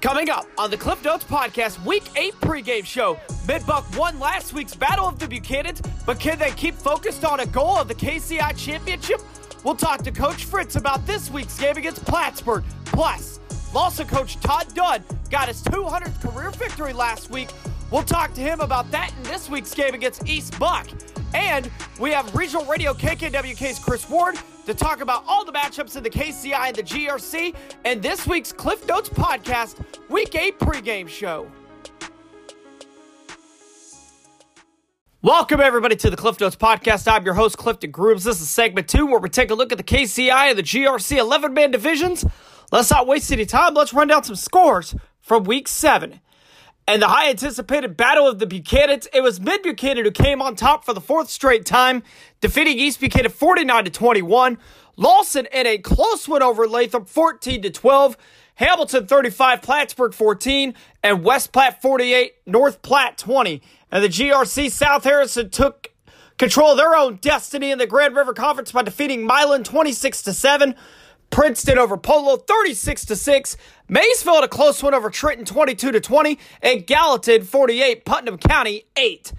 Coming 0.00 0.30
up 0.30 0.46
on 0.56 0.70
the 0.70 0.78
Cliff 0.78 1.04
Notes 1.04 1.24
Podcast 1.24 1.84
Week 1.84 2.02
8 2.16 2.32
pregame 2.40 2.86
show, 2.86 3.16
Midbuck 3.44 3.98
won 3.98 4.18
last 4.18 4.54
week's 4.54 4.74
Battle 4.74 5.06
of 5.06 5.18
the 5.18 5.26
Buchanans, 5.26 5.86
but 6.06 6.18
can 6.18 6.38
they 6.38 6.52
keep 6.52 6.74
focused 6.74 7.22
on 7.22 7.40
a 7.40 7.46
goal 7.46 7.76
of 7.76 7.86
the 7.86 7.94
KCI 7.94 8.56
Championship? 8.56 9.20
We'll 9.62 9.74
talk 9.76 10.02
to 10.04 10.10
Coach 10.10 10.44
Fritz 10.46 10.76
about 10.76 11.06
this 11.06 11.30
week's 11.30 11.58
game 11.60 11.76
against 11.76 12.02
Plattsburg. 12.06 12.64
Plus, 12.86 13.40
Lawson 13.74 14.06
coach 14.06 14.40
Todd 14.40 14.74
Dunn 14.74 15.04
got 15.28 15.48
his 15.48 15.62
200th 15.64 16.18
career 16.22 16.50
victory 16.50 16.94
last 16.94 17.30
week. 17.30 17.50
We'll 17.90 18.02
talk 18.02 18.32
to 18.34 18.40
him 18.40 18.60
about 18.60 18.90
that 18.92 19.12
in 19.18 19.22
this 19.24 19.50
week's 19.50 19.74
game 19.74 19.92
against 19.92 20.26
East 20.26 20.58
Buck. 20.58 20.88
And 21.34 21.70
we 21.98 22.10
have 22.10 22.34
Regional 22.34 22.64
Radio 22.66 22.92
KKWK's 22.92 23.78
Chris 23.78 24.08
Ward 24.08 24.36
to 24.66 24.74
talk 24.74 25.00
about 25.00 25.24
all 25.26 25.44
the 25.44 25.52
matchups 25.52 25.96
in 25.96 26.02
the 26.02 26.10
KCI 26.10 26.68
and 26.68 26.76
the 26.76 26.82
GRC 26.82 27.54
and 27.84 28.02
this 28.02 28.26
week's 28.26 28.52
Cliff 28.52 28.86
Notes 28.86 29.08
Podcast 29.08 29.76
Week 30.08 30.34
8 30.34 30.58
pregame 30.58 31.08
show. 31.08 31.50
Welcome, 35.22 35.60
everybody, 35.60 35.96
to 35.96 36.08
the 36.08 36.16
Cliff 36.16 36.40
Notes 36.40 36.56
Podcast. 36.56 37.06
I'm 37.06 37.24
your 37.26 37.34
host, 37.34 37.58
Clifton 37.58 37.90
Grooms. 37.90 38.24
This 38.24 38.40
is 38.40 38.48
segment 38.48 38.88
two, 38.88 39.04
where 39.04 39.18
we 39.18 39.28
take 39.28 39.50
a 39.50 39.54
look 39.54 39.70
at 39.70 39.76
the 39.76 39.84
KCI 39.84 40.50
and 40.50 40.58
the 40.58 40.62
GRC 40.62 41.18
11 41.18 41.52
man 41.52 41.70
divisions. 41.70 42.24
Let's 42.72 42.90
not 42.90 43.06
waste 43.06 43.30
any 43.30 43.44
time. 43.44 43.74
Let's 43.74 43.92
run 43.92 44.08
down 44.08 44.24
some 44.24 44.36
scores 44.36 44.94
from 45.20 45.44
week 45.44 45.68
seven. 45.68 46.20
And 46.90 47.00
the 47.00 47.06
high 47.06 47.30
anticipated 47.30 47.96
battle 47.96 48.26
of 48.26 48.40
the 48.40 48.48
Buchanans, 48.48 49.06
it 49.12 49.20
was 49.20 49.40
Mid 49.40 49.62
Buchanan 49.62 50.04
who 50.04 50.10
came 50.10 50.42
on 50.42 50.56
top 50.56 50.84
for 50.84 50.92
the 50.92 51.00
fourth 51.00 51.30
straight 51.30 51.64
time, 51.64 52.02
defeating 52.40 52.80
East 52.80 52.98
Buchanan 52.98 53.30
49 53.30 53.84
to 53.84 53.90
21. 53.92 54.58
Lawson 54.96 55.46
in 55.52 55.68
a 55.68 55.78
close 55.78 56.26
win 56.26 56.42
over 56.42 56.66
Lathrop 56.66 57.08
14 57.08 57.62
to 57.62 57.70
12. 57.70 58.16
Hamilton 58.56 59.06
35, 59.06 59.62
Plattsburg 59.62 60.14
14, 60.14 60.74
and 61.04 61.22
West 61.22 61.52
Platte 61.52 61.80
48, 61.80 62.32
North 62.46 62.82
Platte 62.82 63.16
20. 63.16 63.62
And 63.92 64.02
the 64.02 64.08
GRC 64.08 64.68
South 64.72 65.04
Harrison 65.04 65.48
took 65.48 65.92
control 66.38 66.72
of 66.72 66.76
their 66.76 66.96
own 66.96 67.20
destiny 67.22 67.70
in 67.70 67.78
the 67.78 67.86
Grand 67.86 68.16
River 68.16 68.34
Conference 68.34 68.72
by 68.72 68.82
defeating 68.82 69.24
Milan 69.24 69.62
26 69.62 70.22
to 70.22 70.32
7. 70.32 70.74
Princeton 71.30 71.78
over 71.78 71.96
Polo 71.96 72.36
36 72.36 73.04
to 73.06 73.16
6. 73.16 73.56
Maysville 73.90 74.36
had 74.36 74.44
a 74.44 74.48
close 74.48 74.80
one 74.84 74.94
over 74.94 75.10
Trenton 75.10 75.44
22 75.44 75.90
to 75.90 76.00
20 76.00 76.38
and 76.62 76.86
Gallatin 76.86 77.42
48, 77.42 78.04
Putnam 78.04 78.38
County 78.38 78.84
8. 78.96 79.32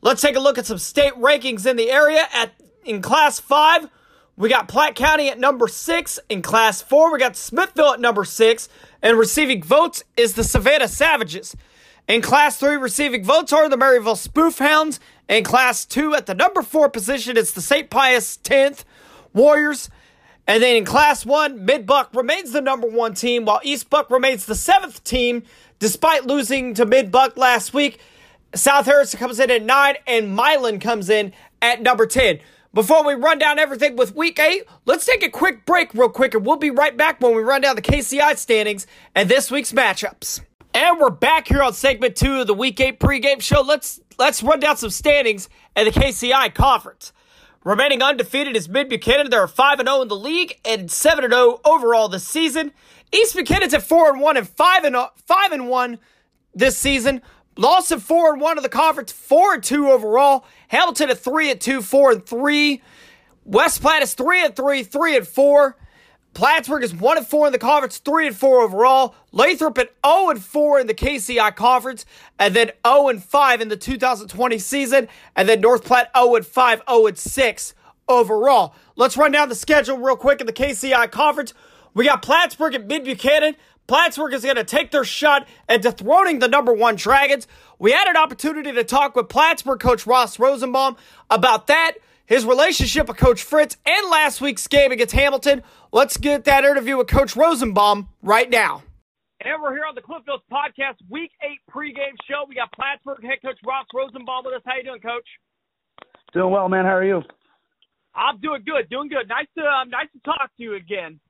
Let's 0.00 0.22
take 0.22 0.36
a 0.36 0.40
look 0.40 0.58
at 0.58 0.66
some 0.66 0.78
state 0.78 1.14
rankings 1.14 1.66
in 1.66 1.76
the 1.76 1.90
area 1.90 2.24
at 2.32 2.52
in 2.84 3.02
class 3.02 3.40
5. 3.40 3.88
We 4.36 4.48
got 4.48 4.68
Platte 4.68 4.94
County 4.94 5.28
at 5.28 5.40
number 5.40 5.66
six. 5.66 6.20
In 6.28 6.42
Class 6.42 6.82
4, 6.82 7.10
we 7.10 7.18
got 7.18 7.36
Smithville 7.36 7.94
at 7.94 8.00
number 8.00 8.22
six. 8.22 8.68
And 9.02 9.18
receiving 9.18 9.62
votes 9.62 10.04
is 10.14 10.34
the 10.34 10.44
Savannah 10.44 10.88
Savages. 10.88 11.56
In 12.06 12.20
Class 12.20 12.58
3, 12.58 12.76
receiving 12.76 13.24
votes 13.24 13.50
are 13.52 13.68
the 13.70 13.78
Maryville 13.78 14.28
Spoofhounds. 14.28 14.98
In 15.26 15.42
Class 15.42 15.86
2, 15.86 16.14
at 16.14 16.26
the 16.26 16.34
number 16.34 16.60
4 16.60 16.90
position, 16.90 17.38
it's 17.38 17.52
the 17.52 17.62
St. 17.62 17.88
Pius 17.88 18.38
10th 18.44 18.84
Warriors. 19.32 19.88
And 20.46 20.62
then 20.62 20.76
in 20.76 20.84
Class 20.84 21.26
1, 21.26 21.64
Mid 21.64 21.86
Buck 21.86 22.10
remains 22.14 22.52
the 22.52 22.60
number 22.60 22.86
one 22.86 23.14
team, 23.14 23.44
while 23.44 23.60
East 23.64 23.90
Buck 23.90 24.10
remains 24.10 24.46
the 24.46 24.54
seventh 24.54 25.02
team, 25.02 25.42
despite 25.78 26.26
losing 26.26 26.74
to 26.74 26.86
Mid 26.86 27.10
Buck 27.10 27.36
last 27.36 27.74
week. 27.74 28.00
South 28.54 28.86
Harrison 28.86 29.18
comes 29.18 29.40
in 29.40 29.50
at 29.50 29.62
9, 29.62 29.96
and 30.06 30.34
Milan 30.34 30.78
comes 30.78 31.10
in 31.10 31.32
at 31.60 31.82
number 31.82 32.06
10. 32.06 32.38
Before 32.76 33.04
we 33.04 33.14
run 33.14 33.38
down 33.38 33.58
everything 33.58 33.96
with 33.96 34.14
week 34.14 34.38
eight, 34.38 34.64
let's 34.84 35.06
take 35.06 35.22
a 35.22 35.30
quick 35.30 35.64
break 35.64 35.94
real 35.94 36.10
quick 36.10 36.34
and 36.34 36.44
we'll 36.44 36.56
be 36.56 36.70
right 36.70 36.94
back 36.94 37.22
when 37.22 37.34
we 37.34 37.40
run 37.40 37.62
down 37.62 37.74
the 37.74 37.80
KCI 37.80 38.36
standings 38.36 38.86
and 39.14 39.30
this 39.30 39.50
week's 39.50 39.72
matchups. 39.72 40.42
And 40.74 41.00
we're 41.00 41.08
back 41.08 41.48
here 41.48 41.62
on 41.62 41.72
segment 41.72 42.16
two 42.16 42.40
of 42.40 42.46
the 42.46 42.52
week 42.52 42.78
eight 42.80 43.00
pregame 43.00 43.40
show. 43.40 43.62
Let's 43.62 43.98
let's 44.18 44.42
run 44.42 44.60
down 44.60 44.76
some 44.76 44.90
standings 44.90 45.48
at 45.74 45.84
the 45.84 45.90
KCI 45.90 46.52
conference. 46.54 47.14
Remaining 47.66 48.00
undefeated 48.00 48.54
is 48.54 48.68
Mid 48.68 48.88
Buchanan. 48.88 49.28
They're 49.28 49.48
5 49.48 49.80
0 49.80 50.02
in 50.02 50.06
the 50.06 50.14
league 50.14 50.56
and 50.64 50.88
7 50.88 51.28
0 51.28 51.60
overall 51.64 52.08
this 52.08 52.22
season. 52.22 52.70
East 53.10 53.34
Buchanan's 53.34 53.74
at 53.74 53.82
4 53.82 54.16
1 54.16 54.36
and 54.36 54.48
5 54.48 54.84
and 54.84 54.96
5 55.16 55.52
and 55.52 55.68
1 55.68 55.98
this 56.54 56.78
season. 56.78 57.22
At 57.58 58.02
four 58.02 58.34
and 58.34 58.40
one 58.40 58.56
of 58.56 58.62
the 58.62 58.68
conference, 58.68 59.10
four 59.10 59.54
and 59.54 59.64
two 59.64 59.88
overall. 59.88 60.44
Hamilton 60.68 61.10
at 61.10 61.18
three 61.18 61.50
and 61.50 61.60
two, 61.60 61.82
four 61.82 62.12
and 62.12 62.24
three. 62.24 62.82
West 63.44 63.80
Platte 63.80 64.02
is 64.02 64.14
three 64.14 64.44
and 64.44 64.54
three, 64.54 64.84
three 64.84 65.16
and 65.16 65.26
four. 65.26 65.76
Plattsburg 66.36 66.84
is 66.84 66.94
one 66.94 67.16
and 67.16 67.26
four 67.26 67.46
in 67.46 67.52
the 67.54 67.58
conference, 67.58 67.96
three 67.96 68.26
and 68.26 68.36
four 68.36 68.60
overall. 68.60 69.14
Lathrop 69.32 69.78
at 69.78 69.94
0 70.06 70.28
and 70.28 70.44
four 70.44 70.78
in 70.78 70.86
the 70.86 70.92
KCI 70.92 71.56
conference, 71.56 72.04
and 72.38 72.54
then 72.54 72.72
0 72.86 73.08
and 73.08 73.24
five 73.24 73.62
in 73.62 73.68
the 73.68 73.76
2020 73.78 74.58
season, 74.58 75.08
and 75.34 75.48
then 75.48 75.62
North 75.62 75.82
Platte 75.82 76.10
0 76.14 76.36
and 76.36 76.46
five, 76.46 76.82
0 76.86 77.06
and 77.06 77.16
six 77.16 77.72
overall. 78.06 78.74
Let's 78.96 79.16
run 79.16 79.32
down 79.32 79.48
the 79.48 79.54
schedule 79.54 79.96
real 79.96 80.14
quick 80.14 80.42
in 80.42 80.46
the 80.46 80.52
KCI 80.52 81.10
conference. 81.10 81.54
We 81.94 82.04
got 82.04 82.20
Plattsburg 82.20 82.74
at 82.74 82.86
Mid 82.86 83.04
Buchanan. 83.04 83.56
Plattsburg 83.86 84.34
is 84.34 84.42
going 84.42 84.56
to 84.56 84.64
take 84.64 84.90
their 84.90 85.04
shot 85.04 85.48
at 85.70 85.80
dethroning 85.80 86.40
the 86.40 86.48
number 86.48 86.74
one 86.74 86.96
Dragons. 86.96 87.48
We 87.78 87.92
had 87.92 88.08
an 88.08 88.16
opportunity 88.18 88.72
to 88.72 88.84
talk 88.84 89.16
with 89.16 89.30
Plattsburg 89.30 89.80
coach 89.80 90.06
Ross 90.06 90.38
Rosenbaum 90.38 90.98
about 91.30 91.68
that, 91.68 91.92
his 92.26 92.44
relationship 92.44 93.08
with 93.08 93.16
Coach 93.16 93.42
Fritz, 93.42 93.76
and 93.86 94.10
last 94.10 94.40
week's 94.40 94.66
game 94.66 94.92
against 94.92 95.14
Hamilton. 95.14 95.62
Let's 95.92 96.16
get 96.16 96.44
that 96.44 96.64
interview 96.64 96.96
with 96.96 97.06
Coach 97.06 97.36
Rosenbaum 97.36 98.08
right 98.22 98.50
now. 98.50 98.82
And 99.44 99.62
we're 99.62 99.74
here 99.74 99.84
on 99.88 99.94
the 99.94 100.00
Cliff 100.00 100.22
Notes 100.26 100.44
Podcast, 100.50 100.96
Week 101.08 101.30
8 101.42 101.50
pregame 101.70 102.16
show. 102.28 102.44
We 102.48 102.54
got 102.54 102.72
Plattsburg 102.72 103.22
head 103.22 103.38
coach 103.44 103.58
Ross 103.66 103.86
Rosenbaum 103.94 104.44
with 104.44 104.54
us. 104.54 104.62
How 104.64 104.76
you 104.76 104.82
doing, 104.84 105.00
Coach? 105.00 105.26
Doing 106.32 106.50
well, 106.50 106.68
man. 106.68 106.84
How 106.84 106.96
are 106.96 107.04
you? 107.04 107.22
I'm 108.14 108.40
doing 108.40 108.62
good, 108.64 108.88
doing 108.88 109.08
good. 109.08 109.28
Nice 109.28 109.46
to 109.58 109.64
um, 109.64 109.90
nice 109.90 110.08
to 110.12 110.20
talk 110.24 110.50
to 110.56 110.62
you 110.62 110.74
again. 110.74 111.20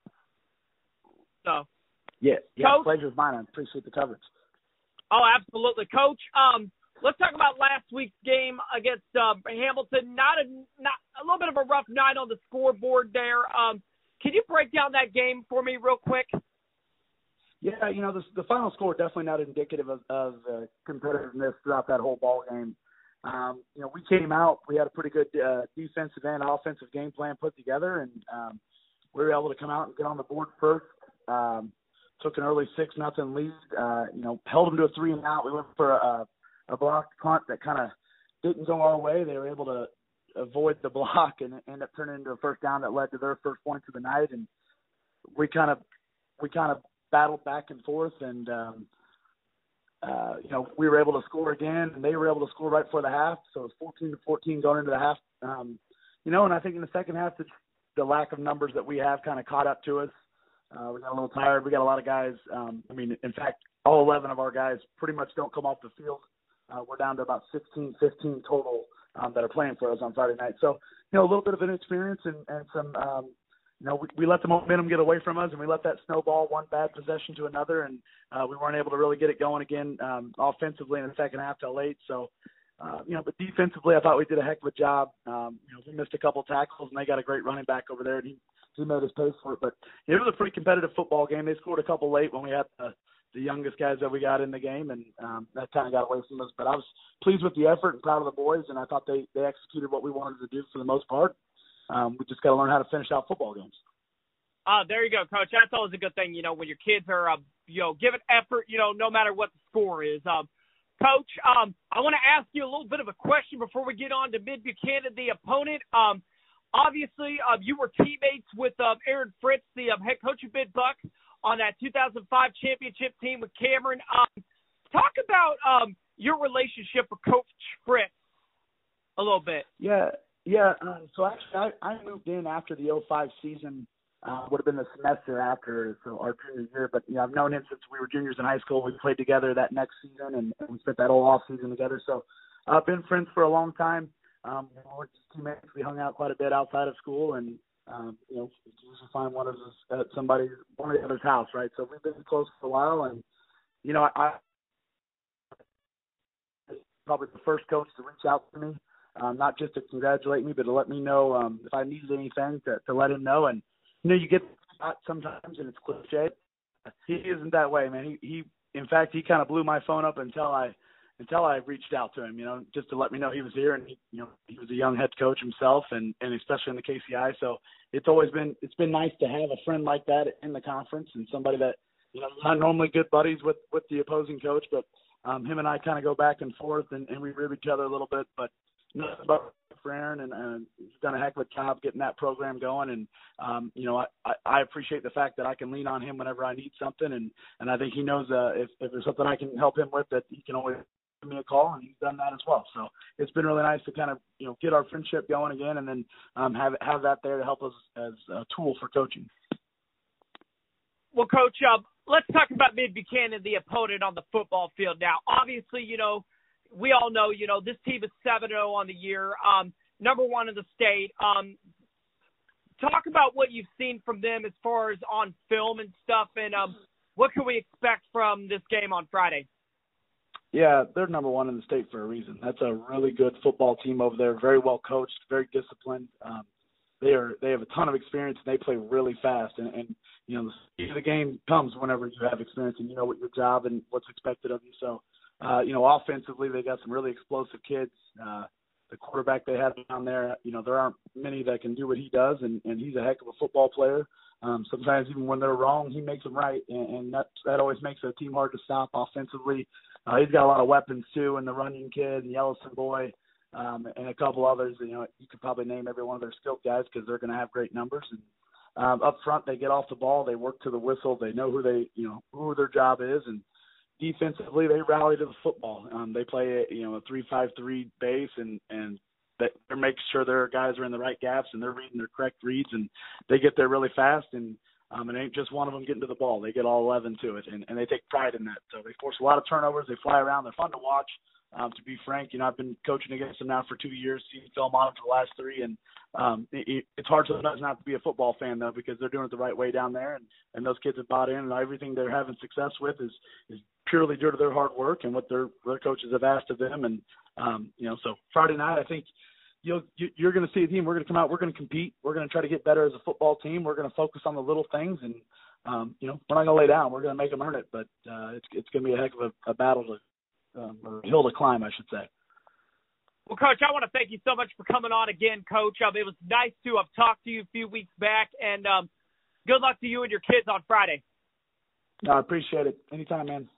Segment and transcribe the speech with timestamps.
[1.45, 1.67] So
[2.21, 3.35] yeah, yeah, Coach, pleasure's mine.
[3.35, 4.21] I appreciate the coverage.
[5.11, 6.19] Oh, absolutely, Coach.
[6.33, 6.71] Um,
[7.03, 10.15] let's talk about last week's game against uh, Hamilton.
[10.15, 10.45] Not a
[10.81, 13.45] not a little bit of a rough night on the scoreboard there.
[13.55, 13.81] Um,
[14.21, 16.27] can you break down that game for me real quick?
[17.61, 21.87] Yeah, you know the the final score definitely not indicative of, of uh, competitiveness throughout
[21.87, 22.75] that whole ball game.
[23.23, 26.91] Um, you know, we came out, we had a pretty good uh, defensive and offensive
[26.93, 28.59] game plan put together, and um,
[29.13, 30.85] we were able to come out and get on the board first.
[31.27, 31.71] Um,
[32.21, 33.51] took an early six nothing lead.
[33.77, 35.45] Uh, you know, held them to a three and out.
[35.45, 36.27] We went for a,
[36.69, 37.89] a blocked punt that kind of
[38.43, 39.23] didn't go our way.
[39.23, 39.85] They were able to
[40.35, 43.39] avoid the block and end up turning into a first down that led to their
[43.43, 44.29] first points of the night.
[44.31, 44.47] And
[45.35, 45.79] we kind of
[46.41, 48.85] we kind of battled back and forth, and um,
[50.03, 52.69] uh, you know we were able to score again, and they were able to score
[52.69, 53.39] right before the half.
[53.53, 55.17] So it was 14 to 14 going into the half.
[55.41, 55.79] Um,
[56.25, 57.45] you know, and I think in the second half, the,
[57.95, 60.09] the lack of numbers that we have kind of caught up to us.
[60.77, 61.63] Uh, we got a little tired.
[61.63, 62.33] We got a lot of guys.
[62.53, 65.77] Um, I mean, in fact, all 11 of our guys pretty much don't come off
[65.81, 66.19] the field.
[66.69, 68.85] Uh, we're down to about 16, 15 total
[69.15, 70.55] um, that are playing for us on Friday night.
[70.59, 70.79] So,
[71.11, 73.29] you know, a little bit of inexperience and, and some, um,
[73.79, 75.97] you know, we, we let the momentum get away from us and we let that
[76.05, 77.99] snowball one bad possession to another and
[78.31, 81.39] uh, we weren't able to really get it going again um, offensively in the second
[81.39, 81.97] half till late.
[82.07, 82.29] So,
[82.79, 85.09] uh, you know, but defensively, I thought we did a heck of a job.
[85.25, 87.85] Um, you know, we missed a couple tackles, and they got a great running back
[87.89, 88.37] over there, and he
[88.73, 89.59] he made us pay for it.
[89.59, 89.73] But
[90.07, 91.45] it was a pretty competitive football game.
[91.45, 92.93] They scored a couple late when we had the
[93.33, 96.11] the youngest guys that we got in the game, and um, that kind of got
[96.11, 96.49] away from us.
[96.57, 96.85] But I was
[97.23, 99.91] pleased with the effort and proud of the boys, and I thought they they executed
[99.91, 101.35] what we wanted to do for the most part.
[101.89, 103.73] Um, we just got to learn how to finish out football games.
[104.65, 105.49] Uh, there you go, Coach.
[105.51, 107.37] That's always a good thing, you know, when your kids are uh,
[107.67, 110.21] you know, give it effort, you know, no matter what the score is.
[110.25, 110.47] Um,
[110.97, 113.93] Coach, um, I want to ask you a little bit of a question before we
[113.93, 115.83] get on to Mid Buchanan, the opponent.
[115.93, 116.23] Um,
[116.73, 120.73] obviously, uh, you were teammates with um, Aaron Fritz, the um, head coach of Mid
[120.73, 120.97] Buck,
[121.43, 123.99] on that 2005 championship team with Cameron.
[124.13, 124.43] Um,
[124.91, 127.45] talk about um, your relationship with Coach
[127.85, 128.11] Fritz
[129.17, 129.65] a little bit.
[129.79, 130.09] Yeah,
[130.45, 130.73] yeah.
[130.81, 133.87] Uh, so actually, I, I moved in after the 05 season
[134.23, 136.89] uh, would have been the semester after so our junior year.
[136.91, 138.83] But you know, I've known him since we were juniors in high school.
[138.83, 142.01] We played together that next season, and, and we spent that whole off season together.
[142.05, 142.23] So
[142.67, 144.09] I've uh, been friends for a long time.
[144.43, 145.65] Um, we're teammates.
[145.75, 147.57] We hung out quite a bit outside of school, and
[147.91, 151.47] um, you know, usually find one of us at somebody, one of the other's house,
[151.53, 151.69] right?
[151.77, 153.23] So we've been close for a while, and
[153.83, 154.33] you know, I, I
[157.05, 158.75] probably the first coach to reach out to me,
[159.21, 162.11] um, not just to congratulate me, but to let me know um, if I needed
[162.11, 163.47] anything to, to let him know.
[163.47, 163.61] And
[164.03, 164.41] you know, you get
[165.05, 166.29] sometimes, and it's cliche.
[167.07, 168.17] He isn't that way, man.
[168.21, 168.43] He, he,
[168.77, 170.75] in fact, he kind of blew my phone up until I,
[171.19, 173.53] until I reached out to him, you know, just to let me know he was
[173.53, 176.71] here, and he, you know, he was a young head coach himself, and and especially
[176.71, 177.33] in the KCI.
[177.39, 177.57] So
[177.93, 181.09] it's always been, it's been nice to have a friend like that in the conference,
[181.15, 181.75] and somebody that,
[182.13, 184.85] you know, not normally good buddies with with the opposing coach, but
[185.25, 187.69] um, him and I kind of go back and forth, and, and we rib each
[187.71, 188.51] other a little bit, but
[188.93, 192.17] nothing but for Aaron, and, and he's done a heck of a job getting that
[192.17, 192.89] program going.
[192.89, 193.07] And
[193.39, 196.45] um, you know, I, I appreciate the fact that I can lean on him whenever
[196.45, 199.35] I need something, and and I think he knows uh, if if there's something I
[199.35, 200.77] can help him with, that he can always
[201.21, 202.65] give me a call, and he's done that as well.
[202.73, 202.87] So
[203.17, 205.87] it's been really nice to kind of you know get our friendship going again, and
[205.87, 206.05] then
[206.35, 209.27] um, have have that there to help us as a tool for coaching.
[211.13, 214.97] Well, Coach, uh, let's talk about Mid Buchanan, the opponent on the football field.
[214.99, 216.23] Now, obviously, you know
[216.75, 220.23] we all know, you know, this team is 7 0 on the year, um, number
[220.23, 221.11] one in the state.
[221.23, 221.57] Um,
[222.79, 226.53] talk about what you've seen from them as far as on film and stuff, and
[226.53, 226.75] um,
[227.15, 229.47] what can we expect from this game on Friday?
[230.53, 232.39] Yeah, they're number one in the state for a reason.
[232.41, 236.07] That's a really good football team over there, very well coached, very disciplined.
[236.21, 236.43] Um,
[237.01, 239.95] they are they have a ton of experience and they play really fast and, and
[240.25, 243.29] you know the, the game comes whenever you have experience and you know what your
[243.35, 244.71] job and what's expected of you.
[244.79, 245.01] So
[245.39, 247.91] uh, you know, offensively, they got some really explosive kids.
[248.21, 248.45] Uh,
[248.89, 251.97] the quarterback they have down there, you know, there aren't many that can do what
[251.97, 254.07] he does, and, and he's a heck of a football player.
[254.41, 257.81] Um, sometimes even when they're wrong, he makes them right, and, and that that always
[257.81, 259.67] makes a team hard to stop offensively.
[260.07, 263.11] Uh, he's got a lot of weapons too, and the running kid, and Yellowstone boy,
[263.53, 264.75] um, and a couple others.
[264.79, 267.31] You know, you could probably name every one of their skilled guys because they're going
[267.31, 268.05] to have great numbers.
[268.11, 268.21] And
[268.77, 271.51] um, up front, they get off the ball, they work to the whistle, they know
[271.51, 273.41] who they, you know, who their job is, and
[273.99, 275.87] defensively they rally to the football.
[275.91, 278.99] Um, they play you know a three five three base and and
[279.39, 282.09] that they're making sure their guys are in the right gaps and they're reading their
[282.15, 282.89] correct reads and
[283.29, 284.55] they get there really fast and
[284.91, 286.39] um, it ain't just one of them getting to the ball.
[286.39, 288.59] They get all 11 to it and, and they take pride in that.
[288.71, 289.85] So they force a lot of turnovers.
[289.87, 290.45] They fly around.
[290.45, 291.09] They're fun to watch.
[291.57, 294.23] Um, to be frank, you know, I've been coaching against them now for two years,
[294.31, 295.77] seen film on them for the last three, and
[296.13, 299.23] um, it, it's hard sometimes not to be a football fan though because they're doing
[299.23, 301.95] it the right way down there, and and those kids have bought in, and everything
[301.95, 303.11] they're having success with is
[303.49, 306.57] is purely due to their hard work and what their their coaches have asked of
[306.57, 307.01] them, and
[307.37, 309.05] um, you know, so Friday night I think
[309.67, 310.85] you'll you, you're going to see a team.
[310.85, 311.29] We're going to come out.
[311.29, 311.93] We're going to compete.
[312.01, 313.63] We're going to try to get better as a football team.
[313.63, 315.15] We're going to focus on the little things, and
[315.65, 316.91] um, you know, we're not going to lay down.
[316.91, 317.67] We're going to make them earn it.
[317.71, 320.77] But uh, it's it's going to be a heck of a, a battle to um,
[320.83, 322.09] or hill to climb, I should say.
[323.27, 325.77] Well, Coach, I want to thank you so much for coming on again, Coach.
[325.85, 328.89] Um, it was nice to have talked to you a few weeks back, and um,
[329.45, 331.03] good luck to you and your kids on Friday.
[332.09, 332.77] I appreciate it.
[332.93, 333.49] Anytime, man.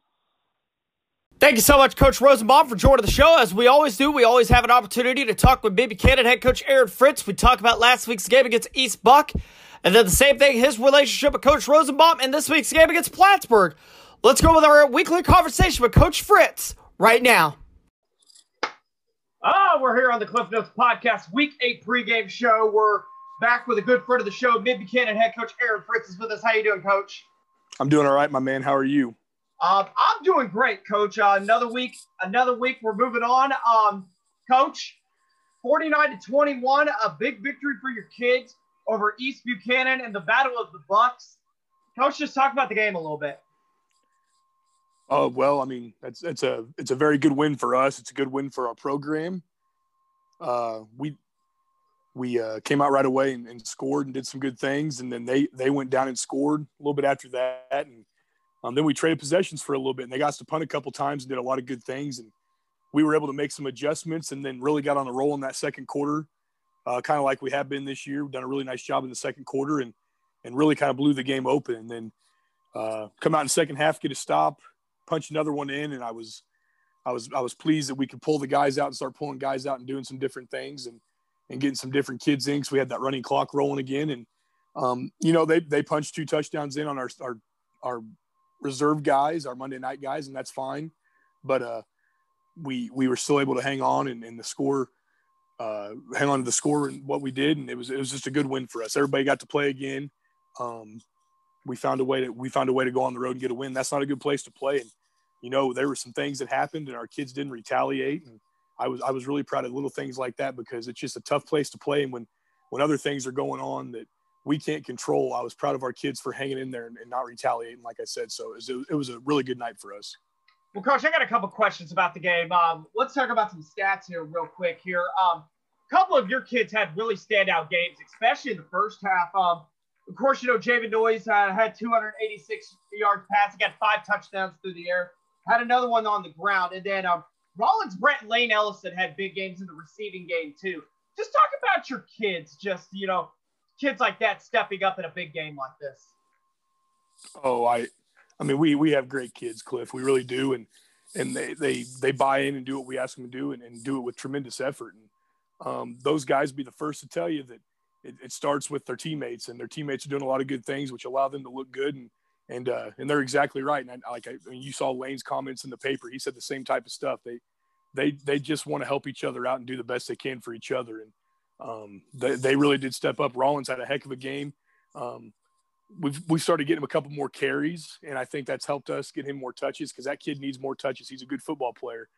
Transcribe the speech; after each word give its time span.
Thank 1.40 1.56
you 1.56 1.62
so 1.62 1.78
much, 1.78 1.96
Coach 1.96 2.20
Rosenbaum, 2.20 2.68
for 2.68 2.76
joining 2.76 3.06
the 3.06 3.12
show. 3.12 3.40
As 3.40 3.54
we 3.54 3.68
always 3.68 3.96
do, 3.96 4.12
we 4.12 4.26
always 4.26 4.50
have 4.50 4.66
an 4.66 4.72
opportunity 4.72 5.24
to 5.24 5.34
talk 5.34 5.64
with 5.64 5.74
Mid 5.74 5.88
Buchanan 5.88 6.26
head 6.26 6.42
coach 6.42 6.62
Aaron 6.68 6.90
Fritz. 6.90 7.26
We 7.26 7.34
talk 7.34 7.62
about 7.62 7.80
last 7.80 8.10
week's 8.10 8.28
game 8.28 8.46
against 8.46 8.68
East 8.74 9.02
Buck, 9.02 9.32
and 9.82 9.96
then 9.96 10.04
the 10.04 10.12
same 10.12 10.38
thing, 10.38 10.58
his 10.60 10.78
relationship 10.78 11.32
with 11.32 11.42
Coach 11.42 11.66
Rosenbaum, 11.66 12.20
and 12.20 12.34
this 12.34 12.50
week's 12.50 12.74
game 12.74 12.90
against 12.90 13.14
Plattsburg. 13.14 13.76
Let's 14.22 14.42
go 14.42 14.54
with 14.54 14.66
our 14.66 14.86
weekly 14.88 15.24
conversation 15.24 15.82
with 15.82 15.94
Coach 15.94 16.24
Fritz 16.24 16.76
right 16.98 17.24
now. 17.24 17.56
Oh, 19.42 19.78
we're 19.80 19.96
here 19.96 20.12
on 20.12 20.20
the 20.20 20.26
Cliff 20.26 20.52
Notes 20.52 20.70
Podcast, 20.78 21.32
Week 21.32 21.54
8 21.62 21.86
pregame 21.86 22.30
show. 22.30 22.70
We're 22.74 23.04
back 23.40 23.66
with 23.66 23.78
a 23.78 23.82
good 23.82 24.04
friend 24.04 24.20
of 24.20 24.26
the 24.26 24.32
show, 24.32 24.60
Mid 24.60 24.80
Buchanan 24.80 25.16
head 25.16 25.32
coach 25.40 25.54
Aaron 25.62 25.84
Fritz 25.88 26.10
is 26.10 26.20
with 26.20 26.32
us. 26.32 26.44
How 26.44 26.52
you 26.52 26.64
doing, 26.64 26.82
Coach? 26.82 27.24
I'm 27.80 27.88
doing 27.88 28.06
all 28.06 28.14
right, 28.14 28.30
my 28.30 28.40
man. 28.40 28.62
How 28.62 28.76
are 28.76 28.84
you? 28.84 29.16
Um, 29.62 29.88
I'm 29.98 30.24
doing 30.24 30.48
great, 30.48 30.88
Coach. 30.88 31.20
Uh, 31.20 31.38
another 31.40 31.68
week, 31.68 31.98
another 32.22 32.58
week. 32.58 32.78
We're 32.82 32.96
moving 32.96 33.24
on. 33.24 33.52
Um, 33.70 34.08
Coach, 34.50 34.98
49 35.62 36.12
to 36.12 36.32
21, 36.32 36.88
a 36.88 37.16
big 37.20 37.44
victory 37.44 37.76
for 37.82 37.90
your 37.90 38.06
kids 38.06 38.56
over 38.88 39.16
East 39.20 39.44
Buchanan 39.46 40.02
and 40.02 40.16
the 40.16 40.22
Battle 40.22 40.58
of 40.58 40.72
the 40.72 40.80
Bucks. 40.90 41.38
Coach, 41.98 42.18
just 42.18 42.34
talk 42.34 42.54
about 42.54 42.70
the 42.70 42.76
game 42.76 42.96
a 42.96 43.00
little 43.00 43.18
bit. 43.18 43.40
Oh 45.10 45.28
well, 45.28 45.60
I 45.60 45.66
mean, 45.66 45.94
that's 46.02 46.24
it's 46.24 46.44
a 46.44 46.66
it's 46.78 46.92
a 46.92 46.96
very 46.96 47.18
good 47.18 47.32
win 47.32 47.56
for 47.56 47.76
us. 47.76 48.00
It's 48.00 48.12
a 48.12 48.14
good 48.14 48.32
win 48.32 48.52
for 48.52 48.68
our 48.68 48.76
program. 48.76 49.42
Uh, 50.40 50.82
we 50.98 51.18
we 52.14 52.40
uh, 52.40 52.60
came 52.62 52.82
out 52.82 52.92
right 52.92 53.06
away 53.06 53.34
and, 53.34 53.48
and, 53.48 53.66
scored 53.66 54.08
and 54.08 54.14
did 54.14 54.26
some 54.26 54.40
good 54.40 54.58
things, 54.60 55.00
and 55.00 55.12
then 55.12 55.26
they 55.26 55.48
they 55.54 55.70
went 55.72 55.90
down 55.90 56.08
and 56.08 56.18
scored 56.18 56.62
a 56.62 56.84
little 56.84 56.94
bit 56.94 57.06
after 57.06 57.28
that, 57.30 57.88
and 57.88 58.06
um, 58.64 58.76
then 58.76 58.84
we 58.84 58.94
traded 58.94 59.20
possessions 59.20 59.62
for 59.62 59.74
a 59.74 59.78
little 59.78 59.94
bit, 59.94 60.04
and 60.04 60.12
they 60.12 60.18
got 60.18 60.30
us 60.30 60.38
to 60.38 60.46
punt 60.46 60.64
a 60.64 60.68
couple 60.68 60.92
times 60.92 61.24
and 61.24 61.30
did 61.30 61.38
a 61.38 61.42
lot 61.42 61.60
of 61.60 61.66
good 61.66 61.84
things, 61.84 62.20
and 62.20 62.32
we 62.94 63.04
were 63.04 63.16
able 63.16 63.28
to 63.28 63.34
make 63.34 63.52
some 63.52 63.66
adjustments, 63.66 64.32
and 64.32 64.44
then 64.44 64.60
really 64.60 64.82
got 64.82 64.98
on 64.98 65.08
a 65.08 65.12
roll 65.12 65.36
in 65.36 65.42
that 65.42 65.56
second 65.56 65.88
quarter, 65.88 66.26
uh, 66.86 67.02
kind 67.02 67.18
of 67.18 67.24
like 67.24 67.42
we 67.42 67.52
have 67.52 67.70
been 67.70 67.86
this 67.86 68.06
year. 68.06 68.24
We've 68.24 68.32
done 68.32 68.44
a 68.44 68.48
really 68.48 68.64
nice 68.64 68.82
job 68.82 69.04
in 69.04 69.10
the 69.10 69.16
second 69.16 69.46
quarter, 69.46 69.80
and 69.80 69.94
and 70.44 70.58
really 70.58 70.76
kind 70.76 70.90
of 70.90 70.98
blew 70.98 71.14
the 71.14 71.24
game 71.24 71.48
open, 71.48 71.76
and 71.76 71.90
then 71.90 72.12
uh, 72.76 73.08
come 73.20 73.36
out 73.36 73.42
in 73.42 73.46
the 73.46 73.52
second 73.52 73.76
half, 73.78 74.00
get 74.00 74.12
a 74.12 74.16
stop, 74.16 74.60
punch 75.08 75.30
another 75.32 75.52
one 75.52 75.70
in, 75.70 75.92
and 75.94 76.04
I 76.04 76.12
was 76.12 76.44
I 77.06 77.12
was 77.12 77.30
I 77.34 77.42
was 77.42 77.54
pleased 77.54 77.90
that 77.90 77.96
we 77.96 78.08
could 78.08 78.22
pull 78.22 78.40
the 78.40 78.48
guys 78.48 78.78
out 78.78 78.88
and 78.88 78.96
start 78.96 79.16
pulling 79.16 79.40
guys 79.40 79.66
out 79.66 79.80
and 79.80 79.88
doing 79.88 80.04
some 80.04 80.20
different 80.20 80.52
things 80.52 80.86
and 80.86 81.00
and 81.50 81.60
getting 81.60 81.76
some 81.76 81.92
different 81.92 82.22
kids 82.22 82.48
in 82.48 82.58
because 82.58 82.72
we 82.72 82.80
had 82.80 82.90
that 82.90 83.00
running 83.00 83.24
clock 83.24 83.54
rolling 83.54 83.80
again. 83.80 84.10
And 84.12 84.26
um, 84.76 85.12
you 85.20 85.34
know 85.34 85.46
they 85.46 85.60
they 85.60 85.82
punched 85.82 86.16
two 86.16 86.26
touchdowns 86.26 86.78
in 86.78 86.88
on 86.88 86.98
our 86.98 87.10
our 87.22 87.38
our 87.82 88.02
reserve 88.62 89.04
guys, 89.04 89.46
our 89.46 89.56
Monday 89.56 89.80
night 89.80 90.02
guys, 90.02 90.28
and 90.28 90.36
that's 90.36 90.52
fine. 90.52 90.92
But 91.44 91.62
uh, 91.62 91.82
we 92.62 92.90
we 92.94 93.08
were 93.08 93.16
still 93.16 93.40
able 93.40 93.56
to 93.56 93.62
hang 93.62 93.82
on 93.82 94.08
and, 94.08 94.24
and 94.24 94.40
the 94.40 94.44
score 94.44 94.90
uh, 95.60 95.90
hang 96.18 96.30
on 96.30 96.40
to 96.40 96.46
the 96.46 96.52
score 96.52 96.88
and 96.88 97.06
what 97.06 97.22
we 97.22 97.32
did, 97.32 97.58
and 97.58 97.70
it 97.70 97.76
was 97.76 97.90
it 97.90 97.98
was 97.98 98.12
just 98.12 98.28
a 98.28 98.32
good 98.32 98.46
win 98.46 98.68
for 98.68 98.82
us. 98.82 98.96
Everybody 98.96 99.24
got 99.24 99.42
to 99.42 99.48
play 99.48 99.70
again. 99.70 100.10
Um, 100.60 101.02
we 101.66 101.76
found 101.76 102.00
a 102.00 102.06
way 102.06 102.22
to 102.22 102.30
we 102.30 102.50
found 102.50 102.70
a 102.70 102.74
way 102.74 102.86
to 102.86 102.92
go 102.92 103.04
on 103.04 103.14
the 103.14 103.20
road 103.20 103.32
and 103.32 103.42
get 103.42 103.52
a 103.52 103.56
win. 103.56 103.74
That's 103.74 103.92
not 103.92 104.02
a 104.02 104.06
good 104.06 104.22
place 104.22 104.44
to 104.44 104.52
play, 104.52 104.80
and 104.80 104.90
you 105.42 105.50
know 105.50 105.74
there 105.74 105.90
were 105.90 105.96
some 105.96 106.14
things 106.14 106.40
that 106.40 106.50
happened, 106.50 106.88
and 106.88 106.96
our 106.96 107.08
kids 107.08 107.34
didn't 107.34 107.52
retaliate. 107.52 108.26
And 108.26 108.40
I 108.80 108.88
was 108.88 109.02
I 109.02 109.12
was 109.12 109.28
really 109.28 109.44
proud 109.44 109.66
of 109.66 109.74
little 109.74 109.90
things 109.90 110.18
like 110.18 110.38
that 110.38 110.56
because 110.56 110.88
it's 110.88 111.00
just 111.00 111.18
a 111.18 111.22
tough 111.22 111.46
place 111.46 111.70
to 111.72 111.78
play, 111.78 112.04
and 112.04 112.14
when 112.14 112.26
when 112.70 112.82
other 112.82 112.98
things 112.98 113.28
are 113.28 113.34
going 113.34 113.60
on 113.60 113.92
that 113.92 114.08
we 114.50 114.58
can't 114.58 114.84
control, 114.84 115.36
I 115.36 115.44
was 115.44 115.54
proud 115.54 115.76
of 115.76 115.84
our 115.84 115.94
kids 115.94 116.20
for 116.20 116.32
hanging 116.32 116.58
in 116.58 116.72
there 116.72 116.88
and, 116.88 116.98
and 116.98 117.08
not 117.08 117.24
retaliating, 117.24 117.84
like 117.84 118.00
I 118.02 118.04
said. 118.04 118.32
So 118.32 118.54
it 118.54 118.56
was, 118.56 118.70
it 118.90 118.96
was 118.96 119.10
a 119.10 119.20
really 119.20 119.44
good 119.44 119.60
night 119.60 119.78
for 119.78 119.94
us. 119.94 120.18
Well, 120.74 120.84
Coach, 120.84 121.06
I 121.06 121.12
got 121.12 121.22
a 121.22 121.28
couple 121.28 121.48
questions 121.50 121.92
about 121.92 122.16
the 122.16 122.20
game. 122.20 122.52
Um, 122.52 122.88
let's 122.96 123.14
talk 123.14 123.30
about 123.30 123.52
some 123.52 123.64
stats 123.64 124.06
here, 124.08 124.24
real 124.24 124.48
quick. 124.48 124.80
Here, 124.84 125.04
um, 125.22 125.44
a 125.92 125.96
couple 125.96 126.18
of 126.18 126.32
your 126.32 126.42
kids 126.42 126.74
had 126.74 126.98
really 126.98 127.14
standout 127.14 127.70
games, 127.70 127.98
especially 128.04 128.52
in 128.52 128.58
the 128.58 128.66
first 128.72 128.98
half. 129.06 129.30
Um, 129.36 129.66
of 130.08 130.16
course, 130.16 130.42
you 130.42 130.52
know 130.52 130.58
Javen 130.58 130.90
Noyes 130.90 131.28
uh, 131.28 131.54
had 131.54 131.76
286 131.78 132.76
yards 132.92 133.26
passing, 133.32 133.60
got 133.60 133.74
five 133.80 134.04
touchdowns 134.04 134.56
through 134.64 134.74
the 134.74 134.90
air, 134.90 135.12
had 135.48 135.62
another 135.62 135.88
one 135.88 136.08
on 136.08 136.24
the 136.24 136.30
ground, 136.30 136.74
and 136.74 136.84
then 136.84 137.06
um, 137.06 137.24
Rollins, 137.56 137.96
Brent, 137.96 138.22
and 138.22 138.30
Lane 138.32 138.52
Ellison 138.52 138.96
had 138.96 139.16
big 139.16 139.36
games 139.36 139.62
in 139.62 139.68
the 139.68 139.74
receiving 139.74 140.26
game 140.26 140.56
too. 140.60 140.82
Just 141.16 141.32
talk 141.34 141.50
about 141.62 141.88
your 141.88 142.06
kids, 142.20 142.56
just 142.56 142.88
you 142.92 143.06
know, 143.06 143.30
kids 143.80 144.00
like 144.00 144.20
that 144.20 144.44
stepping 144.44 144.84
up 144.84 145.00
in 145.00 145.06
a 145.06 145.10
big 145.10 145.34
game 145.34 145.56
like 145.56 145.72
this. 145.80 146.06
Oh, 147.44 147.66
I 147.66 147.88
I 148.40 148.44
mean, 148.44 148.58
we 148.58 148.76
we 148.76 148.92
have 148.92 149.10
great 149.10 149.34
kids, 149.34 149.62
Cliff. 149.62 149.94
We 149.94 150.02
really 150.02 150.24
do, 150.24 150.54
and 150.54 150.68
and 151.16 151.36
they 151.36 151.54
they 151.54 151.84
they 152.02 152.12
buy 152.12 152.40
in 152.40 152.56
and 152.56 152.66
do 152.66 152.78
what 152.78 152.88
we 152.88 152.98
ask 152.98 153.16
them 153.16 153.30
to 153.30 153.38
do, 153.38 153.52
and, 153.52 153.62
and 153.62 153.84
do 153.84 153.98
it 153.98 154.02
with 154.02 154.16
tremendous 154.16 154.62
effort. 154.62 154.94
And 154.94 155.68
um, 155.68 155.98
those 156.02 156.26
guys 156.26 156.52
be 156.52 156.64
the 156.64 156.72
first 156.72 157.02
to 157.02 157.08
tell 157.08 157.30
you 157.30 157.44
that 157.44 157.60
it, 158.04 158.16
it, 158.24 158.32
starts 158.32 158.70
with 158.70 158.86
their 158.86 158.96
teammates, 158.96 159.50
and 159.50 159.60
their 159.60 159.68
teammates 159.68 160.06
are 160.06 160.10
doing 160.10 160.22
a 160.22 160.28
lot 160.28 160.40
of 160.40 160.48
good 160.48 160.66
things, 160.66 160.92
which 160.92 161.04
allow 161.04 161.28
them 161.28 161.44
to 161.44 161.50
look 161.50 161.72
good. 161.72 161.96
And 161.96 162.10
and 162.48 162.70
uh, 162.70 162.92
and 162.98 163.10
they're 163.10 163.20
exactly 163.20 163.62
right. 163.62 163.86
And 163.86 164.02
I, 164.06 164.12
like 164.12 164.28
I, 164.28 164.32
I 164.32 164.50
mean, 164.50 164.62
you 164.62 164.72
saw 164.72 164.92
Lane's 164.92 165.24
comments 165.24 165.66
in 165.66 165.70
the 165.70 165.78
paper. 165.78 166.10
He 166.10 166.20
said 166.20 166.36
the 166.36 166.42
same 166.42 166.64
type 166.64 166.86
of 166.86 166.92
stuff. 166.92 167.20
They 167.26 167.40
they 167.94 168.12
they 168.12 168.40
just 168.40 168.66
want 168.66 168.84
to 168.84 168.88
help 168.88 169.08
each 169.08 169.24
other 169.26 169.46
out 169.46 169.60
and 169.60 169.68
do 169.68 169.76
the 169.76 169.84
best 169.84 170.08
they 170.08 170.16
can 170.16 170.40
for 170.40 170.54
each 170.54 170.72
other. 170.72 171.02
And 171.02 171.12
um, 171.60 172.02
they 172.14 172.36
they 172.36 172.56
really 172.56 172.78
did 172.78 172.94
step 172.94 173.20
up. 173.20 173.34
Rollins 173.36 173.68
had 173.68 173.80
a 173.80 173.86
heck 173.86 174.06
of 174.06 174.12
a 174.12 174.16
game. 174.16 174.54
Um, 174.96 175.34
we've 176.00 176.22
we 176.28 176.40
started 176.40 176.66
getting 176.66 176.80
him 176.80 176.84
a 176.84 176.88
couple 176.88 177.12
more 177.12 177.30
carries, 177.30 177.98
and 178.08 178.18
I 178.18 178.26
think 178.26 178.48
that's 178.48 178.66
helped 178.66 178.90
us 178.90 179.12
get 179.12 179.26
him 179.26 179.38
more 179.38 179.54
touches 179.54 179.92
because 179.92 180.06
that 180.06 180.20
kid 180.20 180.40
needs 180.40 180.60
more 180.60 180.76
touches. 180.76 181.10
He's 181.10 181.22
a 181.22 181.26
good 181.26 181.42
football 181.42 181.74
player, 181.74 182.10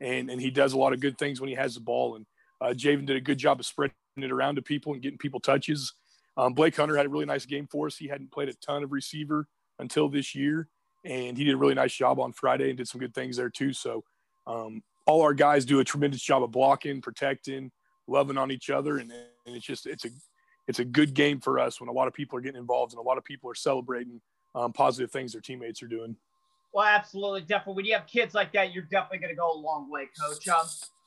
and 0.00 0.30
and 0.30 0.40
he 0.40 0.50
does 0.50 0.72
a 0.72 0.78
lot 0.78 0.92
of 0.92 1.00
good 1.00 1.18
things 1.18 1.40
when 1.40 1.48
he 1.48 1.54
has 1.54 1.74
the 1.74 1.80
ball. 1.80 2.16
And 2.16 2.26
uh, 2.60 2.74
Javen 2.74 3.06
did 3.06 3.16
a 3.16 3.20
good 3.20 3.38
job 3.38 3.60
of 3.60 3.66
spreading 3.66 3.94
it 4.16 4.30
around 4.32 4.56
to 4.56 4.62
people 4.62 4.92
and 4.92 5.02
getting 5.02 5.18
people 5.18 5.40
touches. 5.40 5.94
Um, 6.36 6.52
Blake 6.52 6.76
Hunter 6.76 6.96
had 6.96 7.06
a 7.06 7.10
really 7.10 7.26
nice 7.26 7.46
game 7.46 7.66
for 7.70 7.86
us. 7.86 7.96
He 7.96 8.08
hadn't 8.08 8.32
played 8.32 8.48
a 8.48 8.54
ton 8.54 8.82
of 8.82 8.92
receiver 8.92 9.48
until 9.78 10.08
this 10.08 10.34
year, 10.34 10.68
and 11.04 11.36
he 11.36 11.44
did 11.44 11.54
a 11.54 11.58
really 11.58 11.74
nice 11.74 11.94
job 11.94 12.20
on 12.20 12.32
Friday 12.32 12.68
and 12.68 12.76
did 12.76 12.88
some 12.88 13.00
good 13.00 13.14
things 13.14 13.36
there 13.36 13.50
too. 13.50 13.72
So 13.72 14.04
um, 14.46 14.82
all 15.06 15.22
our 15.22 15.34
guys 15.34 15.64
do 15.64 15.80
a 15.80 15.84
tremendous 15.84 16.22
job 16.22 16.42
of 16.42 16.50
blocking, 16.50 17.00
protecting, 17.00 17.70
loving 18.10 18.36
on 18.36 18.50
each 18.50 18.70
other, 18.70 18.98
and, 18.98 19.10
and 19.10 19.56
it's 19.56 19.64
just 19.64 19.86
it's 19.86 20.04
a 20.04 20.10
it's 20.68 20.78
a 20.78 20.84
good 20.84 21.14
game 21.14 21.40
for 21.40 21.58
us 21.58 21.80
when 21.80 21.88
a 21.88 21.92
lot 21.92 22.08
of 22.08 22.14
people 22.14 22.38
are 22.38 22.40
getting 22.40 22.60
involved 22.60 22.92
and 22.92 22.98
a 23.00 23.02
lot 23.02 23.18
of 23.18 23.24
people 23.24 23.50
are 23.50 23.54
celebrating 23.54 24.20
um, 24.54 24.72
positive 24.72 25.10
things 25.10 25.32
their 25.32 25.40
teammates 25.40 25.82
are 25.82 25.88
doing. 25.88 26.16
Well, 26.72 26.86
absolutely, 26.86 27.40
definitely. 27.40 27.74
When 27.74 27.84
you 27.86 27.94
have 27.94 28.06
kids 28.06 28.34
like 28.34 28.52
that, 28.52 28.72
you're 28.72 28.84
definitely 28.84 29.18
going 29.18 29.34
to 29.34 29.36
go 29.36 29.52
a 29.52 29.58
long 29.58 29.90
way, 29.90 30.08
Coach. 30.20 30.46
Um, 30.48 30.66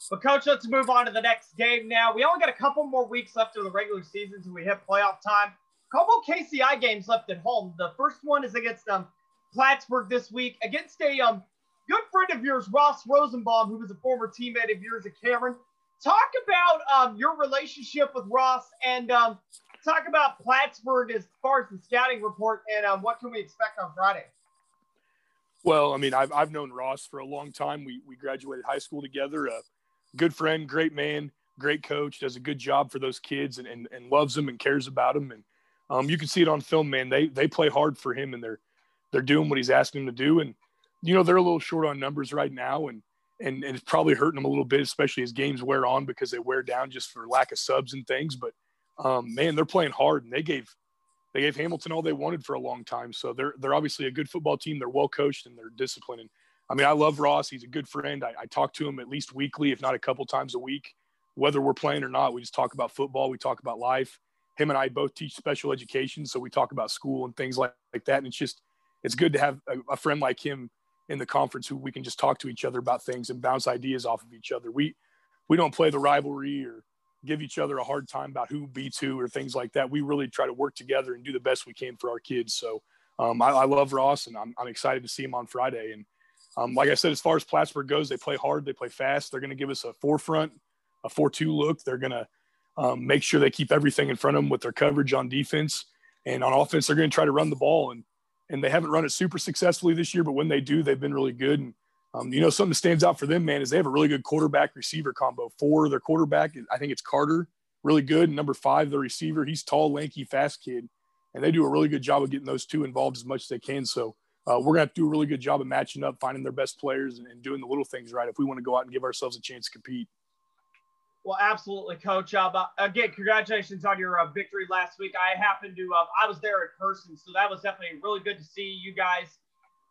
but 0.09 0.21
Coach, 0.21 0.45
let's 0.45 0.67
move 0.67 0.89
on 0.89 1.05
to 1.05 1.11
the 1.11 1.21
next 1.21 1.55
game 1.55 1.87
now. 1.87 2.13
We 2.13 2.25
only 2.25 2.39
got 2.39 2.49
a 2.49 2.53
couple 2.53 2.83
more 2.83 3.07
weeks 3.07 3.35
left 3.35 3.55
of 3.55 3.63
the 3.63 3.71
regular 3.71 4.03
season 4.03 4.35
until 4.37 4.53
we 4.53 4.63
hit 4.63 4.79
playoff 4.89 5.21
time. 5.25 5.53
A 5.93 5.97
couple 5.97 6.21
KCI 6.27 6.81
games 6.81 7.07
left 7.07 7.29
at 7.29 7.37
home. 7.37 7.73
The 7.77 7.93
first 7.95 8.17
one 8.23 8.43
is 8.43 8.55
against 8.55 8.89
um, 8.89 9.07
Plattsburg 9.53 10.09
this 10.09 10.31
week 10.31 10.57
against 10.63 10.99
a 11.01 11.19
um, 11.21 11.43
good 11.89 12.01
friend 12.11 12.37
of 12.37 12.43
yours, 12.43 12.67
Ross 12.73 13.03
Rosenbaum, 13.07 13.69
who 13.69 13.77
was 13.77 13.91
a 13.91 13.95
former 13.95 14.27
teammate 14.27 14.75
of 14.75 14.81
yours 14.81 15.05
at 15.05 15.13
Cameron 15.23 15.55
talk 16.03 16.31
about 16.43 16.81
um, 16.93 17.17
your 17.17 17.37
relationship 17.37 18.11
with 18.13 18.25
Ross 18.27 18.65
and 18.85 19.11
um, 19.11 19.37
talk 19.83 20.03
about 20.07 20.39
Plattsburg 20.39 21.11
as 21.11 21.27
far 21.41 21.61
as 21.61 21.69
the 21.71 21.79
scouting 21.79 22.21
report 22.21 22.63
and 22.75 22.85
um, 22.85 23.01
what 23.01 23.19
can 23.19 23.31
we 23.31 23.39
expect 23.39 23.79
on 23.79 23.91
Friday. 23.95 24.25
Well, 25.63 25.93
I 25.93 25.97
mean, 25.97 26.13
I've, 26.13 26.31
I've 26.33 26.51
known 26.51 26.71
Ross 26.71 27.05
for 27.05 27.19
a 27.19 27.25
long 27.25 27.51
time. 27.51 27.85
We, 27.85 28.01
we 28.05 28.17
graduated 28.17 28.65
high 28.65 28.79
school 28.79 29.01
together. 29.01 29.47
A 29.47 29.61
good 30.17 30.35
friend, 30.35 30.67
great 30.67 30.93
man, 30.93 31.31
great 31.57 31.83
coach, 31.83 32.19
does 32.19 32.35
a 32.35 32.41
good 32.41 32.59
job 32.59 32.91
for 32.91 32.99
those 32.99 33.17
kids 33.19 33.59
and, 33.59 33.67
and, 33.67 33.87
and 33.91 34.09
loves 34.09 34.35
them 34.35 34.49
and 34.49 34.59
cares 34.59 34.87
about 34.87 35.13
them. 35.13 35.31
And 35.31 35.43
um, 35.89 36.09
you 36.09 36.17
can 36.17 36.27
see 36.27 36.41
it 36.41 36.49
on 36.49 36.59
film, 36.59 36.89
man. 36.89 37.07
They 37.07 37.27
they 37.27 37.47
play 37.47 37.69
hard 37.69 37.97
for 37.97 38.13
him 38.13 38.33
and 38.33 38.43
they're 38.43 38.59
they're 39.11 39.21
doing 39.21 39.47
what 39.47 39.57
he's 39.57 39.69
asking 39.69 40.05
them 40.05 40.15
to 40.15 40.23
do. 40.23 40.39
And 40.41 40.55
you 41.01 41.13
know 41.13 41.23
they're 41.23 41.37
a 41.37 41.41
little 41.41 41.59
short 41.59 41.85
on 41.85 41.99
numbers 41.99 42.33
right 42.33 42.51
now, 42.51 42.87
and 42.87 43.01
and, 43.43 43.63
and 43.63 43.75
it's 43.75 43.83
probably 43.83 44.13
hurting 44.13 44.35
them 44.35 44.45
a 44.45 44.49
little 44.49 44.65
bit, 44.65 44.81
especially 44.81 45.23
as 45.23 45.31
games 45.31 45.61
wear 45.61 45.85
on 45.85 46.05
because 46.05 46.31
they 46.31 46.39
wear 46.39 46.63
down 46.63 46.89
just 46.89 47.11
for 47.11 47.27
lack 47.27 47.51
of 47.51 47.59
subs 47.59 47.93
and 47.93 48.07
things. 48.07 48.35
But 48.35 48.53
um, 48.97 49.33
man, 49.35 49.55
they're 49.55 49.65
playing 49.65 49.91
hard, 49.91 50.23
and 50.23 50.31
they 50.31 50.41
gave 50.41 50.67
they 51.33 51.41
gave 51.41 51.55
Hamilton 51.55 51.91
all 51.91 52.01
they 52.01 52.13
wanted 52.13 52.45
for 52.45 52.53
a 52.53 52.59
long 52.59 52.83
time. 52.83 53.11
So 53.11 53.33
they're 53.33 53.53
they're 53.59 53.73
obviously 53.73 54.05
a 54.05 54.11
good 54.11 54.29
football 54.29 54.57
team. 54.57 54.79
They're 54.79 54.89
well 54.89 55.09
coached 55.09 55.45
and 55.45 55.57
they're 55.57 55.71
disciplined. 55.75 56.21
And 56.21 56.29
I 56.69 56.75
mean, 56.75 56.87
I 56.87 56.91
love 56.91 57.19
Ross. 57.19 57.49
He's 57.49 57.63
a 57.63 57.67
good 57.67 57.87
friend. 57.87 58.23
I, 58.23 58.33
I 58.39 58.45
talk 58.45 58.73
to 58.73 58.87
him 58.87 58.99
at 58.99 59.09
least 59.09 59.35
weekly, 59.35 59.71
if 59.71 59.81
not 59.81 59.95
a 59.95 59.99
couple 59.99 60.25
times 60.25 60.55
a 60.55 60.59
week, 60.59 60.93
whether 61.35 61.59
we're 61.59 61.73
playing 61.73 62.03
or 62.03 62.09
not. 62.09 62.33
We 62.33 62.41
just 62.41 62.53
talk 62.53 62.73
about 62.73 62.91
football. 62.91 63.29
We 63.29 63.37
talk 63.37 63.59
about 63.59 63.79
life. 63.79 64.19
Him 64.57 64.69
and 64.69 64.77
I 64.77 64.87
both 64.87 65.15
teach 65.15 65.35
special 65.35 65.71
education, 65.71 66.25
so 66.27 66.39
we 66.39 66.51
talk 66.51 66.71
about 66.71 66.91
school 66.91 67.25
and 67.25 67.35
things 67.35 67.57
like, 67.57 67.73
like 67.91 68.05
that. 68.05 68.19
And 68.19 68.27
it's 68.27 68.37
just 68.37 68.61
it's 69.03 69.15
good 69.15 69.33
to 69.33 69.39
have 69.39 69.59
a, 69.67 69.77
a 69.91 69.97
friend 69.97 70.21
like 70.21 70.39
him 70.39 70.69
in 71.09 71.19
the 71.19 71.25
conference 71.25 71.67
who 71.67 71.75
we 71.75 71.91
can 71.91 72.03
just 72.03 72.19
talk 72.19 72.39
to 72.39 72.49
each 72.49 72.65
other 72.65 72.79
about 72.79 73.03
things 73.03 73.29
and 73.29 73.41
bounce 73.41 73.67
ideas 73.67 74.05
off 74.05 74.23
of 74.23 74.33
each 74.33 74.51
other. 74.51 74.71
We 74.71 74.95
we 75.49 75.57
don't 75.57 75.75
play 75.75 75.89
the 75.89 75.99
rivalry 75.99 76.65
or 76.65 76.83
give 77.25 77.41
each 77.41 77.57
other 77.57 77.77
a 77.77 77.83
hard 77.83 78.07
time 78.07 78.31
about 78.31 78.49
who 78.49 78.67
beats 78.67 78.99
who 78.99 79.19
or 79.19 79.27
things 79.27 79.55
like 79.55 79.73
that. 79.73 79.89
We 79.89 80.01
really 80.01 80.27
try 80.27 80.45
to 80.45 80.53
work 80.53 80.75
together 80.75 81.13
and 81.13 81.23
do 81.23 81.31
the 81.31 81.39
best 81.39 81.65
we 81.65 81.73
can 81.73 81.95
for 81.95 82.09
our 82.09 82.19
kids. 82.19 82.53
So 82.53 82.81
um, 83.19 83.41
I, 83.41 83.49
I, 83.49 83.65
love 83.65 83.93
Ross 83.93 84.27
and 84.27 84.35
I'm, 84.35 84.53
I'm, 84.57 84.67
excited 84.67 85.03
to 85.03 85.09
see 85.09 85.23
him 85.23 85.35
on 85.35 85.45
Friday. 85.45 85.91
And 85.93 86.05
um, 86.57 86.73
like 86.73 86.89
I 86.89 86.95
said, 86.95 87.11
as 87.11 87.21
far 87.21 87.35
as 87.35 87.43
Plattsburg 87.43 87.87
goes, 87.87 88.09
they 88.09 88.17
play 88.17 88.35
hard, 88.35 88.65
they 88.65 88.73
play 88.73 88.89
fast. 88.89 89.31
They're 89.31 89.39
going 89.39 89.51
to 89.51 89.55
give 89.55 89.69
us 89.69 89.83
a 89.83 89.93
four 89.93 90.17
front, 90.17 90.51
a 91.03 91.09
four-two 91.09 91.51
look. 91.51 91.83
They're 91.83 91.97
going 91.97 92.11
to 92.11 92.27
um, 92.77 93.05
make 93.05 93.23
sure 93.23 93.39
they 93.39 93.51
keep 93.51 93.71
everything 93.71 94.09
in 94.09 94.15
front 94.15 94.35
of 94.35 94.43
them 94.43 94.49
with 94.49 94.61
their 94.61 94.71
coverage 94.71 95.13
on 95.13 95.29
defense 95.29 95.85
and 96.25 96.43
on 96.43 96.53
offense. 96.53 96.87
They're 96.87 96.95
going 96.95 97.09
to 97.09 97.13
try 97.13 97.25
to 97.25 97.31
run 97.31 97.49
the 97.49 97.55
ball 97.55 97.91
and 97.91 98.03
and 98.53 98.63
they 98.63 98.69
haven't 98.69 98.91
run 98.91 99.03
it 99.03 99.11
super 99.11 99.39
successfully 99.39 99.95
this 99.95 100.13
year, 100.13 100.23
but 100.23 100.33
when 100.33 100.47
they 100.47 100.61
do, 100.61 100.83
they've 100.83 100.99
been 100.99 101.13
really 101.13 101.31
good. 101.33 101.59
And 101.59 101.73
um, 102.13 102.31
you 102.31 102.39
know, 102.39 102.51
something 102.51 102.69
that 102.69 102.75
stands 102.75 103.03
out 103.03 103.17
for 103.17 103.25
them, 103.25 103.43
man, 103.43 103.63
is 103.63 103.71
they 103.71 103.77
have 103.77 103.87
a 103.87 103.89
really 103.89 104.07
good 104.07 104.23
quarterback 104.23 104.75
receiver 104.75 105.11
combo. 105.11 105.51
For 105.57 105.89
their 105.89 105.99
quarterback, 105.99 106.55
I 106.71 106.77
think 106.77 106.91
it's 106.91 107.01
Carter, 107.01 107.47
really 107.81 108.03
good. 108.03 108.29
And 108.29 108.35
number 108.35 108.53
five, 108.53 108.91
the 108.91 108.99
receiver, 108.99 109.43
he's 109.43 109.63
tall, 109.63 109.91
lanky, 109.91 110.23
fast 110.23 110.63
kid, 110.63 110.87
and 111.33 111.43
they 111.43 111.51
do 111.51 111.65
a 111.65 111.69
really 111.69 111.87
good 111.87 112.03
job 112.03 112.21
of 112.21 112.29
getting 112.29 112.45
those 112.45 112.67
two 112.67 112.83
involved 112.83 113.17
as 113.17 113.25
much 113.25 113.41
as 113.41 113.47
they 113.47 113.57
can. 113.57 113.87
So 113.87 114.15
uh, 114.45 114.59
we're 114.59 114.77
have 114.77 114.93
to 114.93 115.01
do 115.01 115.07
a 115.07 115.09
really 115.09 115.25
good 115.25 115.41
job 115.41 115.59
of 115.59 115.65
matching 115.65 116.03
up, 116.03 116.17
finding 116.21 116.43
their 116.43 116.51
best 116.51 116.79
players, 116.79 117.17
and, 117.17 117.25
and 117.25 117.41
doing 117.41 117.59
the 117.59 117.67
little 117.67 117.85
things 117.85 118.13
right 118.13 118.29
if 118.29 118.37
we 118.37 118.45
want 118.45 118.59
to 118.59 118.63
go 118.63 118.77
out 118.77 118.83
and 118.83 118.93
give 118.93 119.03
ourselves 119.03 119.35
a 119.35 119.41
chance 119.41 119.65
to 119.65 119.71
compete. 119.71 120.07
Well, 121.25 121.37
absolutely, 121.39 121.95
Coach. 121.95 122.33
Uh, 122.33 122.65
again, 122.77 123.11
congratulations 123.11 123.85
on 123.85 123.97
your 123.97 124.19
uh, 124.19 124.25
victory 124.31 124.65
last 124.69 124.99
week. 124.99 125.13
I 125.15 125.39
happened 125.39 125.75
to, 125.77 125.89
uh, 125.93 126.05
I 126.21 126.27
was 126.27 126.39
there 126.41 126.61
in 126.63 126.67
person, 126.77 127.15
so 127.17 127.31
that 127.33 127.49
was 127.49 127.61
definitely 127.61 127.99
really 128.03 128.19
good 128.19 128.37
to 128.37 128.43
see 128.43 128.77
you 128.83 128.93
guys 128.93 129.27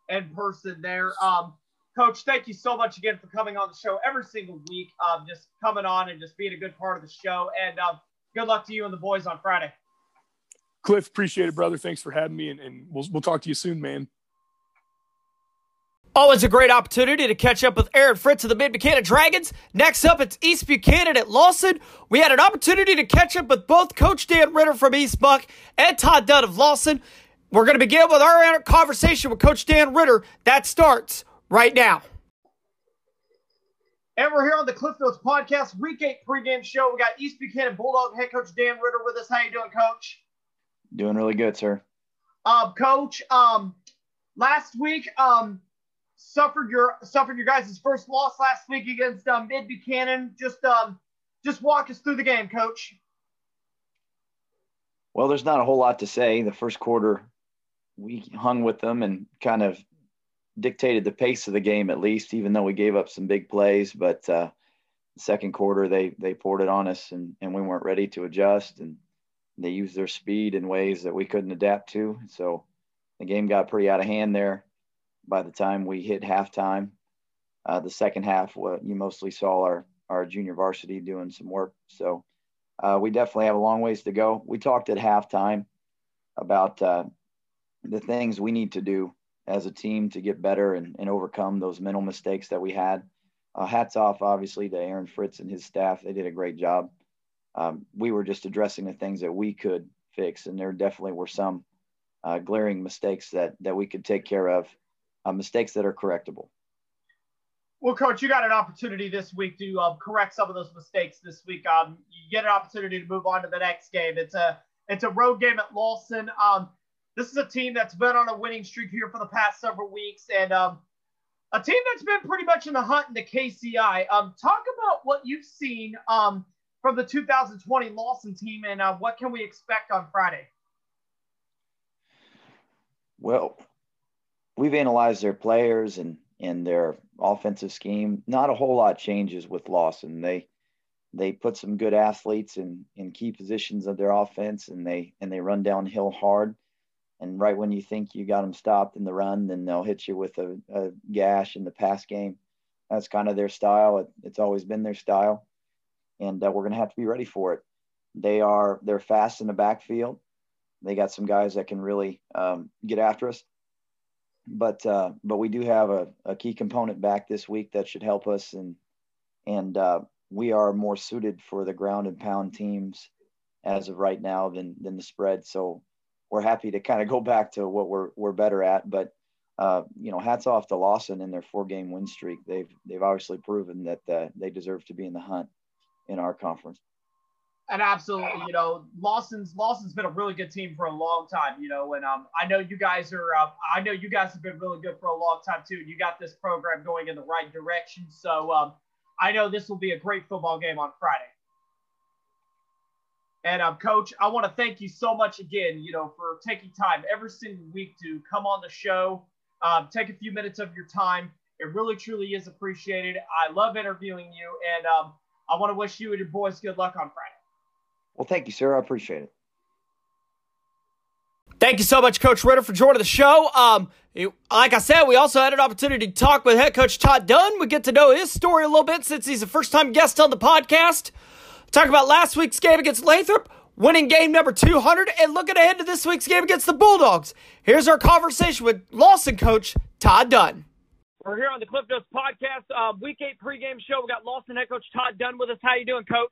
in 0.09 0.29
person 0.35 0.79
there. 0.81 1.13
Um, 1.21 1.53
Coach, 1.97 2.23
thank 2.23 2.47
you 2.47 2.53
so 2.53 2.77
much 2.77 2.97
again 2.97 3.19
for 3.19 3.27
coming 3.27 3.57
on 3.57 3.67
the 3.67 3.75
show 3.75 3.99
every 4.05 4.23
single 4.23 4.61
week. 4.69 4.89
Um, 4.99 5.25
just 5.27 5.47
coming 5.63 5.85
on 5.85 6.09
and 6.09 6.19
just 6.19 6.37
being 6.37 6.53
a 6.53 6.57
good 6.57 6.77
part 6.77 6.97
of 6.97 7.03
the 7.03 7.13
show. 7.23 7.49
And 7.63 7.79
um, 7.79 7.99
good 8.35 8.47
luck 8.47 8.65
to 8.67 8.73
you 8.73 8.85
and 8.85 8.93
the 8.93 8.97
boys 8.97 9.25
on 9.25 9.39
Friday. 9.41 9.71
Cliff, 10.83 11.07
appreciate 11.07 11.49
it, 11.49 11.55
brother. 11.55 11.77
Thanks 11.77 12.01
for 12.01 12.11
having 12.11 12.35
me, 12.35 12.49
and, 12.49 12.59
and 12.59 12.87
we'll 12.89 13.07
we'll 13.11 13.21
talk 13.21 13.41
to 13.43 13.49
you 13.49 13.55
soon, 13.55 13.79
man. 13.79 14.07
Always 16.15 16.43
a 16.43 16.47
great 16.47 16.69
opportunity 16.69 17.25
to 17.25 17.33
catch 17.33 17.63
up 17.63 17.75
with 17.75 17.89
Aaron 17.95 18.15
Fritz 18.15 18.43
of 18.43 18.49
the 18.49 18.55
Mid 18.55 18.71
Buchanan 18.71 19.03
Dragons. 19.03 19.51
Next 19.73 20.05
up, 20.05 20.21
it's 20.21 20.37
East 20.41 20.67
Buchanan 20.67 21.17
at 21.17 21.27
Lawson. 21.27 21.79
We 22.09 22.19
had 22.19 22.31
an 22.31 22.39
opportunity 22.39 22.95
to 22.95 23.03
catch 23.03 23.35
up 23.35 23.47
with 23.47 23.65
both 23.65 23.95
Coach 23.95 24.27
Dan 24.27 24.53
Ritter 24.53 24.75
from 24.75 24.93
East 24.93 25.19
Buck 25.19 25.47
and 25.75 25.97
Todd 25.97 26.27
Dunn 26.27 26.43
of 26.43 26.55
Lawson. 26.55 27.01
We're 27.51 27.65
going 27.65 27.75
to 27.75 27.79
begin 27.79 28.07
with 28.09 28.21
our 28.21 28.61
conversation 28.61 29.31
with 29.31 29.39
Coach 29.39 29.65
Dan 29.65 29.95
Ritter. 29.95 30.23
That 30.43 30.67
starts 30.67 31.25
right 31.49 31.73
now. 31.73 32.03
And 34.15 34.31
we're 34.31 34.43
here 34.43 34.55
on 34.59 34.67
the 34.67 34.73
Cliff 34.73 34.95
Notes 34.99 35.17
podcast, 35.25 35.79
Week 35.79 35.99
8 35.99 36.17
pregame 36.27 36.63
show. 36.63 36.91
We 36.93 36.99
got 36.99 37.13
East 37.17 37.39
Buchanan 37.39 37.75
Bulldog 37.75 38.15
head 38.15 38.31
coach 38.31 38.49
Dan 38.55 38.75
Ritter 38.75 38.99
with 39.03 39.17
us. 39.17 39.27
How 39.27 39.41
you 39.41 39.49
doing, 39.51 39.71
Coach? 39.71 40.21
Doing 40.95 41.15
really 41.15 41.33
good, 41.33 41.57
sir. 41.57 41.81
Um, 42.45 42.73
coach, 42.77 43.23
um, 43.31 43.73
last 44.37 44.79
week, 44.79 45.09
um, 45.17 45.59
suffered 46.23 46.69
your 46.69 46.97
suffered 47.03 47.37
your 47.37 47.45
guys' 47.45 47.79
first 47.79 48.07
loss 48.09 48.39
last 48.39 48.69
week 48.69 48.87
against 48.87 49.27
um, 49.27 49.47
Mid 49.47 49.67
Buchanan. 49.67 50.33
Just 50.39 50.63
um, 50.63 50.99
just 51.43 51.61
walk 51.61 51.89
us 51.89 51.99
through 51.99 52.15
the 52.15 52.23
game, 52.23 52.49
Coach. 52.49 52.95
Well, 55.13 55.27
there's 55.27 55.45
not 55.45 55.59
a 55.59 55.65
whole 55.65 55.77
lot 55.77 55.99
to 55.99 56.07
say. 56.07 56.41
The 56.41 56.51
first 56.51 56.79
quarter, 56.79 57.23
we 57.97 58.25
hung 58.35 58.63
with 58.63 58.79
them 58.79 59.03
and 59.03 59.27
kind 59.41 59.61
of 59.61 59.77
dictated 60.59 61.03
the 61.03 61.11
pace 61.11 61.47
of 61.47 61.53
the 61.53 61.59
game 61.59 61.89
at 61.89 61.99
least, 61.99 62.33
even 62.33 62.53
though 62.53 62.63
we 62.63 62.73
gave 62.73 62.95
up 62.95 63.09
some 63.09 63.27
big 63.27 63.49
plays. 63.49 63.93
But 63.93 64.27
uh, 64.29 64.51
second 65.17 65.53
quarter, 65.53 65.87
they 65.87 66.15
they 66.17 66.33
poured 66.33 66.61
it 66.61 66.69
on 66.69 66.87
us, 66.87 67.11
and 67.11 67.35
and 67.41 67.53
we 67.53 67.61
weren't 67.61 67.85
ready 67.85 68.07
to 68.09 68.23
adjust, 68.23 68.79
and 68.79 68.95
they 69.57 69.69
used 69.69 69.95
their 69.95 70.07
speed 70.07 70.55
in 70.55 70.67
ways 70.67 71.03
that 71.03 71.13
we 71.13 71.25
couldn't 71.25 71.51
adapt 71.51 71.91
to. 71.91 72.19
So 72.29 72.63
the 73.19 73.25
game 73.25 73.47
got 73.47 73.67
pretty 73.67 73.89
out 73.89 73.99
of 73.99 74.05
hand 74.05 74.35
there. 74.35 74.65
By 75.27 75.41
the 75.43 75.51
time 75.51 75.85
we 75.85 76.01
hit 76.01 76.21
halftime, 76.21 76.89
uh, 77.65 77.79
the 77.79 77.89
second 77.89 78.23
half, 78.23 78.55
what 78.55 78.83
you 78.83 78.95
mostly 78.95 79.31
saw 79.31 79.63
our 79.63 79.85
our 80.09 80.25
junior 80.25 80.53
varsity 80.53 80.99
doing 80.99 81.31
some 81.31 81.49
work. 81.49 81.73
So 81.87 82.23
uh, 82.81 82.99
we 83.01 83.09
definitely 83.09 83.45
have 83.45 83.55
a 83.55 83.59
long 83.59 83.81
ways 83.81 84.03
to 84.03 84.11
go. 84.11 84.43
We 84.45 84.59
talked 84.59 84.89
at 84.89 84.97
halftime 84.97 85.65
about 86.37 86.81
uh, 86.81 87.05
the 87.83 87.99
things 87.99 88.39
we 88.39 88.51
need 88.51 88.73
to 88.73 88.81
do 88.81 89.13
as 89.47 89.65
a 89.65 89.71
team 89.71 90.09
to 90.09 90.21
get 90.21 90.41
better 90.41 90.75
and, 90.75 90.95
and 90.99 91.09
overcome 91.09 91.59
those 91.59 91.79
mental 91.81 92.01
mistakes 92.01 92.49
that 92.49 92.61
we 92.61 92.71
had. 92.71 93.03
Uh, 93.55 93.65
hats 93.65 93.95
off, 93.95 94.21
obviously, 94.21 94.69
to 94.69 94.77
Aaron 94.77 95.07
Fritz 95.07 95.39
and 95.39 95.49
his 95.49 95.65
staff. 95.65 96.01
They 96.01 96.13
did 96.13 96.25
a 96.25 96.31
great 96.31 96.57
job. 96.57 96.89
Um, 97.55 97.85
we 97.95 98.11
were 98.11 98.23
just 98.23 98.45
addressing 98.45 98.85
the 98.85 98.93
things 98.93 99.21
that 99.21 99.31
we 99.31 99.53
could 99.53 99.89
fix, 100.15 100.47
and 100.47 100.57
there 100.57 100.71
definitely 100.71 101.11
were 101.11 101.27
some 101.27 101.63
uh, 102.23 102.39
glaring 102.39 102.81
mistakes 102.81 103.29
that 103.31 103.53
that 103.61 103.75
we 103.75 103.85
could 103.85 104.03
take 104.03 104.25
care 104.25 104.47
of, 104.47 104.67
uh, 105.25 105.31
mistakes 105.31 105.73
that 105.73 105.85
are 105.85 105.93
correctable. 105.93 106.49
Well, 107.81 107.95
coach, 107.95 108.21
you 108.21 108.29
got 108.29 108.45
an 108.45 108.51
opportunity 108.51 109.09
this 109.09 109.33
week 109.33 109.57
to 109.57 109.77
um, 109.77 109.97
correct 110.01 110.33
some 110.33 110.47
of 110.47 110.55
those 110.55 110.71
mistakes. 110.73 111.19
This 111.21 111.43
week, 111.45 111.65
um, 111.67 111.97
you 112.09 112.31
get 112.31 112.45
an 112.45 112.49
opportunity 112.49 113.01
to 113.01 113.05
move 113.07 113.25
on 113.25 113.41
to 113.41 113.49
the 113.49 113.59
next 113.59 113.91
game. 113.91 114.17
It's 114.17 114.35
a 114.35 114.59
it's 114.87 115.03
a 115.03 115.09
road 115.09 115.41
game 115.41 115.59
at 115.59 115.73
Lawson. 115.73 116.31
Um, 116.41 116.69
this 117.17 117.29
is 117.29 117.37
a 117.37 117.45
team 117.45 117.73
that's 117.73 117.93
been 117.93 118.15
on 118.15 118.29
a 118.29 118.37
winning 118.37 118.63
streak 118.63 118.89
here 118.89 119.09
for 119.09 119.19
the 119.19 119.25
past 119.25 119.59
several 119.59 119.91
weeks, 119.91 120.27
and 120.33 120.53
um, 120.53 120.79
a 121.51 121.61
team 121.61 121.75
that's 121.91 122.03
been 122.03 122.21
pretty 122.21 122.45
much 122.45 122.67
in 122.67 122.73
the 122.73 122.81
hunt 122.81 123.09
in 123.09 123.13
the 123.13 123.23
KCI. 123.23 124.05
Um, 124.09 124.33
talk 124.41 124.63
about 124.77 125.01
what 125.03 125.21
you've 125.25 125.45
seen 125.45 125.95
um, 126.07 126.45
from 126.81 126.95
the 126.95 127.03
2020 127.03 127.89
Lawson 127.89 128.33
team, 128.33 128.63
and 128.67 128.81
uh, 128.81 128.95
what 128.95 129.17
can 129.17 129.31
we 129.31 129.43
expect 129.43 129.91
on 129.91 130.07
Friday? 130.11 130.47
Well, 133.19 133.57
we've 134.57 134.73
analyzed 134.73 135.21
their 135.21 135.33
players 135.33 135.97
and 135.97 136.17
and 136.39 136.65
their 136.65 136.97
offensive 137.19 137.71
scheme. 137.71 138.23
Not 138.27 138.49
a 138.49 138.55
whole 138.55 138.75
lot 138.75 138.97
changes 138.97 139.47
with 139.47 139.69
Lawson. 139.69 140.21
They 140.21 140.47
they 141.13 141.31
put 141.31 141.57
some 141.57 141.77
good 141.77 141.93
athletes 141.93 142.57
in 142.57 142.85
in 142.95 143.11
key 143.11 143.31
positions 143.31 143.87
of 143.87 143.97
their 143.97 144.11
offense, 144.11 144.67
and 144.67 144.85
they 144.85 145.13
and 145.21 145.31
they 145.31 145.39
run 145.39 145.63
downhill 145.63 146.11
hard 146.11 146.55
and 147.23 147.39
right 147.39 147.55
when 147.55 147.71
you 147.71 147.81
think 147.81 148.13
you 148.13 148.25
got 148.25 148.41
them 148.41 148.53
stopped 148.53 148.97
in 148.97 149.05
the 149.05 149.13
run, 149.13 149.47
then 149.47 149.63
they'll 149.63 149.83
hit 149.83 150.07
you 150.07 150.17
with 150.17 150.37
a, 150.37 150.57
a 150.73 150.89
gash 151.09 151.55
in 151.55 151.63
the 151.63 151.71
pass 151.71 152.05
game. 152.05 152.35
That's 152.89 153.07
kind 153.07 153.29
of 153.29 153.37
their 153.37 153.47
style. 153.47 153.99
It, 153.99 154.07
it's 154.23 154.39
always 154.39 154.65
been 154.65 154.83
their 154.83 154.93
style, 154.93 155.47
and 156.19 156.43
uh, 156.43 156.51
we're 156.51 156.63
going 156.63 156.73
to 156.73 156.79
have 156.79 156.89
to 156.89 156.95
be 156.97 157.05
ready 157.05 157.23
for 157.23 157.53
it. 157.53 157.61
They 158.13 158.41
are 158.41 158.79
they're 158.83 158.99
fast 158.99 159.39
in 159.39 159.47
the 159.47 159.53
backfield. 159.53 160.19
They 160.81 160.95
got 160.95 161.13
some 161.13 161.25
guys 161.25 161.55
that 161.55 161.67
can 161.67 161.79
really 161.79 162.19
um, 162.35 162.69
get 162.85 162.99
after 162.99 163.29
us, 163.29 163.41
but 164.47 164.85
uh, 164.85 165.11
but 165.23 165.37
we 165.37 165.49
do 165.49 165.61
have 165.61 165.89
a, 165.89 166.07
a, 166.25 166.35
key 166.35 166.53
component 166.53 166.99
back 166.99 167.27
this 167.27 167.47
week 167.47 167.71
that 167.71 167.87
should 167.87 168.03
help 168.03 168.27
us, 168.27 168.53
and 168.53 168.75
and 169.47 169.77
uh, 169.77 170.01
we 170.29 170.51
are 170.51 170.73
more 170.73 170.97
suited 170.97 171.41
for 171.49 171.65
the 171.65 171.73
ground 171.73 172.07
and 172.07 172.19
pound 172.19 172.53
teams 172.53 173.09
as 173.63 173.89
of 173.89 173.97
right 173.97 174.21
now 174.21 174.49
than 174.49 174.75
than 174.81 174.97
the 174.97 175.03
spread. 175.03 175.45
So 175.45 175.81
we're 176.29 176.41
happy 176.41 176.71
to 176.71 176.79
kind 176.79 177.01
of 177.01 177.07
go 177.07 177.21
back 177.21 177.53
to 177.53 177.67
what 177.67 177.89
we're 177.89 178.09
we're 178.15 178.31
better 178.33 178.63
at. 178.63 178.89
But 178.89 179.13
uh, 179.57 179.83
you 179.99 180.11
know, 180.11 180.19
hats 180.19 180.47
off 180.47 180.67
to 180.67 180.75
Lawson 180.75 181.21
in 181.21 181.31
their 181.31 181.43
four 181.43 181.65
game 181.65 181.91
win 181.91 182.07
streak. 182.07 182.39
They've 182.45 182.69
they've 182.85 183.03
obviously 183.03 183.37
proven 183.37 183.85
that 183.85 184.01
uh, 184.11 184.27
they 184.35 184.49
deserve 184.49 184.83
to 184.85 184.93
be 184.93 185.05
in 185.05 185.13
the 185.13 185.19
hunt 185.19 185.47
in 186.09 186.19
our 186.19 186.33
conference. 186.33 186.79
And 187.69 187.81
absolutely, 187.81 188.43
you 188.45 188.51
know, 188.51 188.83
Lawson's 188.99 189.55
Lawson's 189.55 189.93
been 189.93 190.05
a 190.05 190.09
really 190.09 190.33
good 190.33 190.51
team 190.51 190.75
for 190.75 190.85
a 190.85 190.91
long 190.91 191.27
time, 191.33 191.61
you 191.61 191.69
know, 191.69 191.93
and 191.93 192.03
um, 192.03 192.27
I 192.39 192.45
know 192.45 192.59
you 192.59 192.77
guys 192.77 193.13
are, 193.13 193.33
uh, 193.39 193.49
I 193.73 193.79
know 193.79 193.93
you 193.93 194.09
guys 194.09 194.33
have 194.33 194.43
been 194.43 194.59
really 194.59 194.81
good 194.81 194.97
for 194.99 195.07
a 195.07 195.17
long 195.17 195.39
time 195.47 195.63
too. 195.67 195.77
And 195.77 195.87
you 195.87 195.97
got 195.97 196.19
this 196.19 196.33
program 196.33 196.83
going 196.83 197.07
in 197.07 197.15
the 197.15 197.23
right 197.23 197.51
direction, 197.53 198.05
so 198.09 198.51
um, 198.51 198.73
I 199.19 199.31
know 199.31 199.49
this 199.49 199.69
will 199.69 199.77
be 199.77 199.91
a 199.91 199.97
great 199.97 200.27
football 200.27 200.59
game 200.59 200.77
on 200.77 200.91
Friday. 200.99 201.23
And 203.45 203.61
um, 203.61 203.77
Coach, 203.77 204.13
I 204.19 204.27
want 204.27 204.45
to 204.45 204.51
thank 204.55 204.79
you 204.79 204.89
so 204.89 205.15
much 205.15 205.39
again, 205.39 205.79
you 205.79 205.91
know, 205.91 206.13
for 206.17 206.39
taking 206.47 206.69
time 206.71 207.03
every 207.11 207.29
single 207.29 207.65
week 207.73 207.95
to 208.01 208.21
come 208.29 208.45
on 208.45 208.61
the 208.61 208.69
show, 208.69 209.23
um, 209.61 209.89
take 209.91 210.09
a 210.09 210.13
few 210.13 210.33
minutes 210.33 210.59
of 210.59 210.75
your 210.75 210.85
time. 210.85 211.31
It 211.59 211.73
really, 211.73 211.95
truly 211.95 212.27
is 212.27 212.47
appreciated. 212.47 213.17
I 213.17 213.51
love 213.51 213.77
interviewing 213.77 214.31
you, 214.33 214.51
and 214.77 214.85
um, 214.85 215.13
I 215.49 215.57
want 215.57 215.71
to 215.71 215.75
wish 215.75 215.99
you 215.99 216.11
and 216.11 216.19
your 216.19 216.27
boys 216.29 216.59
good 216.59 216.77
luck 216.77 216.95
on 216.99 217.09
Friday. 217.13 217.32
Well, 218.23 218.29
thank 218.29 218.47
you, 218.47 218.53
sir. 218.53 218.73
I 218.73 218.79
appreciate 218.79 219.23
it. 219.23 219.33
Thank 221.59 221.79
you 221.79 221.83
so 221.83 221.99
much, 221.99 222.21
Coach 222.21 222.45
Ritter, 222.45 222.61
for 222.61 222.71
joining 222.71 222.99
the 222.99 223.03
show. 223.03 223.49
Um, 223.53 223.89
it, 224.13 224.31
like 224.49 224.73
I 224.73 224.77
said, 224.77 225.03
we 225.03 225.17
also 225.17 225.41
had 225.41 225.51
an 225.51 225.59
opportunity 225.59 226.07
to 226.07 226.13
talk 226.13 226.45
with 226.45 226.55
head 226.55 226.73
coach 226.73 226.99
Todd 226.99 227.27
Dunn. 227.27 227.59
We 227.59 227.67
get 227.67 227.83
to 227.83 227.91
know 227.91 228.15
his 228.15 228.31
story 228.31 228.63
a 228.63 228.69
little 228.69 228.85
bit 228.85 229.03
since 229.03 229.25
he's 229.25 229.43
a 229.43 229.47
first 229.47 229.73
time 229.73 229.91
guest 229.91 230.21
on 230.21 230.29
the 230.29 230.37
podcast. 230.37 231.11
Talk 231.71 231.89
about 231.89 232.07
last 232.07 232.37
week's 232.37 232.61
game 232.61 232.79
against 232.79 233.03
Lathrop, 233.03 233.49
winning 233.75 234.07
game 234.07 234.31
number 234.31 234.53
200, 234.53 235.09
and 235.19 235.33
looking 235.33 235.57
ahead 235.57 235.79
to 235.79 235.83
this 235.83 236.05
week's 236.05 236.25
game 236.25 236.45
against 236.45 236.65
the 236.65 236.71
Bulldogs. 236.71 237.33
Here's 237.61 237.89
our 237.89 237.97
conversation 237.97 238.65
with 238.65 238.83
Lawson 238.91 239.35
coach 239.35 239.75
Todd 239.99 240.29
Dunn. 240.29 240.63
We're 241.25 241.35
here 241.35 241.49
on 241.53 241.59
the 241.59 241.65
Cliff 241.65 241.83
Notes 241.89 242.05
podcast, 242.15 242.71
uh, 242.73 242.93
week 243.01 243.17
eight 243.19 243.37
pregame 243.43 243.81
show. 243.85 243.99
We 244.01 244.07
got 244.07 244.23
Lawson 244.23 244.55
head 244.55 244.69
coach 244.69 244.85
Todd 244.95 245.17
Dunn 245.19 245.37
with 245.37 245.49
us. 245.49 245.57
How 245.61 245.75
you 245.75 245.85
doing, 245.85 246.05
coach? 246.05 246.31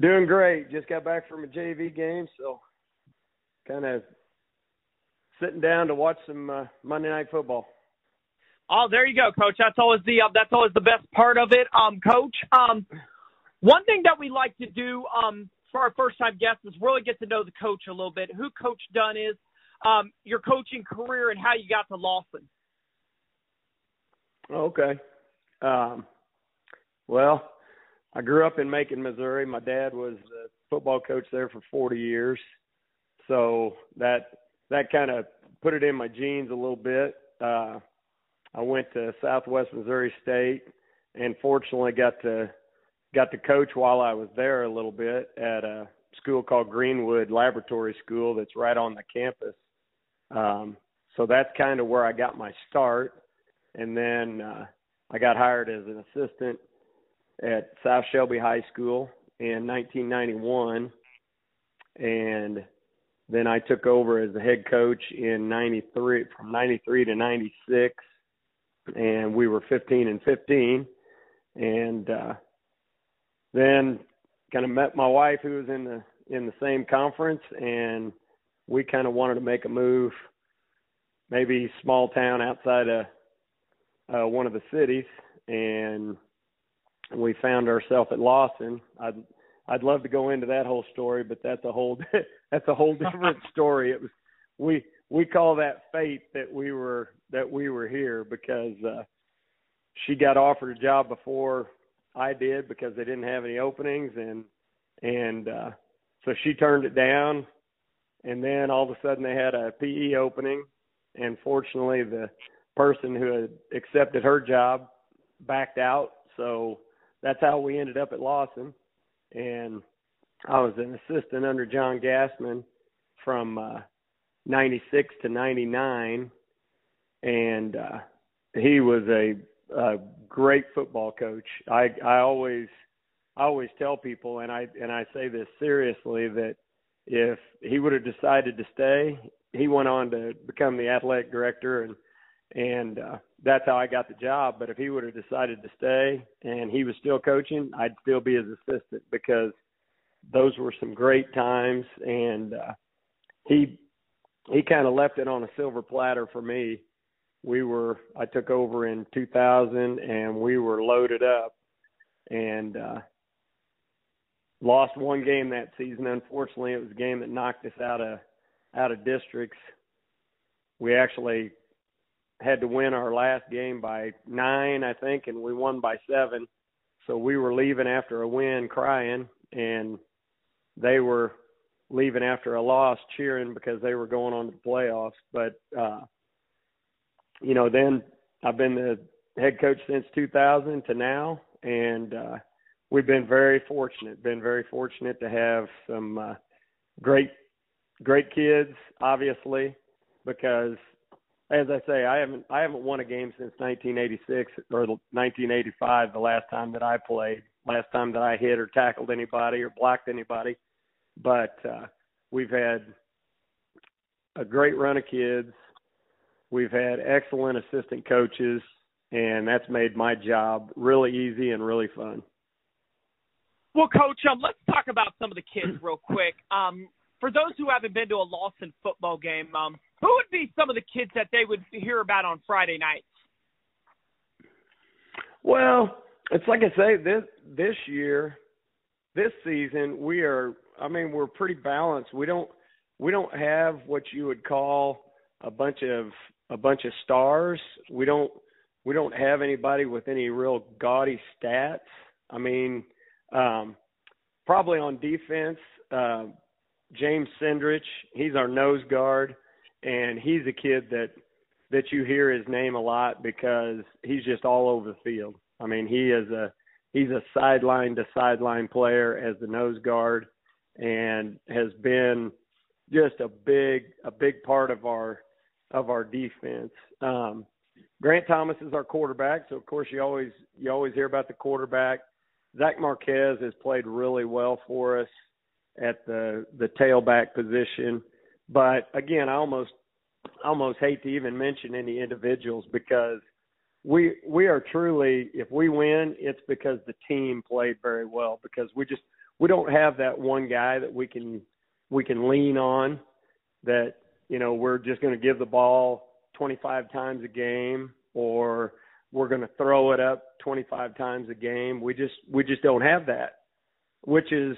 Doing 0.00 0.26
great. 0.26 0.70
Just 0.70 0.88
got 0.88 1.04
back 1.04 1.28
from 1.28 1.44
a 1.44 1.46
JV 1.46 1.94
game, 1.94 2.28
so 2.38 2.60
kind 3.66 3.84
of 3.84 4.02
sitting 5.40 5.60
down 5.60 5.86
to 5.86 5.94
watch 5.94 6.18
some 6.26 6.50
uh, 6.50 6.64
Monday 6.82 7.08
Night 7.08 7.26
Football. 7.30 7.66
Oh, 8.68 8.88
there 8.90 9.06
you 9.06 9.14
go, 9.14 9.30
Coach. 9.32 9.56
That's 9.58 9.78
always 9.78 10.00
the 10.06 10.20
uh, 10.22 10.28
that's 10.34 10.52
always 10.52 10.72
the 10.74 10.80
best 10.80 11.10
part 11.14 11.38
of 11.38 11.52
it, 11.52 11.66
um, 11.72 12.00
Coach. 12.00 12.36
Um, 12.52 12.84
one 13.60 13.84
thing 13.84 14.02
that 14.04 14.18
we 14.18 14.28
like 14.28 14.56
to 14.58 14.66
do 14.66 15.04
um, 15.16 15.48
for 15.72 15.80
our 15.80 15.94
first 15.96 16.18
time 16.18 16.36
guests 16.38 16.64
is 16.64 16.74
really 16.80 17.02
get 17.02 17.18
to 17.20 17.26
know 17.26 17.44
the 17.44 17.52
coach 17.60 17.82
a 17.88 17.92
little 17.92 18.10
bit, 18.10 18.30
who 18.36 18.50
Coach 18.50 18.80
Dunn 18.92 19.16
is, 19.16 19.36
um, 19.84 20.10
your 20.24 20.40
coaching 20.40 20.84
career, 20.84 21.30
and 21.30 21.38
how 21.38 21.54
you 21.54 21.68
got 21.68 21.86
to 21.88 21.96
Lawson. 21.96 22.48
Okay. 24.52 24.98
Um, 25.62 26.06
well, 27.08 27.50
I 28.16 28.22
grew 28.22 28.46
up 28.46 28.58
in 28.58 28.70
Macon, 28.70 29.02
Missouri. 29.02 29.44
My 29.44 29.60
dad 29.60 29.92
was 29.92 30.14
a 30.14 30.48
football 30.70 31.00
coach 31.00 31.26
there 31.30 31.50
for 31.50 31.60
40 31.70 32.00
years, 32.00 32.40
so 33.28 33.76
that 33.98 34.28
that 34.70 34.90
kind 34.90 35.10
of 35.10 35.26
put 35.60 35.74
it 35.74 35.82
in 35.82 35.94
my 35.94 36.08
genes 36.08 36.50
a 36.50 36.54
little 36.54 36.76
bit. 36.76 37.14
Uh, 37.42 37.78
I 38.54 38.62
went 38.62 38.90
to 38.94 39.12
Southwest 39.20 39.68
Missouri 39.74 40.14
State, 40.22 40.62
and 41.14 41.36
fortunately 41.42 41.92
got 41.92 42.14
to 42.22 42.50
got 43.14 43.30
to 43.32 43.38
coach 43.38 43.72
while 43.74 44.00
I 44.00 44.14
was 44.14 44.28
there 44.34 44.62
a 44.62 44.72
little 44.72 44.92
bit 44.92 45.28
at 45.36 45.64
a 45.64 45.86
school 46.16 46.42
called 46.42 46.70
Greenwood 46.70 47.30
Laboratory 47.30 47.94
School 48.02 48.34
that's 48.34 48.56
right 48.56 48.78
on 48.78 48.94
the 48.94 49.02
campus. 49.12 49.54
Um, 50.30 50.78
so 51.18 51.26
that's 51.26 51.50
kind 51.58 51.80
of 51.80 51.86
where 51.86 52.06
I 52.06 52.12
got 52.12 52.38
my 52.38 52.54
start, 52.70 53.12
and 53.74 53.94
then 53.94 54.40
uh, 54.40 54.64
I 55.10 55.18
got 55.18 55.36
hired 55.36 55.68
as 55.68 55.84
an 55.84 56.02
assistant 56.14 56.58
at 57.42 57.70
South 57.84 58.04
Shelby 58.12 58.38
High 58.38 58.64
School 58.72 59.10
in 59.38 59.66
1991, 59.66 60.92
and 61.96 62.64
then 63.28 63.46
I 63.46 63.58
took 63.58 63.86
over 63.86 64.20
as 64.20 64.32
the 64.32 64.40
head 64.40 64.64
coach 64.70 65.02
in 65.16 65.48
93 65.48 66.24
from 66.36 66.52
93 66.52 67.04
to 67.06 67.14
96 67.14 67.94
and 68.94 69.34
we 69.34 69.48
were 69.48 69.64
15 69.68 70.06
and 70.06 70.22
15 70.22 70.86
and 71.56 72.08
uh 72.08 72.34
then 73.52 73.98
kind 74.52 74.64
of 74.64 74.70
met 74.70 74.94
my 74.94 75.06
wife 75.06 75.40
who 75.42 75.56
was 75.56 75.68
in 75.68 75.84
the 75.84 76.02
in 76.28 76.46
the 76.46 76.52
same 76.60 76.84
conference, 76.84 77.40
and 77.60 78.12
we 78.66 78.82
kind 78.82 79.06
of 79.06 79.14
wanted 79.14 79.34
to 79.34 79.40
make 79.40 79.64
a 79.64 79.68
move, 79.68 80.12
maybe 81.30 81.70
small 81.82 82.08
town 82.08 82.42
outside 82.42 82.88
of 82.88 83.06
uh, 84.12 84.26
one 84.26 84.46
of 84.46 84.52
the 84.52 84.62
cities, 84.72 85.04
and 85.48 86.16
we 87.14 87.34
found 87.40 87.68
ourselves 87.68 88.10
at 88.12 88.18
Lawson. 88.18 88.80
I'd 89.00 89.16
I'd 89.68 89.82
love 89.82 90.02
to 90.04 90.08
go 90.08 90.30
into 90.30 90.46
that 90.46 90.66
whole 90.66 90.84
story, 90.92 91.24
but 91.24 91.38
that's 91.42 91.64
a 91.64 91.72
whole 91.72 91.98
that's 92.50 92.68
a 92.68 92.74
whole 92.74 92.94
different 92.94 93.38
story. 93.50 93.90
It 93.90 94.00
was 94.00 94.10
we 94.58 94.84
we 95.10 95.24
call 95.24 95.54
that 95.56 95.84
fate 95.92 96.32
that 96.34 96.52
we 96.52 96.72
were 96.72 97.10
that 97.30 97.50
we 97.50 97.68
were 97.68 97.88
here 97.88 98.24
because 98.24 98.74
uh 98.84 99.02
she 100.06 100.14
got 100.14 100.36
offered 100.36 100.76
a 100.76 100.80
job 100.80 101.08
before 101.08 101.68
I 102.14 102.32
did 102.32 102.68
because 102.68 102.94
they 102.96 103.04
didn't 103.04 103.24
have 103.24 103.44
any 103.44 103.58
openings 103.58 104.12
and 104.16 104.44
and 105.02 105.48
uh 105.48 105.70
so 106.24 106.34
she 106.42 106.54
turned 106.54 106.84
it 106.84 106.94
down 106.94 107.46
and 108.24 108.42
then 108.42 108.70
all 108.70 108.84
of 108.84 108.90
a 108.90 108.98
sudden 109.02 109.22
they 109.22 109.34
had 109.34 109.54
a 109.54 109.72
PE 109.72 110.14
opening 110.14 110.64
and 111.14 111.36
fortunately 111.44 112.02
the 112.02 112.28
person 112.76 113.14
who 113.14 113.32
had 113.32 113.50
accepted 113.74 114.22
her 114.22 114.40
job 114.40 114.88
backed 115.40 115.78
out 115.78 116.10
so 116.36 116.78
that's 117.26 117.40
how 117.40 117.58
we 117.58 117.80
ended 117.80 117.96
up 117.96 118.12
at 118.12 118.20
Lawson. 118.20 118.72
And 119.34 119.82
I 120.46 120.60
was 120.60 120.74
an 120.76 120.96
assistant 121.10 121.44
under 121.44 121.66
John 121.66 121.98
Gassman 121.98 122.62
from 123.24 123.58
uh 123.58 123.80
96 124.46 125.12
to 125.22 125.28
99 125.28 126.30
and 127.24 127.76
uh 127.76 127.98
he 128.54 128.78
was 128.78 129.02
a, 129.08 129.34
a 129.76 129.98
great 130.28 130.66
football 130.72 131.10
coach. 131.10 131.44
I 131.68 131.88
i 132.04 132.18
always 132.18 132.68
i 133.36 133.42
always 133.42 133.70
tell 133.76 133.96
people 133.96 134.38
and 134.40 134.52
i 134.52 134.68
and 134.80 134.92
i 134.92 135.04
say 135.12 135.26
this 135.26 135.48
seriously 135.58 136.28
that 136.28 136.54
if 137.08 137.40
he 137.60 137.80
would 137.80 137.92
have 137.92 138.04
decided 138.04 138.56
to 138.56 138.64
stay 138.72 139.18
he 139.52 139.66
went 139.66 139.88
on 139.88 140.10
to 140.12 140.32
become 140.46 140.76
the 140.76 140.88
athletic 140.88 141.32
director 141.32 141.82
and 141.82 141.96
and 142.54 142.98
uh 142.98 143.16
that's 143.42 143.64
how 143.66 143.76
I 143.76 143.86
got 143.86 144.08
the 144.08 144.14
job 144.14 144.56
but 144.58 144.70
if 144.70 144.76
he 144.76 144.88
would 144.88 145.04
have 145.04 145.14
decided 145.14 145.62
to 145.62 145.68
stay 145.76 146.24
and 146.42 146.70
he 146.70 146.84
was 146.84 146.94
still 147.00 147.18
coaching 147.18 147.70
I'd 147.76 147.94
still 148.02 148.20
be 148.20 148.36
his 148.36 148.46
assistant 148.46 149.02
because 149.10 149.52
those 150.32 150.56
were 150.58 150.74
some 150.78 150.94
great 150.94 151.32
times 151.34 151.84
and 152.04 152.54
uh 152.54 152.72
he 153.46 153.78
he 154.50 154.62
kind 154.62 154.86
of 154.86 154.94
left 154.94 155.18
it 155.18 155.28
on 155.28 155.42
a 155.42 155.48
silver 155.56 155.82
platter 155.82 156.26
for 156.32 156.42
me. 156.42 156.80
We 157.42 157.62
were 157.62 158.00
I 158.16 158.26
took 158.26 158.50
over 158.50 158.86
in 158.86 159.06
2000 159.12 159.98
and 159.98 160.36
we 160.36 160.58
were 160.58 160.82
loaded 160.82 161.22
up 161.22 161.54
and 162.30 162.76
uh 162.76 163.00
lost 164.60 164.96
one 164.96 165.24
game 165.24 165.50
that 165.50 165.72
season 165.76 166.06
unfortunately 166.06 166.72
it 166.72 166.80
was 166.80 166.90
a 166.90 166.94
game 166.94 167.20
that 167.20 167.28
knocked 167.28 167.66
us 167.66 167.80
out 167.82 168.00
of 168.00 168.18
out 168.74 168.92
of 168.92 169.04
districts. 169.04 169.58
We 170.78 170.94
actually 170.94 171.52
had 172.40 172.60
to 172.60 172.68
win 172.68 172.94
our 172.94 173.14
last 173.14 173.44
game 173.50 173.80
by 173.80 174.12
9 174.26 174.84
I 174.84 174.92
think 174.94 175.26
and 175.26 175.40
we 175.40 175.54
won 175.54 175.80
by 175.80 175.96
7. 176.10 176.46
So 177.06 177.16
we 177.16 177.36
were 177.36 177.54
leaving 177.54 177.86
after 177.86 178.22
a 178.22 178.28
win 178.28 178.68
crying 178.68 179.28
and 179.52 179.98
they 180.76 181.00
were 181.00 181.32
leaving 181.88 182.22
after 182.22 182.56
a 182.56 182.62
loss 182.62 182.98
cheering 183.16 183.54
because 183.54 183.80
they 183.80 183.94
were 183.94 184.06
going 184.06 184.34
on 184.34 184.46
to 184.46 184.52
the 184.52 184.68
playoffs. 184.68 185.12
But 185.32 185.54
uh 185.78 186.00
you 187.40 187.54
know, 187.54 187.68
then 187.68 188.02
I've 188.44 188.56
been 188.56 188.74
the 188.74 188.98
head 189.40 189.60
coach 189.60 189.78
since 189.88 190.04
2000 190.14 190.82
to 190.84 190.94
now 190.94 191.40
and 191.62 192.12
uh 192.12 192.36
we've 192.90 193.06
been 193.06 193.26
very 193.26 193.62
fortunate, 193.66 194.22
been 194.22 194.42
very 194.42 194.64
fortunate 194.70 195.18
to 195.20 195.30
have 195.30 195.68
some 195.88 196.18
uh 196.18 196.34
great 197.00 197.30
great 198.02 198.34
kids 198.34 198.74
obviously 199.00 199.74
because 200.26 200.76
as 201.50 201.66
I 201.70 201.80
say, 201.86 202.04
I 202.04 202.18
haven't 202.18 202.44
I 202.50 202.60
haven't 202.60 202.82
won 202.82 203.00
a 203.00 203.04
game 203.04 203.32
since 203.38 203.52
1986 203.58 204.52
or 204.72 204.86
1985 204.86 206.12
the 206.12 206.18
last 206.18 206.44
time 206.50 206.72
that 206.72 206.82
I 206.82 206.96
played, 206.98 207.42
last 207.66 207.86
time 207.92 208.12
that 208.12 208.22
I 208.22 208.36
hit 208.36 208.58
or 208.58 208.66
tackled 208.68 209.10
anybody 209.10 209.62
or 209.62 209.72
blocked 209.76 210.08
anybody 210.08 210.56
but 211.22 211.56
uh, 211.64 211.86
we've 212.30 212.50
had 212.50 212.84
a 214.36 214.44
great 214.44 214.76
run 214.76 214.96
of 214.96 215.04
kids. 215.10 215.52
We've 216.50 216.70
had 216.70 217.00
excellent 217.00 217.58
assistant 217.58 218.08
coaches, 218.08 218.62
and 219.12 219.46
that's 219.46 219.68
made 219.68 219.96
my 219.96 220.14
job 220.14 220.70
really 220.76 221.10
easy 221.10 221.50
and 221.50 221.64
really 221.64 221.88
fun. 221.94 222.22
Well, 223.74 223.88
Coach, 223.88 224.20
um, 224.30 224.40
let's 224.40 224.58
talk 224.70 224.86
about 224.88 225.08
some 225.20 225.30
of 225.30 225.36
the 225.36 225.42
kids 225.42 225.78
real 225.82 226.00
quick. 226.02 226.34
Um, 226.50 226.88
for 227.20 227.30
those 227.30 227.52
who 227.58 227.68
haven't 227.68 227.94
been 227.94 228.08
to 228.08 228.16
a 228.16 228.24
Lawson 228.24 228.72
football 228.82 229.18
game, 229.18 229.54
um, 229.54 229.76
who 230.00 230.08
would 230.08 230.30
be 230.30 230.52
some 230.56 230.68
of 230.68 230.76
the 230.76 230.82
kids 230.92 231.10
that 231.14 231.28
they 231.32 231.44
would 231.46 231.64
hear 231.70 232.00
about 232.00 232.24
on 232.24 232.40
Friday 232.46 232.78
nights? 232.78 233.06
Well, 235.42 236.02
it's 236.30 236.46
like 236.48 236.60
I 236.60 236.76
say 236.76 236.96
this 236.96 237.22
this 237.56 237.76
year, 237.86 238.38
this 239.14 239.32
season 239.44 239.98
we 239.98 240.20
are 240.20 240.54
I 240.80 240.88
mean, 240.88 241.12
we're 241.12 241.26
pretty 241.26 241.54
balanced. 241.54 242.12
We 242.12 242.26
don't 242.26 242.48
we 242.98 243.10
don't 243.10 243.34
have 243.36 243.80
what 243.86 244.02
you 244.12 244.26
would 244.26 244.44
call 244.44 245.12
a 245.42 245.50
bunch 245.50 245.82
of 245.82 246.06
a 246.50 246.56
bunch 246.56 246.84
of 246.84 246.92
stars. 247.04 247.60
We 247.90 248.04
don't 248.04 248.30
we 248.84 248.94
don't 248.94 249.14
have 249.14 249.42
anybody 249.42 249.84
with 249.84 250.08
any 250.08 250.28
real 250.28 250.64
gaudy 250.78 251.20
stats. 251.42 251.78
I 252.30 252.38
mean, 252.38 252.84
um, 253.32 253.76
probably 254.46 254.78
on 254.78 254.98
defense, 254.98 255.58
uh, 255.90 256.24
James 256.92 257.28
Sendrich, 257.40 257.80
he's 258.14 258.36
our 258.36 258.48
nose 258.48 258.82
guard, 258.88 259.34
and 259.82 260.18
he's 260.18 260.46
a 260.46 260.52
kid 260.52 260.88
that 260.90 261.10
that 261.70 261.90
you 261.90 262.04
hear 262.04 262.30
his 262.30 262.46
name 262.48 262.76
a 262.76 262.80
lot 262.80 263.22
because 263.22 263.80
he's 264.04 264.24
just 264.24 264.44
all 264.44 264.68
over 264.68 264.90
the 264.90 264.96
field. 265.02 265.34
I 265.60 265.66
mean, 265.66 265.86
he 265.86 266.10
is 266.10 266.30
a 266.30 266.52
he's 266.92 267.10
a 267.10 267.22
sideline 267.34 267.96
to 267.96 268.06
sideline 268.14 268.68
player 268.68 269.18
as 269.18 269.36
the 269.40 269.46
nose 269.46 269.78
guard 269.82 270.26
and 270.76 271.38
has 271.48 271.72
been 271.82 272.30
just 272.92 273.20
a 273.20 273.28
big 273.28 273.84
a 274.04 274.10
big 274.10 274.42
part 274.42 274.70
of 274.70 274.86
our 274.86 275.20
of 275.72 275.90
our 275.90 276.04
defense. 276.04 276.70
Um, 277.00 277.46
Grant 278.00 278.26
Thomas 278.26 278.56
is 278.60 278.72
our 278.74 278.84
quarterback, 278.84 279.46
so 279.48 279.56
of 279.56 279.66
course 279.66 279.88
you 279.90 280.00
always 280.00 280.32
you 280.58 280.70
always 280.70 280.94
hear 280.94 281.06
about 281.06 281.28
the 281.28 281.34
quarterback. 281.34 282.00
Zach 282.58 282.80
Marquez 282.80 283.38
has 283.40 283.52
played 283.62 283.86
really 283.86 284.24
well 284.24 284.60
for 284.66 284.98
us 284.98 285.08
at 285.82 286.06
the 286.06 286.46
the 286.58 286.68
tailback 286.80 287.34
position, 287.34 288.02
but 288.48 288.88
again, 288.94 289.28
I 289.28 289.34
almost 289.34 289.72
almost 290.44 290.78
hate 290.78 291.02
to 291.02 291.08
even 291.08 291.36
mention 291.36 291.74
any 291.74 292.00
individuals 292.00 292.64
because 292.72 293.20
we 293.84 294.14
we 294.26 294.46
are 294.46 294.64
truly 294.72 295.30
if 295.34 295.50
we 295.50 295.68
win, 295.68 296.14
it's 296.18 296.40
because 296.48 296.78
the 296.86 296.94
team 297.08 297.42
played 297.46 297.76
very 297.82 298.04
well 298.04 298.40
because 298.42 298.68
we 298.74 298.84
just 298.84 299.02
we 299.38 299.48
don't 299.48 299.70
have 299.70 299.96
that 299.96 300.18
one 300.18 300.48
guy 300.48 300.78
that 300.78 300.92
we 300.92 301.06
can 301.06 301.40
we 301.90 302.04
can 302.04 302.28
lean 302.28 302.56
on 302.56 302.98
that 303.64 303.94
you 304.28 304.38
know 304.38 304.54
we're 304.54 304.78
just 304.78 305.00
going 305.00 305.14
to 305.14 305.20
give 305.20 305.38
the 305.38 305.46
ball 305.46 306.08
25 306.34 306.90
times 306.92 307.24
a 307.24 307.28
game 307.28 307.92
or 308.14 308.72
we're 309.12 309.28
going 309.28 309.40
to 309.40 309.50
throw 309.56 309.92
it 309.92 310.00
up 310.00 310.38
25 310.40 310.96
times 310.96 311.30
a 311.30 311.34
game. 311.34 311.80
We 311.80 311.94
just 311.94 312.14
we 312.30 312.44
just 312.44 312.62
don't 312.62 312.82
have 312.82 313.06
that 313.06 313.36
which 314.06 314.32
is 314.32 314.56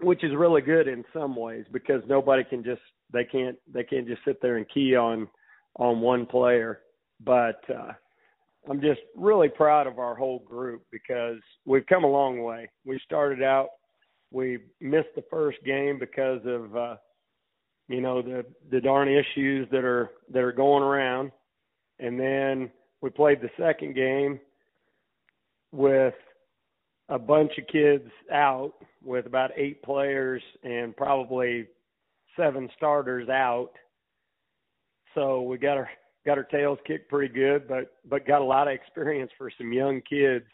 which 0.00 0.22
is 0.24 0.32
really 0.36 0.60
good 0.60 0.88
in 0.88 1.04
some 1.12 1.36
ways 1.36 1.64
because 1.72 2.02
nobody 2.08 2.44
can 2.44 2.62
just 2.62 2.82
they 3.12 3.24
can't 3.24 3.56
they 3.72 3.84
can't 3.84 4.06
just 4.06 4.22
sit 4.24 4.40
there 4.42 4.56
and 4.56 4.66
key 4.72 4.94
on 4.94 5.28
on 5.76 6.00
one 6.00 6.26
player 6.26 6.80
but 7.24 7.60
uh 7.70 7.92
I'm 8.68 8.80
just 8.80 9.00
really 9.16 9.48
proud 9.48 9.86
of 9.86 9.98
our 9.98 10.14
whole 10.14 10.40
group 10.40 10.82
because 10.90 11.38
we've 11.64 11.86
come 11.86 12.04
a 12.04 12.10
long 12.10 12.42
way. 12.42 12.68
We 12.84 13.00
started 13.04 13.42
out, 13.42 13.68
we 14.32 14.58
missed 14.80 15.14
the 15.14 15.24
first 15.30 15.58
game 15.64 15.98
because 15.98 16.40
of, 16.44 16.76
uh, 16.76 16.96
you 17.88 18.00
know, 18.00 18.22
the 18.22 18.44
the 18.70 18.80
darn 18.80 19.08
issues 19.08 19.68
that 19.70 19.84
are 19.84 20.10
that 20.32 20.42
are 20.42 20.52
going 20.52 20.82
around, 20.82 21.30
and 22.00 22.18
then 22.18 22.70
we 23.00 23.10
played 23.10 23.40
the 23.40 23.50
second 23.56 23.94
game 23.94 24.40
with 25.70 26.14
a 27.08 27.18
bunch 27.18 27.52
of 27.58 27.66
kids 27.68 28.10
out, 28.32 28.74
with 29.06 29.26
about 29.26 29.52
eight 29.56 29.82
players 29.82 30.42
and 30.64 30.96
probably 30.96 31.66
seven 32.36 32.68
starters 32.76 33.28
out. 33.28 33.70
So 35.14 35.42
we 35.42 35.56
got 35.58 35.76
our 35.76 35.88
got 36.26 36.38
our 36.38 36.44
tails 36.44 36.78
kicked 36.86 37.08
pretty 37.08 37.32
good, 37.32 37.68
but 37.68 37.92
but 38.08 38.26
got 38.26 38.42
a 38.42 38.44
lot 38.44 38.68
of 38.68 38.74
experience 38.74 39.30
for 39.38 39.50
some 39.56 39.72
young 39.72 40.02
kids 40.08 40.44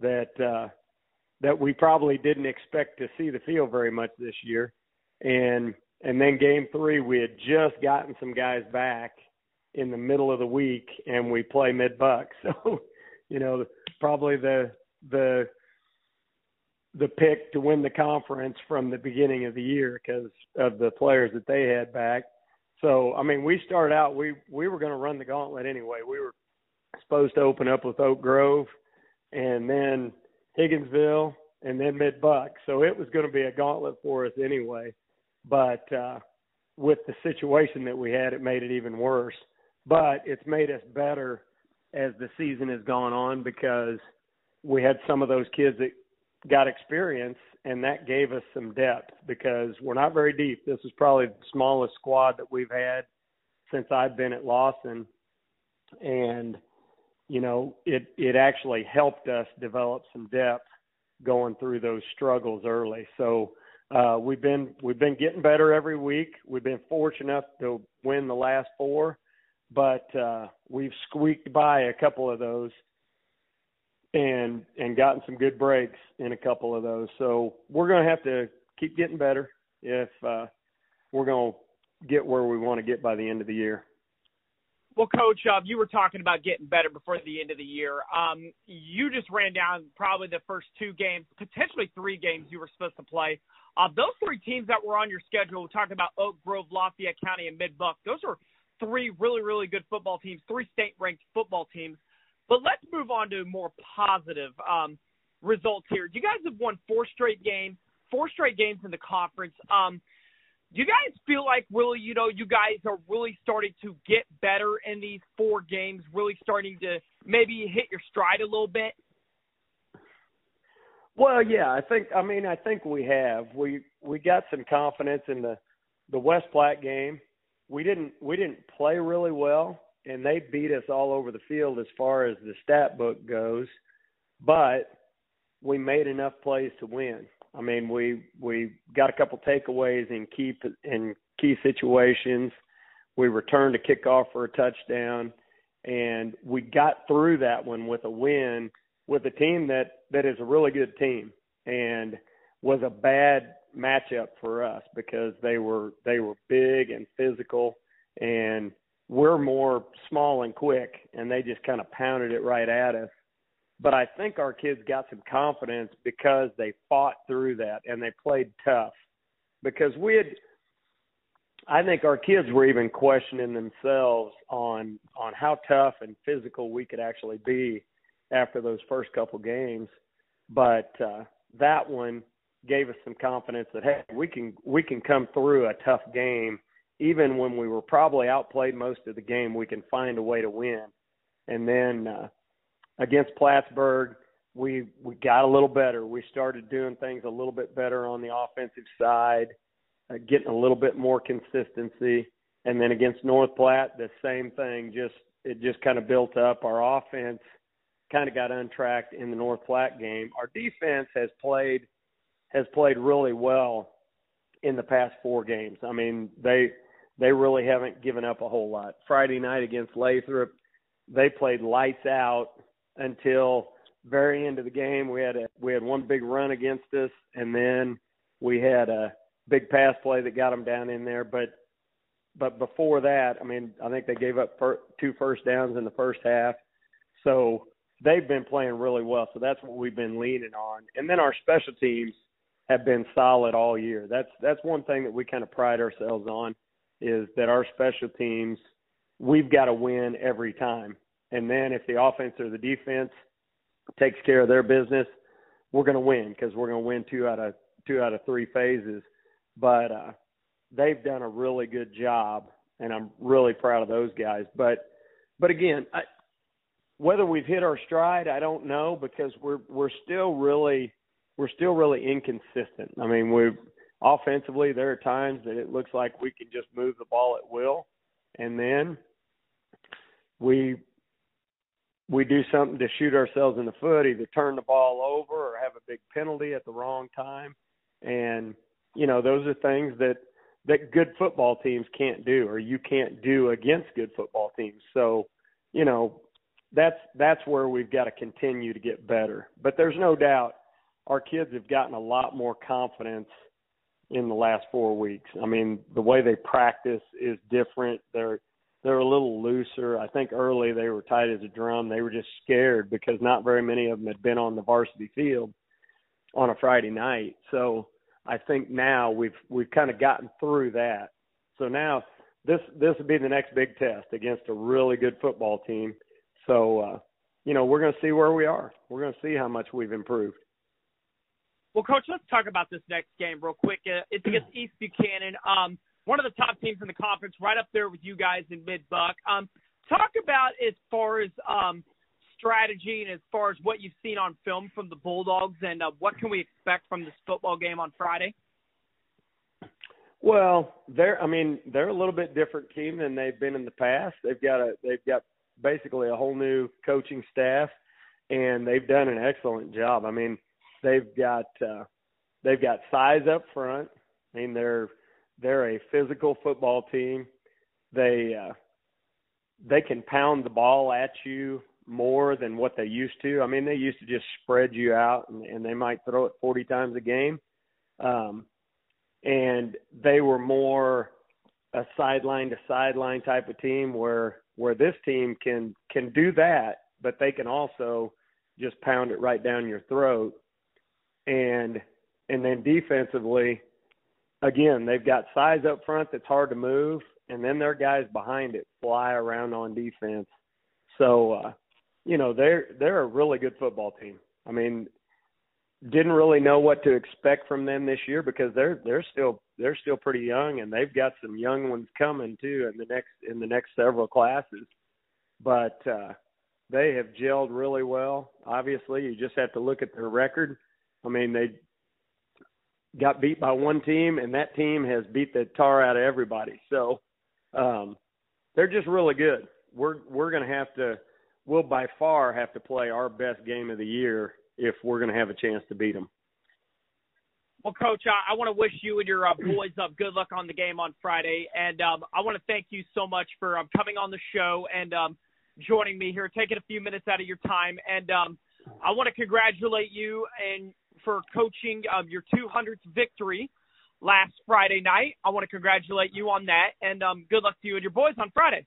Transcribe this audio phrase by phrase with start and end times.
[0.00, 0.68] that uh,
[1.40, 4.72] that we probably didn't expect to see the field very much this year.
[5.22, 9.12] And and then game three, we had just gotten some guys back
[9.74, 12.28] in the middle of the week, and we play mid buck.
[12.42, 12.82] So,
[13.28, 13.64] you know,
[14.00, 14.72] probably the
[15.10, 15.48] the
[16.94, 20.90] the pick to win the conference from the beginning of the year because of the
[20.90, 22.24] players that they had back.
[22.80, 25.98] So I mean, we started out we we were going to run the gauntlet anyway.
[26.08, 26.34] We were
[27.02, 28.66] supposed to open up with Oak Grove,
[29.32, 30.12] and then
[30.58, 32.52] Higginsville, and then Mid Buck.
[32.66, 34.92] So it was going to be a gauntlet for us anyway.
[35.48, 36.18] But uh,
[36.76, 39.34] with the situation that we had, it made it even worse.
[39.86, 41.42] But it's made us better
[41.94, 43.98] as the season has gone on because
[44.62, 45.90] we had some of those kids that
[46.48, 50.64] got experience and that gave us some depth because we're not very deep.
[50.64, 53.04] This is probably the smallest squad that we've had
[53.70, 55.06] since I've been at Lawson.
[56.00, 56.56] And
[57.28, 60.66] you know, it it actually helped us develop some depth
[61.22, 63.06] going through those struggles early.
[63.18, 63.52] So
[63.94, 66.34] uh, we've been we've been getting better every week.
[66.46, 69.18] We've been fortunate enough to win the last four,
[69.70, 72.70] but uh, we've squeaked by a couple of those
[74.14, 77.08] and and gotten some good breaks in a couple of those.
[77.18, 79.50] So we're going to have to keep getting better
[79.82, 80.46] if uh,
[81.12, 83.84] we're going to get where we want to get by the end of the year.
[84.96, 88.00] Well, Coach, uh, you were talking about getting better before the end of the year.
[88.14, 92.68] Um, you just ran down probably the first two games, potentially three games you were
[92.76, 93.40] supposed to play.
[93.76, 97.14] Uh, those three teams that were on your schedule, we're talking about Oak Grove, Lafayette
[97.24, 97.98] County, and Mid Buck.
[98.04, 98.36] Those are
[98.80, 101.96] three really, really good football teams, three state-ranked football teams.
[102.50, 104.98] But let's move on to more positive um,
[105.40, 106.10] results here.
[106.12, 107.76] You guys have won four straight games,
[108.10, 109.54] four straight games in the conference.
[109.70, 110.00] Um,
[110.74, 114.24] do you guys feel like really, you know, you guys are really starting to get
[114.42, 118.94] better in these four games, really starting to maybe hit your stride a little bit?
[121.16, 123.46] Well, yeah, I think I mean I think we have.
[123.54, 125.56] We we got some confidence in the
[126.10, 127.20] the West Platte game.
[127.68, 131.78] We didn't we didn't play really well and they beat us all over the field
[131.78, 133.66] as far as the stat book goes,
[134.44, 134.98] but
[135.62, 137.26] we made enough plays to win.
[137.54, 142.52] I mean, we we got a couple takeaways in key in key situations.
[143.16, 145.32] We returned a kickoff for a touchdown,
[145.84, 148.70] and we got through that one with a win
[149.06, 151.32] with a team that that is a really good team
[151.66, 152.16] and
[152.62, 157.74] was a bad matchup for us because they were they were big and physical
[158.20, 158.72] and
[159.10, 163.08] we're more small and quick, and they just kind of pounded it right at us.
[163.80, 168.12] But I think our kids got some confidence because they fought through that and they
[168.22, 168.92] played tough.
[169.64, 170.26] Because we had,
[171.66, 176.86] I think our kids were even questioning themselves on on how tough and physical we
[176.86, 177.84] could actually be
[178.30, 179.88] after those first couple games.
[180.50, 181.24] But uh,
[181.58, 182.22] that one
[182.68, 186.60] gave us some confidence that hey, we can we can come through a tough game
[187.00, 190.42] even when we were probably outplayed most of the game, we can find a way
[190.42, 190.84] to win.
[191.48, 192.28] And then uh,
[192.98, 194.14] against Plattsburg,
[194.54, 196.06] we we got a little better.
[196.06, 199.48] We started doing things a little bit better on the offensive side,
[200.12, 202.26] uh, getting a little bit more consistency.
[202.66, 204.92] And then against North Platte, the same thing.
[204.94, 206.64] Just it just kind of built up.
[206.64, 207.40] Our offense
[208.12, 210.30] kind of got untracked in the North Platte game.
[210.38, 211.86] Our defense has played
[212.48, 213.92] has played really well
[214.62, 215.78] in the past four games.
[215.82, 216.72] I mean, they
[217.20, 218.94] they really haven't given up a whole lot.
[219.06, 220.52] Friday night against Lathrop,
[221.06, 222.48] they played lights out
[222.96, 223.68] until
[224.06, 225.10] very end of the game.
[225.10, 227.98] We had a we had one big run against us, and then
[228.40, 229.12] we had a
[229.48, 231.22] big pass play that got them down in there.
[231.22, 231.50] But
[232.36, 235.84] but before that, I mean, I think they gave up fir- two first downs in
[235.84, 236.54] the first half.
[237.22, 237.66] So
[238.02, 239.28] they've been playing really well.
[239.34, 240.84] So that's what we've been leaning on.
[240.96, 242.14] And then our special teams
[242.70, 244.06] have been solid all year.
[244.08, 246.54] That's that's one thing that we kind of pride ourselves on
[247.00, 248.58] is that our special teams,
[249.18, 250.96] we've got to win every time.
[251.32, 253.10] And then if the offense or the defense
[253.98, 255.06] takes care of their business,
[255.72, 257.54] we're going to win because we're going to win two out of
[257.86, 259.02] two out of three phases.
[259.56, 260.12] But uh,
[260.72, 264.44] they've done a really good job, and I'm really proud of those guys.
[264.56, 264.90] But
[265.38, 266.00] but again, I,
[266.98, 270.92] whether we've hit our stride, I don't know because we're we're still really
[271.36, 272.92] we're still really inconsistent.
[273.00, 273.56] I mean, we've
[274.02, 277.50] offensively, there are times that it looks like we can just move the ball at
[277.50, 277.86] will,
[278.38, 278.96] and then
[280.38, 280.76] we
[282.08, 285.54] we do something to shoot ourselves in the foot, either turn the ball over or
[285.62, 287.54] have a big penalty at the wrong time,
[288.02, 288.54] and
[288.96, 290.16] you know those are things that
[290.66, 294.82] that good football teams can't do, or you can't do against good football teams.
[294.92, 295.26] So,
[295.72, 296.20] you know,
[296.72, 299.48] that's that's where we've got to continue to get better.
[299.62, 300.54] But there's no doubt
[301.06, 303.28] our kids have gotten a lot more confidence
[304.10, 305.30] in the last four weeks.
[305.42, 308.00] I mean, the way they practice is different.
[308.12, 308.40] They're
[308.82, 309.98] they're a little looser.
[309.98, 311.88] I think early they were tight as a drum.
[311.88, 315.10] They were just scared because not very many of them had been on the varsity
[315.14, 315.52] field.
[316.34, 317.36] on a Friday night.
[317.50, 317.88] So
[318.26, 321.10] I think now we've we've kind of gotten through that.
[321.58, 322.02] So now
[322.44, 325.94] this this would be the next big test against a really good football team.
[326.46, 326.98] So uh,
[327.44, 328.72] you know we're going to see where we are.
[328.88, 330.38] We're going to see how much we've improved.
[331.74, 333.80] Well, coach, let's talk about this next game real quick.
[333.86, 335.34] Uh, it's against East Buchanan.
[335.46, 338.44] Um, one of the top teams in the conference, right up there with you guys
[338.50, 339.14] in mid buck.
[339.30, 339.48] Um,
[339.88, 341.84] talk about as far as um,
[342.36, 345.90] strategy and as far as what you've seen on film from the Bulldogs, and uh,
[345.98, 348.34] what can we expect from this football game on Friday?
[350.22, 353.70] Well, they're I mean they're a little bit different team than they've been in the
[353.70, 354.16] past.
[354.22, 355.22] They've got a they've got
[355.62, 357.70] basically a whole new coaching staff,
[358.28, 360.04] and they've done an excellent job.
[360.04, 360.36] I mean
[360.82, 361.84] they've got uh,
[362.42, 363.88] they've got size up front.
[364.34, 364.88] I mean they're
[365.40, 367.26] they're a physical football team.
[367.92, 368.52] They uh,
[369.66, 373.40] they can pound the ball at you more than what they used to.
[373.42, 376.32] I mean, they used to just spread you out and, and they might throw it
[376.40, 377.40] 40 times a game.
[377.98, 378.46] Um,
[379.24, 381.10] and they were more
[381.74, 386.78] a sideline to sideline type of team where where this team can can do that,
[387.02, 388.12] but they can also
[388.58, 390.34] just pound it right down your throat.
[391.26, 391.80] And
[392.28, 393.60] and then defensively,
[394.42, 398.54] again, they've got size up front that's hard to move, and then their guys behind
[398.54, 400.26] it fly around on defense.
[400.98, 401.52] So uh,
[402.04, 404.18] you know they're they're a really good football team.
[404.46, 404.88] I mean,
[405.88, 409.78] didn't really know what to expect from them this year because they're they're still they're
[409.80, 413.40] still pretty young and they've got some young ones coming too in the next in
[413.40, 414.66] the next several classes.
[415.42, 416.12] But uh
[416.70, 418.30] they have gelled really well.
[418.46, 420.56] Obviously, you just have to look at their record.
[421.04, 421.52] I mean, they
[423.00, 426.60] got beat by one team and that team has beat the tar out of everybody.
[426.70, 427.00] So,
[427.56, 427.96] um
[428.54, 429.46] they're just really good.
[429.74, 430.98] We're we're going to have to
[431.46, 435.12] we'll by far have to play our best game of the year if we're going
[435.12, 436.08] to have a chance to beat them.
[437.64, 440.28] Well, Coach, I, I want to wish you and your uh, boys uh, good luck
[440.34, 443.58] on the game on Friday, and um, I want to thank you so much for
[443.58, 445.16] um, coming on the show and um,
[445.68, 448.38] joining me here, taking a few minutes out of your time, and um,
[448.82, 450.72] I want to congratulate you and
[451.04, 453.50] for coaching um, your 200th victory
[454.00, 455.16] last Friday night.
[455.24, 457.92] I want to congratulate you on that, and um, good luck to you and your
[457.92, 458.64] boys on Friday.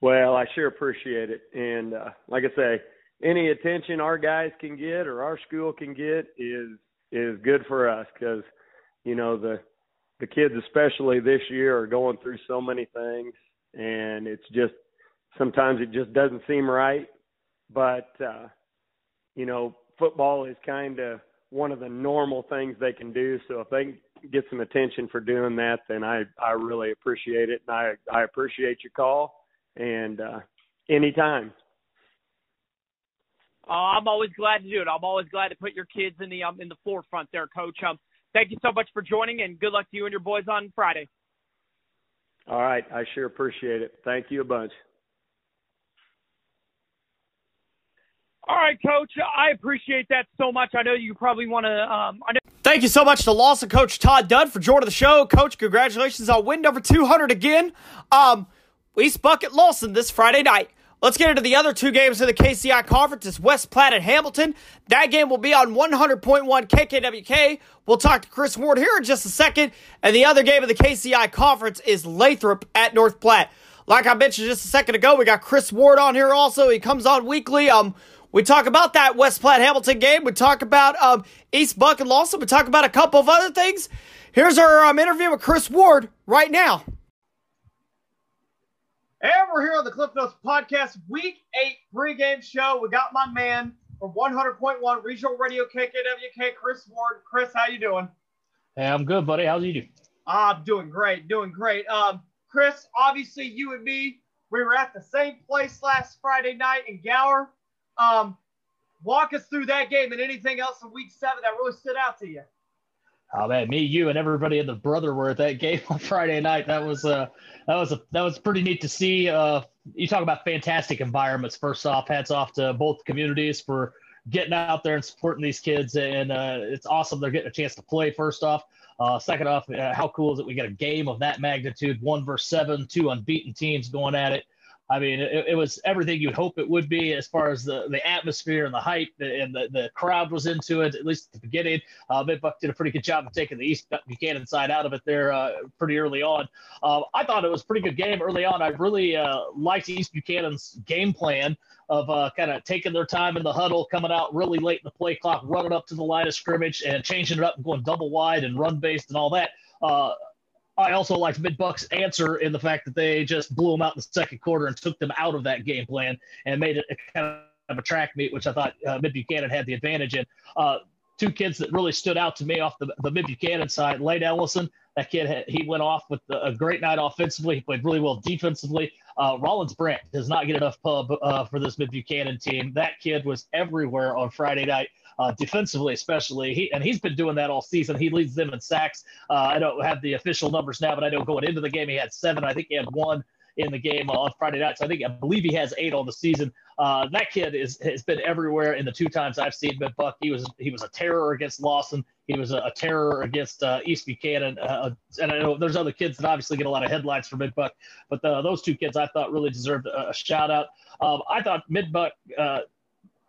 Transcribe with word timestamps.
Well, 0.00 0.34
I 0.34 0.46
sure 0.54 0.66
appreciate 0.66 1.30
it, 1.30 1.42
and 1.52 1.94
uh, 1.94 2.10
like 2.28 2.44
I 2.44 2.56
say, 2.56 2.80
any 3.22 3.50
attention 3.50 4.00
our 4.00 4.18
guys 4.18 4.50
can 4.60 4.76
get 4.76 5.06
or 5.06 5.22
our 5.22 5.38
school 5.46 5.72
can 5.72 5.94
get 5.94 6.26
is 6.38 6.70
is 7.12 7.38
good 7.42 7.64
for 7.66 7.88
us 7.88 8.06
because 8.14 8.42
you 9.04 9.14
know 9.14 9.36
the 9.36 9.60
the 10.20 10.26
kids 10.26 10.54
especially 10.66 11.20
this 11.20 11.40
year 11.50 11.78
are 11.78 11.86
going 11.86 12.16
through 12.22 12.38
so 12.46 12.60
many 12.60 12.86
things 12.94 13.34
and 13.74 14.26
it's 14.26 14.48
just 14.52 14.72
sometimes 15.36 15.80
it 15.80 15.92
just 15.92 16.12
doesn't 16.12 16.42
seem 16.46 16.68
right 16.68 17.08
but 17.72 18.08
uh 18.24 18.46
you 19.34 19.46
know 19.46 19.74
football 20.00 20.46
is 20.46 20.56
kind 20.66 20.98
of 20.98 21.20
one 21.50 21.70
of 21.70 21.78
the 21.78 21.88
normal 21.88 22.44
things 22.48 22.76
they 22.80 22.92
can 22.92 23.12
do 23.12 23.38
so 23.46 23.60
if 23.60 23.70
they 23.70 23.94
get 24.32 24.44
some 24.50 24.60
attention 24.60 25.08
for 25.12 25.20
doing 25.20 25.54
that 25.54 25.78
then 25.88 26.02
i 26.02 26.22
i 26.42 26.50
really 26.50 26.90
appreciate 26.90 27.48
it 27.48 27.62
and 27.68 27.76
i 27.76 27.92
i 28.12 28.22
appreciate 28.22 28.78
your 28.82 28.92
call 28.96 29.44
and 29.76 30.20
uh 30.20 30.40
anytime 30.88 31.52
uh, 33.70 33.72
I'm 33.96 34.08
always 34.08 34.30
glad 34.36 34.64
to 34.64 34.68
do 34.68 34.80
it. 34.82 34.88
I'm 34.88 35.04
always 35.04 35.28
glad 35.28 35.48
to 35.48 35.54
put 35.56 35.74
your 35.74 35.84
kids 35.84 36.16
in 36.20 36.28
the 36.28 36.42
um 36.42 36.60
in 36.60 36.68
the 36.68 36.76
forefront 36.82 37.28
there, 37.32 37.46
Coach. 37.46 37.78
Um, 37.88 37.98
thank 38.32 38.50
you 38.50 38.56
so 38.62 38.72
much 38.72 38.88
for 38.92 39.00
joining, 39.00 39.42
and 39.42 39.60
good 39.60 39.72
luck 39.72 39.88
to 39.90 39.96
you 39.96 40.06
and 40.06 40.10
your 40.10 40.20
boys 40.20 40.44
on 40.50 40.72
Friday. 40.74 41.08
All 42.48 42.60
right, 42.62 42.84
I 42.92 43.04
sure 43.14 43.26
appreciate 43.26 43.80
it. 43.80 43.94
Thank 44.04 44.26
you 44.30 44.40
a 44.40 44.44
bunch. 44.44 44.72
All 48.50 48.56
right, 48.56 48.76
Coach. 48.84 49.12
I 49.36 49.50
appreciate 49.50 50.08
that 50.08 50.26
so 50.36 50.50
much. 50.50 50.70
I 50.74 50.82
know 50.82 50.92
you 50.92 51.14
probably 51.14 51.46
want 51.46 51.66
to. 51.66 51.70
Um, 51.82 52.20
I 52.26 52.32
know- 52.32 52.40
Thank 52.64 52.82
you 52.82 52.88
so 52.88 53.04
much 53.04 53.22
to 53.22 53.30
Lawson 53.32 53.68
Coach 53.68 54.00
Todd 54.00 54.26
Dunn 54.26 54.50
for 54.50 54.58
joining 54.58 54.86
the 54.86 54.90
show. 54.90 55.24
Coach, 55.24 55.56
congratulations 55.56 56.28
on 56.28 56.44
win 56.44 56.60
number 56.60 56.80
200 56.80 57.30
again. 57.30 57.72
Um, 58.10 58.48
East 58.98 59.22
Buck 59.22 59.44
at 59.44 59.52
Lawson 59.54 59.92
this 59.92 60.10
Friday 60.10 60.42
night. 60.42 60.68
Let's 61.00 61.16
get 61.16 61.30
into 61.30 61.42
the 61.42 61.54
other 61.54 61.72
two 61.72 61.92
games 61.92 62.20
of 62.20 62.26
the 62.26 62.34
KCI 62.34 62.84
Conference. 62.86 63.24
It's 63.24 63.38
West 63.38 63.70
Platte 63.70 63.94
and 63.94 64.02
Hamilton. 64.02 64.56
That 64.88 65.12
game 65.12 65.28
will 65.30 65.38
be 65.38 65.54
on 65.54 65.72
100.1 65.74 66.66
KKWK. 66.68 67.60
We'll 67.86 67.98
talk 67.98 68.22
to 68.22 68.28
Chris 68.28 68.56
Ward 68.56 68.78
here 68.78 68.96
in 68.98 69.04
just 69.04 69.24
a 69.24 69.30
second. 69.30 69.70
And 70.02 70.14
the 70.14 70.24
other 70.24 70.42
game 70.42 70.62
of 70.64 70.68
the 70.68 70.74
KCI 70.74 71.30
Conference 71.30 71.78
is 71.86 72.04
Lathrop 72.04 72.66
at 72.74 72.94
North 72.94 73.20
Platte. 73.20 73.50
Like 73.86 74.06
I 74.06 74.14
mentioned 74.14 74.48
just 74.48 74.64
a 74.64 74.68
second 74.68 74.96
ago, 74.96 75.14
we 75.14 75.24
got 75.24 75.40
Chris 75.40 75.72
Ward 75.72 75.98
on 76.00 76.14
here 76.14 76.34
also. 76.34 76.68
He 76.68 76.78
comes 76.80 77.06
on 77.06 77.24
weekly. 77.24 77.70
Um, 77.70 77.94
we 78.32 78.42
talk 78.42 78.66
about 78.66 78.92
that 78.92 79.16
West 79.16 79.40
Platte 79.40 79.60
Hamilton 79.60 79.98
game. 79.98 80.24
We 80.24 80.32
talk 80.32 80.62
about 80.62 81.00
um, 81.02 81.24
East 81.52 81.78
Buck 81.78 82.00
and 82.00 82.08
Lawson. 82.08 82.40
We 82.40 82.46
talk 82.46 82.66
about 82.66 82.84
a 82.84 82.88
couple 82.88 83.18
of 83.20 83.28
other 83.28 83.52
things. 83.52 83.88
Here's 84.32 84.58
our 84.58 84.84
um, 84.84 84.98
interview 84.98 85.30
with 85.30 85.40
Chris 85.40 85.68
Ward 85.68 86.08
right 86.26 86.50
now. 86.50 86.84
And 89.22 89.32
we're 89.52 89.62
here 89.62 89.74
on 89.76 89.84
the 89.84 89.90
Cliff 89.90 90.10
Notes 90.14 90.34
Podcast, 90.44 90.98
Week 91.08 91.38
8 91.54 91.76
pregame 91.94 92.42
show. 92.42 92.80
We 92.82 92.88
got 92.88 93.12
my 93.12 93.26
man 93.30 93.74
from 93.98 94.12
100.1 94.12 95.04
Regional 95.04 95.36
Radio 95.36 95.64
KKWK, 95.64 96.54
Chris 96.54 96.88
Ward. 96.88 97.22
Chris, 97.30 97.50
how 97.54 97.66
you 97.66 97.78
doing? 97.78 98.08
Hey, 98.76 98.86
I'm 98.86 99.04
good, 99.04 99.26
buddy. 99.26 99.44
How's 99.44 99.62
you 99.64 99.74
doing? 99.74 99.88
I'm 100.26 100.62
doing 100.64 100.88
great, 100.88 101.28
doing 101.28 101.50
great. 101.50 101.86
Um, 101.88 102.22
Chris, 102.48 102.86
obviously 102.96 103.44
you 103.44 103.74
and 103.74 103.82
me, 103.82 104.20
we 104.50 104.62
were 104.62 104.76
at 104.76 104.94
the 104.94 105.02
same 105.02 105.36
place 105.46 105.82
last 105.82 106.18
Friday 106.22 106.54
night 106.54 106.82
in 106.88 107.00
Gower. 107.04 107.50
Um, 108.00 108.36
walk 109.02 109.32
us 109.34 109.46
through 109.46 109.66
that 109.66 109.90
game 109.90 110.12
and 110.12 110.20
anything 110.20 110.60
else 110.60 110.82
in 110.82 110.92
Week 110.92 111.10
7 111.10 111.36
that 111.42 111.52
really 111.58 111.76
stood 111.76 111.96
out 111.96 112.18
to 112.20 112.28
you. 112.28 112.42
Oh 113.32 113.46
man, 113.46 113.68
me, 113.68 113.78
you, 113.78 114.08
and 114.08 114.18
everybody 114.18 114.58
in 114.58 114.66
the 114.66 114.74
brother 114.74 115.14
were 115.14 115.30
at 115.30 115.36
that 115.36 115.60
game 115.60 115.80
on 115.88 115.98
Friday 115.98 116.40
night. 116.40 116.66
That 116.66 116.84
was 116.84 117.04
uh 117.04 117.26
that 117.66 117.76
was 117.76 117.92
a 117.92 118.00
that 118.10 118.22
was 118.22 118.38
pretty 118.38 118.62
neat 118.62 118.80
to 118.80 118.88
see. 118.88 119.28
Uh, 119.28 119.62
you 119.94 120.08
talk 120.08 120.22
about 120.22 120.44
fantastic 120.44 121.00
environments. 121.00 121.56
First 121.56 121.86
off, 121.86 122.08
hats 122.08 122.30
off 122.30 122.52
to 122.54 122.72
both 122.72 123.04
communities 123.04 123.60
for 123.60 123.94
getting 124.30 124.52
out 124.52 124.82
there 124.82 124.96
and 124.96 125.04
supporting 125.04 125.42
these 125.42 125.60
kids, 125.60 125.94
and 125.94 126.32
uh, 126.32 126.58
it's 126.60 126.86
awesome 126.86 127.20
they're 127.20 127.30
getting 127.30 127.48
a 127.48 127.52
chance 127.52 127.74
to 127.76 127.82
play. 127.82 128.10
First 128.10 128.42
off, 128.42 128.64
uh, 128.98 129.18
second 129.18 129.46
off, 129.46 129.70
uh, 129.70 129.94
how 129.94 130.08
cool 130.08 130.32
is 130.32 130.40
it 130.40 130.46
we 130.46 130.54
get 130.54 130.66
a 130.66 130.70
game 130.70 131.08
of 131.08 131.20
that 131.20 131.40
magnitude, 131.40 132.02
one 132.02 132.24
versus 132.24 132.48
seven, 132.48 132.86
two 132.86 133.10
unbeaten 133.10 133.54
teams 133.54 133.88
going 133.88 134.16
at 134.16 134.32
it. 134.32 134.44
I 134.90 134.98
mean, 134.98 135.20
it, 135.20 135.46
it, 135.48 135.54
was 135.54 135.78
everything 135.84 136.20
you'd 136.20 136.34
hope 136.34 136.58
it 136.58 136.68
would 136.68 136.88
be 136.88 137.12
as 137.14 137.28
far 137.28 137.50
as 137.50 137.64
the, 137.64 137.86
the 137.88 138.04
atmosphere 138.04 138.64
and 138.64 138.74
the 138.74 138.80
hype 138.80 139.08
and 139.20 139.54
the, 139.54 139.68
the 139.70 139.88
crowd 139.94 140.32
was 140.32 140.46
into 140.46 140.80
it, 140.80 140.96
at 140.96 141.06
least 141.06 141.28
at 141.28 141.34
the 141.34 141.46
beginning. 141.46 141.80
Uh, 142.10 142.24
Buck 142.24 142.58
did 142.60 142.70
a 142.70 142.72
pretty 142.72 142.90
good 142.90 143.04
job 143.04 143.24
of 143.24 143.32
taking 143.32 143.56
the 143.56 143.64
East 143.64 143.86
Buchanan 144.08 144.48
side 144.48 144.68
out 144.68 144.86
of 144.86 144.92
it 144.92 145.02
there 145.04 145.32
uh, 145.32 145.52
pretty 145.78 145.96
early 145.96 146.22
on. 146.22 146.48
Uh, 146.82 147.02
I 147.14 147.24
thought 147.24 147.44
it 147.44 147.50
was 147.50 147.62
a 147.62 147.64
pretty 147.64 147.82
good 147.82 147.96
game 147.96 148.20
early 148.20 148.44
on. 148.44 148.62
I 148.62 148.68
really 148.68 149.14
uh, 149.14 149.42
liked 149.56 149.88
East 149.88 150.12
Buchanan's 150.12 150.80
game 150.86 151.12
plan 151.12 151.56
of 151.88 152.10
uh, 152.10 152.30
kind 152.36 152.50
of 152.50 152.64
taking 152.64 152.92
their 152.92 153.06
time 153.06 153.36
in 153.36 153.44
the 153.44 153.52
huddle, 153.52 153.86
coming 153.90 154.10
out 154.10 154.34
really 154.34 154.58
late 154.58 154.80
in 154.80 154.84
the 154.84 154.90
play 154.90 155.14
clock, 155.14 155.42
running 155.44 155.72
up 155.72 155.86
to 155.86 155.94
the 155.94 156.04
line 156.04 156.26
of 156.26 156.34
scrimmage 156.34 156.82
and 156.84 157.04
changing 157.04 157.38
it 157.38 157.44
up 157.44 157.54
and 157.56 157.64
going 157.64 157.82
double 157.82 158.10
wide 158.10 158.42
and 158.42 158.58
run 158.58 158.78
based 158.78 159.08
and 159.10 159.16
all 159.16 159.30
that. 159.30 159.50
Uh, 159.82 160.12
I 160.80 160.92
also 160.92 161.16
liked 161.16 161.38
Mid 161.40 161.56
Buck's 161.56 161.84
answer 161.86 162.36
in 162.36 162.52
the 162.52 162.58
fact 162.58 162.84
that 162.86 162.94
they 162.94 163.24
just 163.24 163.54
blew 163.54 163.72
them 163.72 163.82
out 163.82 163.94
in 163.94 163.98
the 163.98 164.06
second 164.10 164.40
quarter 164.40 164.66
and 164.66 164.76
took 164.76 164.98
them 164.98 165.12
out 165.16 165.34
of 165.34 165.44
that 165.44 165.64
game 165.64 165.86
plan 165.86 166.18
and 166.46 166.60
made 166.60 166.76
it 166.76 166.84
kind 167.14 167.38
of 167.68 167.78
a 167.78 167.82
track 167.82 168.10
meet, 168.16 168.32
which 168.32 168.46
I 168.46 168.52
thought 168.52 168.74
uh, 168.86 168.98
Mid 169.00 169.12
Buchanan 169.12 169.50
had 169.50 169.66
the 169.66 169.74
advantage 169.74 170.14
in. 170.14 170.24
Uh, 170.56 170.78
two 171.18 171.30
kids 171.30 171.58
that 171.58 171.70
really 171.72 171.92
stood 171.92 172.16
out 172.16 172.34
to 172.36 172.46
me 172.46 172.60
off 172.60 172.78
the, 172.78 172.92
the 173.02 173.10
Mid 173.10 173.26
Buchanan 173.26 173.68
side, 173.68 174.00
Lane 174.00 174.22
Ellison. 174.22 174.70
That 174.96 175.10
kid, 175.10 175.44
he 175.46 175.64
went 175.68 175.82
off 175.82 176.04
with 176.10 176.20
a 176.30 176.52
great 176.52 176.80
night 176.80 176.98
offensively. 177.00 177.56
He 177.56 177.60
played 177.60 177.84
really 177.84 178.00
well 178.00 178.16
defensively. 178.16 178.90
Uh, 179.16 179.36
Rollins 179.38 179.74
Brandt 179.74 180.00
does 180.12 180.28
not 180.28 180.46
get 180.46 180.56
enough 180.56 180.80
pub 180.82 181.12
uh, 181.22 181.44
for 181.44 181.60
this 181.60 181.78
Mid 181.78 181.90
Buchanan 181.90 182.38
team. 182.38 182.72
That 182.74 182.92
kid 183.00 183.24
was 183.24 183.46
everywhere 183.52 184.16
on 184.16 184.30
Friday 184.30 184.64
night 184.64 184.88
uh, 185.20 185.32
defensively, 185.32 185.92
especially. 185.92 186.54
He 186.54 186.72
and 186.72 186.82
he's 186.82 186.98
been 186.98 187.14
doing 187.14 187.34
that 187.36 187.50
all 187.50 187.60
season. 187.60 187.98
He 187.98 188.08
leads 188.08 188.34
them 188.34 188.52
in 188.54 188.60
sacks. 188.60 189.04
Uh, 189.28 189.34
I 189.34 189.58
don't 189.58 189.84
have 189.84 190.00
the 190.00 190.14
official 190.14 190.50
numbers 190.50 190.80
now, 190.80 190.94
but 190.94 191.04
I 191.04 191.10
know 191.10 191.22
going 191.22 191.44
into 191.44 191.60
the 191.60 191.68
game 191.68 191.88
he 191.88 191.96
had 191.96 192.12
seven. 192.12 192.42
I 192.42 192.54
think 192.54 192.68
he 192.70 192.74
had 192.74 192.90
one 192.92 193.22
in 193.56 193.70
the 193.70 193.78
game 193.78 194.08
on 194.08 194.30
Friday 194.38 194.60
night. 194.60 194.78
So 194.78 194.86
I 194.86 194.88
think 194.88 195.04
I 195.04 195.08
believe 195.08 195.42
he 195.42 195.54
has 195.54 195.74
eight 195.76 195.92
on 195.92 196.06
the 196.06 196.12
season. 196.12 196.50
Uh, 196.78 197.06
that 197.12 197.30
kid 197.30 197.54
is 197.54 197.78
has 197.82 198.02
been 198.02 198.20
everywhere 198.22 198.74
in 198.74 198.86
the 198.86 198.92
two 198.92 199.08
times 199.08 199.38
I've 199.38 199.54
seen 199.54 199.74
him. 199.76 199.92
Buck, 199.98 200.16
he 200.22 200.30
was 200.30 200.46
he 200.58 200.70
was 200.70 200.82
a 200.82 200.88
terror 200.88 201.32
against 201.32 201.60
Lawson. 201.60 202.02
He 202.26 202.38
was 202.38 202.52
a, 202.52 202.58
a 202.58 202.72
terror 202.74 203.20
against 203.20 203.62
uh, 203.62 203.80
East 203.84 204.06
Buchanan. 204.06 204.58
Uh, 204.58 204.94
and 205.20 205.32
I 205.32 205.38
know 205.40 205.58
there's 205.58 205.76
other 205.76 205.92
kids 205.92 206.16
that 206.16 206.26
obviously 206.26 206.56
get 206.56 206.66
a 206.66 206.70
lot 206.70 206.82
of 206.82 206.90
headlines 206.90 207.28
for 207.28 207.36
Mid 207.36 207.54
Buck, 207.54 207.74
but 208.08 208.22
the, 208.22 208.40
those 208.40 208.62
two 208.62 208.74
kids 208.74 208.96
I 208.96 209.06
thought 209.08 209.32
really 209.32 209.50
deserved 209.50 209.86
a, 209.86 210.08
a 210.08 210.14
shout 210.14 210.50
out. 210.50 210.68
Um, 211.02 211.20
I 211.28 211.42
thought 211.42 211.64
Mid 211.68 211.92
Buck 211.92 212.12
uh, 212.38 212.60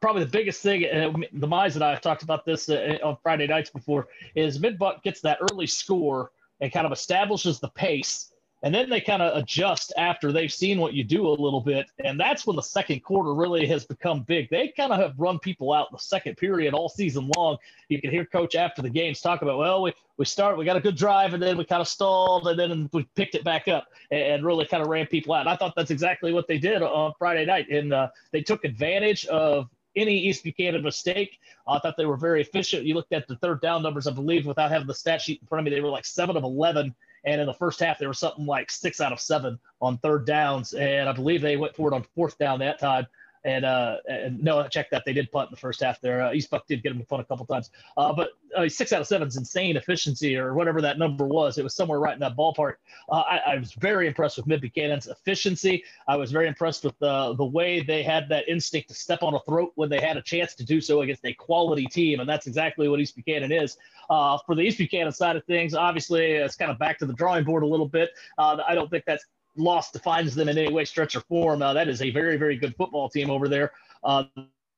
probably 0.02 0.24
the 0.24 0.30
biggest 0.30 0.62
thing, 0.62 0.86
uh, 0.86 1.14
the 1.34 1.47
Mize 1.47 1.76
and 1.76 1.84
I 1.84 1.91
have 1.91 2.02
talked 2.02 2.24
about 2.24 2.43
this 2.43 2.68
uh, 2.68 2.97
on 3.04 3.18
Friday 3.22 3.47
nights 3.47 3.70
before, 3.70 4.08
is 4.36 4.60
Midbuck 4.60 5.04
gets 5.04 5.22
that 5.22 5.38
early 5.52 5.68
score 5.68 6.32
and 6.60 6.72
kind 6.72 6.86
of 6.86 6.91
establishes 6.91 7.60
the 7.60 7.70
pace. 7.70 8.28
And 8.64 8.76
then 8.76 8.91
they 8.91 9.02
kind 9.02 9.24
of 9.24 9.36
adjust 9.36 9.91
after 9.97 10.32
they've 10.32 10.54
seen 10.54 10.80
what 10.80 10.93
you 10.93 11.04
do 11.04 11.28
a 11.28 11.30
little 11.30 11.62
bit. 11.62 11.88
And 12.04 12.20
that's 12.20 12.45
when 12.45 12.56
the 12.56 12.62
second 12.62 12.99
quarter 13.04 13.34
really 13.34 13.66
has 13.66 13.86
become 13.86 14.22
big. 14.22 14.52
They 14.52 14.68
kind 14.78 14.91
of 14.91 14.99
have 14.99 15.16
run 15.18 15.39
people 15.39 15.74
out 15.74 15.88
in 15.89 15.95
the 15.95 16.04
second 16.04 16.38
period 16.38 16.76
all 16.76 16.88
season 16.88 17.32
long. 17.36 17.58
You 17.89 17.99
can 17.99 18.12
hear 18.12 18.24
coach 18.24 18.54
after 18.54 18.84
the 18.84 18.89
games 18.89 19.20
talk 19.20 19.41
about, 19.41 19.58
well, 19.58 19.82
we, 19.82 19.93
we 20.18 20.26
start, 20.26 20.60
we 20.60 20.66
got 20.66 20.78
a 20.78 20.82
good 20.82 20.95
drive, 20.95 21.34
and 21.34 21.41
then 21.41 21.58
we 21.58 21.66
kind 21.66 21.82
of 21.82 21.88
stalled, 21.88 22.47
and 22.47 22.60
then 22.60 22.88
we 22.93 23.04
picked 23.16 23.34
it 23.34 23.43
back 23.43 23.68
up 23.68 23.88
and, 24.12 24.45
really 24.45 24.66
kind 24.66 24.84
of 24.84 24.89
ran 24.89 25.08
people 25.08 25.34
out. 25.34 25.41
And 25.41 25.49
I 25.49 25.56
thought 25.56 25.74
that's 25.76 25.89
exactly 25.89 26.32
what 26.32 26.47
they 26.47 26.60
did 26.60 26.84
on 26.84 27.14
Friday 27.18 27.45
night. 27.45 27.68
And 27.70 27.91
uh, 27.91 28.10
they 28.32 28.43
took 28.43 28.64
advantage 28.64 29.26
of 29.26 29.70
any 29.96 30.18
East 30.18 30.44
Buchanan 30.44 30.84
mistake. 30.84 31.39
I 31.68 31.80
thought 31.80 31.98
they 31.98 32.06
were 32.06 32.18
very 32.18 32.42
efficient. 32.42 32.86
You 32.86 32.96
looked 32.96 33.14
at 33.14 33.28
the 33.28 33.36
third 33.38 33.62
down 33.62 33.84
numbers, 33.84 34.08
I 34.08 34.12
believe, 34.12 34.46
without 34.46 34.72
having 34.72 34.88
the 34.88 34.94
stat 34.94 35.22
sheet 35.22 35.42
in 35.42 35.48
front 35.48 35.62
of 35.62 35.66
me, 35.66 35.76
they 35.76 35.82
were 35.82 35.89
like 35.89 36.06
seven 36.06 36.38
of 36.38 36.44
11. 36.44 36.94
And 37.24 37.39
in 37.39 37.46
the 37.46 37.54
first 37.54 37.80
half, 37.80 38.00
they 38.00 38.08
were 38.08 38.14
something 38.14 38.46
like 38.46 38.72
six 38.72 39.00
out 39.00 39.12
of 39.12 39.20
seven 39.20 39.60
on 39.82 39.98
third 40.00 40.26
downs. 40.26 40.74
And 40.74 41.08
I 41.08 41.14
believe 41.14 41.42
they 41.42 41.58
went 41.58 41.76
for 41.76 41.92
it 41.92 41.96
on 41.96 42.04
fourth 42.16 42.38
down 42.38 42.60
that 42.60 42.80
time. 42.80 43.06
And 43.44 43.66
uh, 43.66 43.98
and 44.08 44.42
no, 44.44 44.60
I 44.60 44.68
checked 44.68 44.92
that 44.92 45.04
they 45.06 45.14
did 45.14 45.32
punt 45.32 45.50
in 45.50 45.52
the 45.52 45.60
first 45.60 45.82
half 45.82 46.00
there. 46.00 46.22
Uh, 46.22 46.34
East 46.34 46.52
Buck 46.52 46.68
did 46.68 46.84
get 46.84 46.89
them 46.89 47.00
to 47.00 47.06
punt 47.06 47.22
a 47.22 47.26
couple 47.26 47.46
times, 47.46 47.72
uh, 47.98 48.14
but 48.14 48.30
uh, 48.56 48.70
six 48.70 48.94
out 48.94 49.02
of 49.02 49.08
seven 49.08 49.28
is 49.28 49.36
insane 49.36 49.78
efficiency 49.78 50.38
or 50.38 50.54
whatever 50.54 50.80
that 50.82 51.00
number 51.00 51.26
was. 51.26 51.58
It 51.58 51.64
was 51.64 51.76
somewhere 51.76 52.00
right 52.00 52.14
in 52.14 52.20
that 52.20 52.36
ballpark. 52.38 52.76
Uh, 53.10 53.22
I, 53.22 53.38
I, 53.54 53.58
was 53.58 53.74
very 53.74 54.08
impressed 54.08 54.38
with 54.38 54.46
Mid 54.46 54.62
Buchanan's 54.62 55.08
efficiency. 55.08 55.84
I 56.08 56.18
was 56.18 56.32
very 56.32 56.48
impressed 56.48 56.84
with 56.84 56.98
the 57.00 57.34
the 57.36 57.46
way 57.46 57.82
they 57.82 58.04
had 58.04 58.30
that 58.30 58.48
instinct 58.48 58.89
to 58.89 58.96
step 58.96 59.24
on 59.24 59.34
a 59.34 59.39
throat 59.39 59.72
when 59.76 59.89
they 59.89 60.00
had 60.00 60.18
a 60.18 60.22
chance 60.22 60.54
to 60.56 60.64
do 60.64 60.80
so 60.80 61.02
against 61.02 61.26
a 61.26 61.34
quality 61.34 61.88
team, 61.88 62.20
and 62.20 62.30
that's 62.30 62.46
exactly 62.46 62.88
what 62.89 63.00
East 63.00 63.16
Buchanan 63.16 63.52
is. 63.52 63.78
Uh, 64.10 64.38
for 64.46 64.54
the 64.54 64.62
East 64.62 64.78
Buchanan 64.78 65.12
side 65.12 65.36
of 65.36 65.44
things, 65.46 65.74
obviously 65.74 66.34
it's 66.34 66.56
kind 66.56 66.70
of 66.70 66.78
back 66.78 67.00
to 67.00 67.08
the 67.08 67.14
drawing 67.14 67.44
board 67.44 67.64
a 67.64 67.68
little 67.68 67.88
bit. 67.88 68.12
I 68.38 68.76
don't 68.76 68.89
think 68.89 69.06
that's 69.06 69.26
loss 69.56 69.91
defines 69.91 70.36
them 70.36 70.49
in 70.49 70.58
any 70.58 70.72
way, 70.72 70.86
stretch, 70.86 71.16
or 71.16 71.22
form. 71.22 71.62
Uh, 71.62 71.74
that 71.74 71.88
is 71.88 72.02
a 72.02 72.12
very, 72.12 72.38
very 72.38 72.56
good 72.56 72.76
football 72.76 73.10
team 73.10 73.30
over 73.30 73.47
there. 73.47 73.72
Uh, 74.04 74.24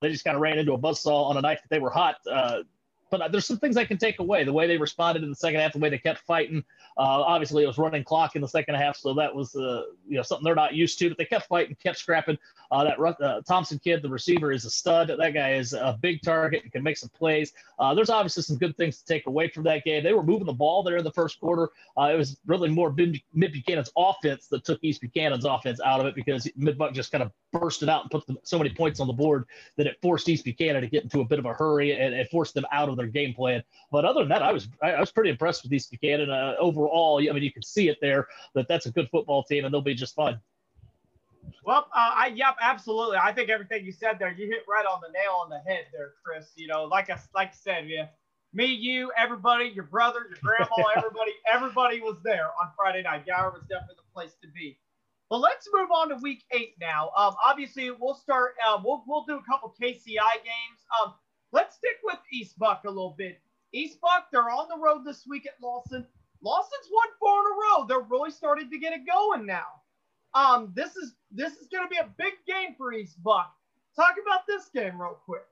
they 0.01 0.09
just 0.09 0.25
kind 0.25 0.35
of 0.35 0.41
ran 0.41 0.57
into 0.57 0.73
a 0.73 0.77
buzzsaw 0.77 1.29
on 1.29 1.37
a 1.37 1.41
night 1.41 1.59
that 1.61 1.69
they 1.69 1.79
were 1.79 1.89
hot. 1.89 2.15
Uh, 2.29 2.63
but 3.13 3.31
there's 3.31 3.45
some 3.45 3.57
things 3.57 3.77
I 3.77 3.85
can 3.85 3.99
take 3.99 4.17
away. 4.17 4.43
The 4.43 4.51
way 4.51 4.65
they 4.65 4.77
responded 4.77 5.21
in 5.21 5.29
the 5.29 5.35
second 5.35 5.59
half, 5.59 5.73
the 5.73 5.77
way 5.77 5.89
they 5.89 5.99
kept 5.99 6.21
fighting. 6.21 6.63
Uh, 6.97 7.21
obviously, 7.21 7.63
it 7.63 7.67
was 7.67 7.77
running 7.77 8.03
clock 8.03 8.35
in 8.35 8.41
the 8.41 8.47
second 8.47 8.73
half, 8.73 8.97
so 8.97 9.13
that 9.13 9.33
was 9.33 9.55
uh, 9.55 9.83
you 10.07 10.17
know 10.17 10.23
something 10.23 10.43
they're 10.43 10.55
not 10.55 10.73
used 10.73 10.97
to. 10.97 11.09
But 11.09 11.19
they 11.19 11.25
kept 11.25 11.45
fighting, 11.47 11.75
kept 11.81 11.99
scrapping. 11.99 12.39
Uh, 12.71 12.83
that 12.85 12.99
uh, 12.99 13.41
Thompson 13.47 13.77
kid, 13.77 14.01
the 14.01 14.09
receiver, 14.09 14.51
is 14.51 14.65
a 14.65 14.69
stud. 14.71 15.09
That 15.15 15.33
guy 15.35 15.53
is 15.53 15.73
a 15.73 15.95
big 16.01 16.23
target 16.23 16.63
and 16.63 16.71
can 16.71 16.81
make 16.81 16.97
some 16.97 17.09
plays. 17.09 17.53
Uh, 17.77 17.93
there's 17.93 18.09
obviously 18.09 18.41
some 18.41 18.57
good 18.57 18.75
things 18.77 18.97
to 18.97 19.05
take 19.05 19.27
away 19.27 19.47
from 19.47 19.63
that 19.65 19.83
game. 19.83 20.03
They 20.03 20.13
were 20.13 20.23
moving 20.23 20.47
the 20.47 20.53
ball 20.53 20.81
there 20.81 20.97
in 20.97 21.03
the 21.03 21.11
first 21.11 21.39
quarter. 21.39 21.69
Uh, 21.95 22.09
it 22.11 22.17
was 22.17 22.39
really 22.47 22.69
more 22.69 22.91
Mid 22.91 23.21
Buchanan's 23.35 23.91
offense 23.95 24.47
that 24.47 24.65
took 24.65 24.79
East 24.81 25.01
Buchanan's 25.01 25.45
offense 25.45 25.79
out 25.85 25.99
of 25.99 26.07
it 26.07 26.15
because 26.15 26.49
Mid 26.55 26.79
Buck 26.79 26.93
just 26.93 27.11
kind 27.11 27.21
of 27.21 27.31
bursted 27.51 27.89
out 27.89 28.01
and 28.01 28.11
put 28.11 28.47
so 28.47 28.57
many 28.57 28.71
points 28.71 28.99
on 28.99 29.05
the 29.05 29.13
board 29.13 29.45
that 29.77 29.85
it 29.85 29.97
forced 30.01 30.27
East 30.27 30.43
Buchanan 30.43 30.81
to 30.81 30.87
get 30.87 31.03
into 31.03 31.21
a 31.21 31.25
bit 31.25 31.37
of 31.37 31.45
a 31.45 31.53
hurry 31.53 31.95
and 31.95 32.13
it 32.15 32.27
forced 32.31 32.55
them 32.55 32.65
out 32.71 32.89
of 32.89 32.97
their 32.97 33.02
game 33.07 33.33
plan. 33.33 33.63
But 33.91 34.05
other 34.05 34.21
than 34.21 34.29
that, 34.29 34.43
I 34.43 34.51
was 34.51 34.67
I, 34.81 34.99
was 34.99 35.11
pretty 35.11 35.29
impressed 35.29 35.63
with 35.63 35.73
East 35.73 35.91
Buchanan 35.91 36.29
uh, 36.29 36.55
overall. 36.59 37.19
I 37.19 37.31
mean, 37.33 37.43
you 37.43 37.51
can 37.51 37.63
see 37.63 37.89
it 37.89 37.97
there 38.01 38.27
that 38.55 38.67
that's 38.67 38.85
a 38.85 38.91
good 38.91 39.09
football 39.09 39.43
team 39.43 39.65
and 39.65 39.73
they'll 39.73 39.81
be 39.81 39.93
just 39.93 40.15
fine. 40.15 40.39
Well, 41.65 41.87
uh, 41.95 42.11
I 42.13 42.27
yep, 42.35 42.57
absolutely. 42.61 43.17
I 43.17 43.31
think 43.31 43.49
everything 43.49 43.85
you 43.85 43.91
said 43.91 44.17
there, 44.19 44.31
you 44.31 44.47
hit 44.47 44.63
right 44.67 44.85
on 44.85 45.01
the 45.01 45.11
nail 45.11 45.37
on 45.41 45.49
the 45.49 45.59
head 45.59 45.85
there, 45.93 46.13
Chris. 46.23 46.51
You 46.55 46.67
know, 46.67 46.85
like 46.85 47.09
I 47.09 47.19
like 47.33 47.49
I 47.49 47.55
said, 47.55 47.87
yeah, 47.87 48.07
me, 48.53 48.65
you, 48.65 49.11
everybody, 49.17 49.65
your 49.65 49.85
brother, 49.85 50.25
your 50.29 50.37
grandma, 50.41 50.89
everybody, 50.95 51.31
everybody 51.51 52.01
was 52.01 52.17
there 52.23 52.47
on 52.61 52.71
Friday 52.75 53.01
night. 53.01 53.25
Gower 53.25 53.51
was 53.51 53.61
definitely 53.63 53.95
the 53.97 54.13
place 54.13 54.35
to 54.41 54.47
be. 54.49 54.77
Well, 55.29 55.39
let's 55.39 55.67
move 55.73 55.89
on 55.91 56.09
to 56.09 56.15
week 56.17 56.43
eight 56.51 56.75
now. 56.79 57.09
Um, 57.17 57.33
obviously, 57.43 57.89
we'll 57.91 58.13
start. 58.13 58.53
Uh, 58.65 58.79
we'll 58.83 59.03
we'll 59.07 59.25
do 59.25 59.37
a 59.37 59.43
couple 59.43 59.73
KCI 59.81 60.35
games. 60.43 60.79
Um, 61.01 61.13
let's 61.53 61.75
stick 61.75 61.97
with 62.03 62.17
East 62.31 62.59
Buck 62.59 62.83
a 62.85 62.89
little 62.89 63.15
bit. 63.17 63.39
East 63.71 64.01
Buck, 64.01 64.27
they're 64.31 64.49
on 64.49 64.67
the 64.67 64.77
road 64.77 65.05
this 65.05 65.25
week 65.27 65.45
at 65.45 65.53
Lawson. 65.61 66.05
Lawson's 66.43 66.89
won 66.91 67.07
four 67.19 67.39
in 67.39 67.45
a 67.45 67.55
row. 67.55 67.87
They're 67.87 68.09
really 68.09 68.31
starting 68.31 68.69
to 68.69 68.77
get 68.77 68.93
it 68.93 69.07
going 69.07 69.45
now. 69.45 69.65
Um, 70.33 70.73
this 70.75 70.95
is 70.95 71.13
this 71.31 71.53
is 71.53 71.67
going 71.67 71.85
to 71.85 71.89
be 71.89 71.97
a 71.97 72.09
big 72.17 72.33
game 72.45 72.75
for 72.77 72.91
East 72.91 73.21
Buck. 73.23 73.53
Talk 73.95 74.15
about 74.21 74.41
this 74.47 74.69
game 74.73 74.99
real 74.99 75.17
quick. 75.25 75.45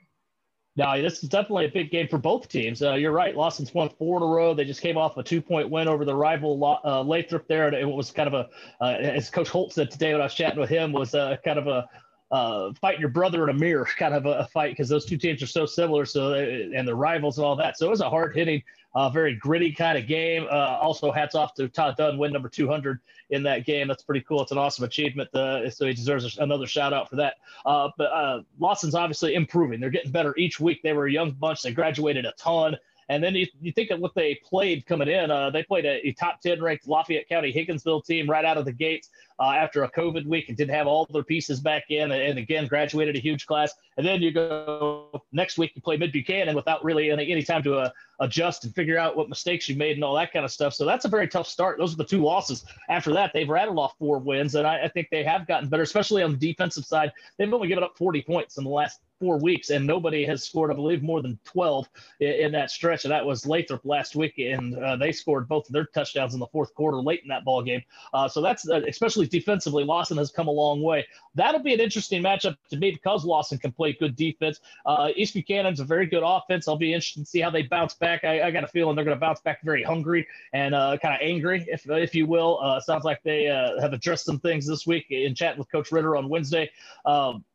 No, 0.77 1.01
this 1.01 1.21
is 1.21 1.29
definitely 1.29 1.65
a 1.65 1.71
big 1.71 1.91
game 1.91 2.07
for 2.07 2.17
both 2.17 2.47
teams. 2.47 2.81
Uh, 2.81 2.93
you're 2.93 3.11
right. 3.11 3.35
Lawson's 3.35 3.73
won 3.73 3.89
four 3.89 4.17
in 4.17 4.23
a 4.23 4.25
row. 4.25 4.53
They 4.53 4.63
just 4.63 4.81
came 4.81 4.97
off 4.97 5.17
a 5.17 5.23
two 5.23 5.41
point 5.41 5.69
win 5.69 5.87
over 5.87 6.05
the 6.05 6.15
rival 6.15 6.79
uh, 6.83 7.03
Lathrop 7.03 7.47
there. 7.47 7.67
And 7.67 7.75
it 7.75 7.85
was 7.85 8.11
kind 8.11 8.27
of 8.27 8.33
a, 8.33 8.49
uh, 8.83 8.97
as 8.97 9.29
Coach 9.29 9.49
Holt 9.49 9.73
said 9.73 9.91
today 9.91 10.13
when 10.13 10.21
I 10.21 10.25
was 10.25 10.33
chatting 10.33 10.59
with 10.59 10.69
him, 10.69 10.93
was 10.93 11.13
uh, 11.13 11.35
kind 11.43 11.59
of 11.59 11.67
a, 11.67 11.89
uh, 12.31 12.71
fighting 12.79 13.01
your 13.01 13.09
brother 13.09 13.43
in 13.43 13.49
a 13.49 13.59
mirror 13.59 13.85
kind 13.97 14.13
of 14.13 14.25
a, 14.25 14.47
fight 14.53 14.71
because 14.71 14.89
those 14.89 15.05
two 15.05 15.17
teams 15.17 15.41
are 15.43 15.47
so 15.47 15.65
similar. 15.65 16.05
So 16.05 16.33
and 16.33 16.87
the 16.87 16.95
rivals 16.95 17.37
and 17.37 17.45
all 17.45 17.55
that. 17.57 17.77
So 17.77 17.87
it 17.87 17.89
was 17.89 18.01
a 18.01 18.09
hard 18.09 18.35
hitting, 18.35 18.63
uh, 18.95 19.09
very 19.09 19.35
gritty 19.35 19.71
kind 19.71 19.97
of 19.97 20.07
game. 20.07 20.47
Uh, 20.49 20.77
also, 20.81 21.11
hats 21.11 21.35
off 21.35 21.53
to 21.55 21.67
Todd 21.67 21.95
Dunn, 21.97 22.17
win 22.17 22.31
number 22.31 22.49
200 22.49 22.99
in 23.29 23.43
that 23.43 23.65
game. 23.65 23.87
That's 23.87 24.03
pretty 24.03 24.21
cool. 24.21 24.41
It's 24.41 24.51
an 24.51 24.57
awesome 24.57 24.85
achievement. 24.85 25.33
Uh, 25.33 25.69
so 25.69 25.85
he 25.85 25.93
deserves 25.93 26.37
another 26.37 26.67
shout 26.67 26.93
out 26.93 27.09
for 27.09 27.17
that. 27.17 27.35
Uh, 27.65 27.89
but 27.97 28.11
uh, 28.11 28.41
Lawson's 28.59 28.95
obviously 28.95 29.35
improving. 29.35 29.79
They're 29.79 29.89
getting 29.89 30.11
better 30.11 30.33
each 30.37 30.59
week. 30.59 30.81
They 30.83 30.93
were 30.93 31.07
a 31.07 31.11
young 31.11 31.31
bunch. 31.31 31.61
They 31.61 31.71
graduated 31.71 32.25
a 32.25 32.33
ton. 32.37 32.77
And 33.09 33.23
then 33.23 33.35
you, 33.35 33.47
you 33.59 33.71
think 33.71 33.91
of 33.91 33.99
what 33.99 34.13
they 34.15 34.35
played 34.35 34.85
coming 34.85 35.07
in. 35.07 35.31
Uh, 35.31 35.49
they 35.49 35.63
played 35.63 35.85
a, 35.85 36.07
a, 36.07 36.13
top 36.13 36.41
10 36.41 36.61
ranked 36.61 36.87
Lafayette 36.87 37.27
County 37.27 37.51
Higginsville 37.51 38.05
team 38.05 38.29
right 38.29 38.45
out 38.45 38.57
of 38.57 38.65
the 38.65 38.71
gates 38.71 39.09
uh, 39.39 39.51
after 39.51 39.83
a 39.83 39.91
COVID 39.91 40.25
week 40.25 40.49
and 40.49 40.57
didn't 40.57 40.73
have 40.73 40.87
all 40.87 41.07
their 41.11 41.23
pieces 41.23 41.59
back 41.59 41.85
in. 41.89 42.11
And, 42.11 42.21
and, 42.21 42.39
again, 42.39 42.67
graduated 42.67 43.15
a 43.15 43.19
huge 43.19 43.45
class. 43.45 43.73
And 43.97 44.05
then 44.05 44.21
you 44.21 44.31
go 44.31 45.21
next 45.31 45.57
week, 45.57 45.71
you 45.75 45.81
play 45.81 45.97
Mid 45.97 46.11
Buchanan 46.11 46.55
without 46.55 46.83
really 46.83 47.11
any, 47.11 47.31
any 47.31 47.43
time 47.43 47.63
to 47.63 47.79
uh, 47.79 47.89
adjust 48.19 48.63
and 48.63 48.73
figure 48.73 48.97
out 48.97 49.17
what 49.17 49.29
mistakes 49.29 49.67
you 49.67 49.75
made 49.75 49.97
and 49.97 50.03
all 50.03 50.15
that 50.15 50.31
kind 50.31 50.45
of 50.45 50.51
stuff. 50.51 50.73
So 50.73 50.85
that's 50.85 51.05
a 51.05 51.09
very 51.09 51.27
tough 51.27 51.47
start. 51.47 51.77
Those 51.77 51.93
are 51.93 51.97
the 51.97 52.05
two 52.05 52.23
losses. 52.23 52.65
After 52.89 53.11
that, 53.13 53.31
they've 53.33 53.49
rattled 53.49 53.79
off 53.79 53.93
four 53.97 54.19
wins. 54.19 54.55
And 54.55 54.65
I, 54.65 54.83
I 54.83 54.87
think 54.87 55.07
they 55.11 55.23
have 55.23 55.47
gotten 55.47 55.69
better, 55.69 55.83
especially 55.83 56.23
on 56.23 56.31
the 56.31 56.37
defensive 56.37 56.85
side. 56.85 57.11
They've 57.37 57.53
only 57.53 57.67
given 57.67 57.83
up 57.83 57.97
40 57.97 58.21
points 58.21 58.57
in 58.57 58.63
the 58.63 58.69
last 58.69 59.01
four 59.21 59.37
weeks, 59.37 59.69
and 59.69 59.85
nobody 59.85 60.25
has 60.25 60.43
scored, 60.43 60.71
I 60.71 60.73
believe, 60.73 61.03
more 61.03 61.21
than 61.21 61.39
12 61.45 61.87
in, 62.19 62.27
in 62.27 62.51
that 62.53 62.71
stretch. 62.71 63.05
And 63.05 63.11
that 63.11 63.23
was 63.23 63.45
Lathrop 63.45 63.85
last 63.85 64.15
week, 64.15 64.39
and 64.39 64.75
uh, 64.75 64.95
they 64.95 65.11
scored 65.11 65.47
both 65.47 65.67
of 65.67 65.73
their 65.73 65.85
touchdowns 65.85 66.33
in 66.33 66.39
the 66.39 66.47
fourth 66.47 66.73
quarter 66.73 66.97
late 66.97 67.21
in 67.21 67.29
that 67.29 67.45
ball 67.45 67.61
game. 67.61 67.83
Uh, 68.13 68.27
so 68.27 68.41
that's 68.41 68.67
uh, 68.67 68.81
especially 68.87 69.27
defensively, 69.27 69.83
Lawson 69.83 70.17
has 70.17 70.31
come 70.31 70.47
a 70.47 70.51
long 70.51 70.81
way. 70.81 71.05
That'll 71.35 71.61
be 71.61 71.73
an 71.73 71.79
interesting 71.79 72.23
matchup 72.23 72.57
to 72.71 72.77
me 72.77 72.91
because 72.91 73.23
Lawson 73.23 73.59
can 73.59 73.71
play 73.71 73.93
good 73.93 74.15
defense. 74.15 74.59
Uh, 74.85 75.09
East 75.15 75.35
Buchanan's 75.35 75.79
a 75.79 75.85
very 75.85 76.07
good 76.07 76.23
offense. 76.25 76.67
I'll 76.67 76.75
be 76.75 76.93
interested 76.93 77.21
to 77.21 77.29
see 77.29 77.39
how 77.39 77.51
they 77.51 77.61
bounce 77.61 77.93
back. 77.93 78.23
I, 78.23 78.41
I 78.41 78.51
got 78.51 78.63
a 78.63 78.67
feeling 78.67 78.95
they're 78.95 79.05
going 79.05 79.15
to 79.15 79.21
bounce 79.21 79.39
back 79.39 79.61
very 79.63 79.83
hungry 79.83 80.27
and 80.53 80.73
uh, 80.73 80.97
kind 80.99 81.13
of 81.13 81.21
angry, 81.21 81.65
if 81.69 81.87
if 81.87 82.15
you 82.15 82.25
will. 82.25 82.59
Uh, 82.61 82.79
sounds 82.79 83.03
like 83.03 83.21
they 83.23 83.43
have 83.43 83.93
addressed 83.93 84.25
some 84.25 84.39
things 84.39 84.65
this 84.65 84.87
week 84.87 85.05
in 85.11 85.35
chatting 85.35 85.59
with 85.59 85.71
Coach 85.71 85.91
Ritter 85.91 86.15
on 86.15 86.27
Wednesday. 86.27 86.71
Um, 87.05 87.45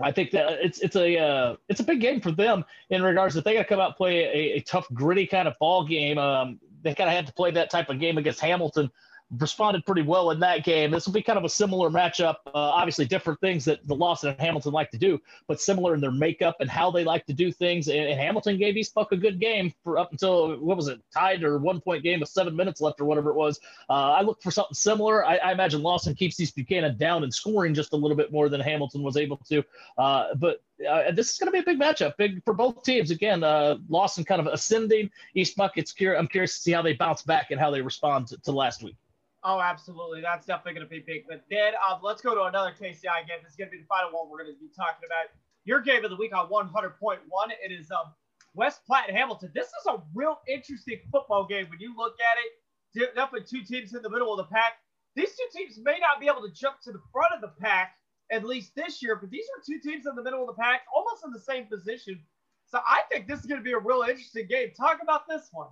I 0.00 0.10
think 0.10 0.30
that 0.30 0.58
it's 0.64 0.80
it's 0.80 0.96
a 0.96 1.18
uh, 1.18 1.56
it's 1.68 1.80
a 1.80 1.84
big 1.84 2.00
game 2.00 2.20
for 2.20 2.32
them 2.32 2.64
in 2.90 3.02
regards 3.02 3.34
that 3.34 3.44
they 3.44 3.54
got 3.54 3.60
to 3.62 3.68
come 3.68 3.80
out 3.80 3.88
and 3.88 3.96
play 3.96 4.24
a, 4.24 4.56
a, 4.56 4.60
tough, 4.60 4.86
gritty 4.94 5.26
kind 5.26 5.46
of 5.46 5.54
ball 5.58 5.84
game. 5.84 6.18
Um, 6.18 6.58
they 6.82 6.94
kind 6.94 7.10
of 7.10 7.14
had 7.14 7.26
to 7.26 7.32
play 7.32 7.50
that 7.50 7.70
type 7.70 7.90
of 7.90 8.00
game 8.00 8.18
against 8.18 8.40
Hamilton 8.40 8.90
responded 9.38 9.84
pretty 9.86 10.02
well 10.02 10.30
in 10.30 10.40
that 10.40 10.64
game. 10.64 10.90
This 10.90 11.06
will 11.06 11.12
be 11.12 11.22
kind 11.22 11.38
of 11.38 11.44
a 11.44 11.48
similar 11.48 11.90
matchup. 11.90 12.36
Uh, 12.46 12.50
obviously, 12.54 13.04
different 13.04 13.40
things 13.40 13.64
that 13.64 13.86
the 13.86 13.94
Lawson 13.94 14.30
and 14.30 14.40
Hamilton 14.40 14.72
like 14.72 14.90
to 14.90 14.98
do, 14.98 15.20
but 15.46 15.60
similar 15.60 15.94
in 15.94 16.00
their 16.00 16.10
makeup 16.10 16.56
and 16.60 16.68
how 16.68 16.90
they 16.90 17.04
like 17.04 17.26
to 17.26 17.32
do 17.32 17.50
things. 17.50 17.88
And, 17.88 17.98
and 17.98 18.20
Hamilton 18.20 18.58
gave 18.58 18.76
East 18.76 18.94
Buck 18.94 19.12
a 19.12 19.16
good 19.16 19.40
game 19.40 19.72
for 19.82 19.98
up 19.98 20.12
until 20.12 20.56
what 20.58 20.76
was 20.76 20.88
it, 20.88 21.00
tied 21.12 21.42
or 21.42 21.58
one 21.58 21.80
point 21.80 22.02
game 22.02 22.20
with 22.20 22.28
seven 22.28 22.54
minutes 22.54 22.80
left 22.80 23.00
or 23.00 23.04
whatever 23.04 23.30
it 23.30 23.36
was. 23.36 23.60
Uh, 23.88 24.12
I 24.12 24.22
look 24.22 24.42
for 24.42 24.50
something 24.50 24.74
similar. 24.74 25.24
I, 25.24 25.36
I, 25.36 25.52
imagine 25.52 25.82
Lawson 25.82 26.14
keeps 26.14 26.38
East 26.38 26.54
Buchanan 26.54 26.96
down 26.98 27.22
and 27.22 27.32
scoring 27.32 27.74
just 27.74 27.92
a 27.92 27.96
little 27.96 28.16
bit 28.16 28.32
more 28.32 28.48
than 28.48 28.60
Hamilton 28.60 29.02
was 29.02 29.16
able 29.16 29.38
to. 29.48 29.62
Uh, 29.96 30.34
but 30.36 30.62
uh, 30.88 31.12
this 31.12 31.30
is 31.30 31.38
going 31.38 31.46
to 31.46 31.52
be 31.52 31.58
a 31.58 31.62
big 31.62 31.80
matchup, 31.80 32.16
big 32.16 32.42
for 32.44 32.54
both 32.54 32.82
teams. 32.82 33.10
Again, 33.10 33.44
uh, 33.44 33.76
Lawson 33.88 34.24
kind 34.24 34.40
of 34.40 34.46
ascending. 34.46 35.10
East 35.34 35.56
Buck, 35.56 35.72
it's 35.76 35.92
curious. 35.92 36.18
I'm 36.18 36.28
curious 36.28 36.54
to 36.56 36.60
see 36.60 36.72
how 36.72 36.82
they 36.82 36.94
bounce 36.94 37.22
back 37.22 37.50
and 37.50 37.60
how 37.60 37.70
they 37.70 37.80
respond 37.80 38.28
to, 38.28 38.38
to 38.38 38.52
last 38.52 38.82
week. 38.82 38.96
Oh, 39.44 39.60
absolutely. 39.60 40.20
That's 40.20 40.46
definitely 40.46 40.74
going 40.74 40.86
to 40.86 40.90
be 40.90 41.02
big. 41.04 41.24
But 41.28 41.44
then 41.50 41.74
um, 41.82 41.98
let's 42.02 42.22
go 42.22 42.34
to 42.34 42.42
another 42.42 42.70
KCI 42.70 43.26
game. 43.26 43.42
This 43.42 43.52
is 43.52 43.56
going 43.56 43.70
to 43.70 43.76
be 43.76 43.82
the 43.82 43.88
final 43.88 44.10
one 44.12 44.30
we're 44.30 44.44
going 44.44 44.54
to 44.54 44.60
be 44.60 44.70
talking 44.74 45.02
about. 45.04 45.34
Your 45.64 45.80
game 45.80 46.04
of 46.04 46.10
the 46.10 46.16
week 46.16 46.34
on 46.34 46.48
100.1. 46.48 47.18
It 47.64 47.72
is 47.72 47.90
um, 47.90 48.14
West 48.54 48.86
Platte 48.86 49.08
and 49.08 49.16
Hamilton. 49.16 49.50
This 49.54 49.66
is 49.66 49.86
a 49.88 50.02
real 50.14 50.38
interesting 50.46 51.00
football 51.10 51.46
game 51.46 51.66
when 51.70 51.80
you 51.80 51.94
look 51.96 52.14
at 52.20 52.38
it. 52.38 53.14
Definitely 53.14 53.46
two 53.48 53.64
teams 53.64 53.94
in 53.94 54.02
the 54.02 54.10
middle 54.10 54.32
of 54.32 54.38
the 54.38 54.54
pack. 54.54 54.74
These 55.16 55.30
two 55.30 55.58
teams 55.58 55.78
may 55.82 55.98
not 55.98 56.20
be 56.20 56.26
able 56.26 56.42
to 56.42 56.52
jump 56.52 56.80
to 56.82 56.92
the 56.92 57.00
front 57.12 57.34
of 57.34 57.40
the 57.40 57.52
pack, 57.60 57.94
at 58.30 58.44
least 58.44 58.74
this 58.74 59.02
year, 59.02 59.16
but 59.16 59.30
these 59.30 59.44
are 59.44 59.62
two 59.66 59.80
teams 59.80 60.06
in 60.06 60.14
the 60.14 60.22
middle 60.22 60.40
of 60.40 60.46
the 60.54 60.60
pack, 60.60 60.82
almost 60.94 61.24
in 61.24 61.32
the 61.32 61.40
same 61.40 61.66
position. 61.66 62.20
So 62.66 62.78
I 62.86 63.02
think 63.10 63.26
this 63.26 63.40
is 63.40 63.46
going 63.46 63.60
to 63.60 63.64
be 63.64 63.72
a 63.72 63.78
real 63.78 64.02
interesting 64.02 64.46
game. 64.46 64.70
Talk 64.76 65.00
about 65.02 65.28
this 65.28 65.48
one. 65.52 65.68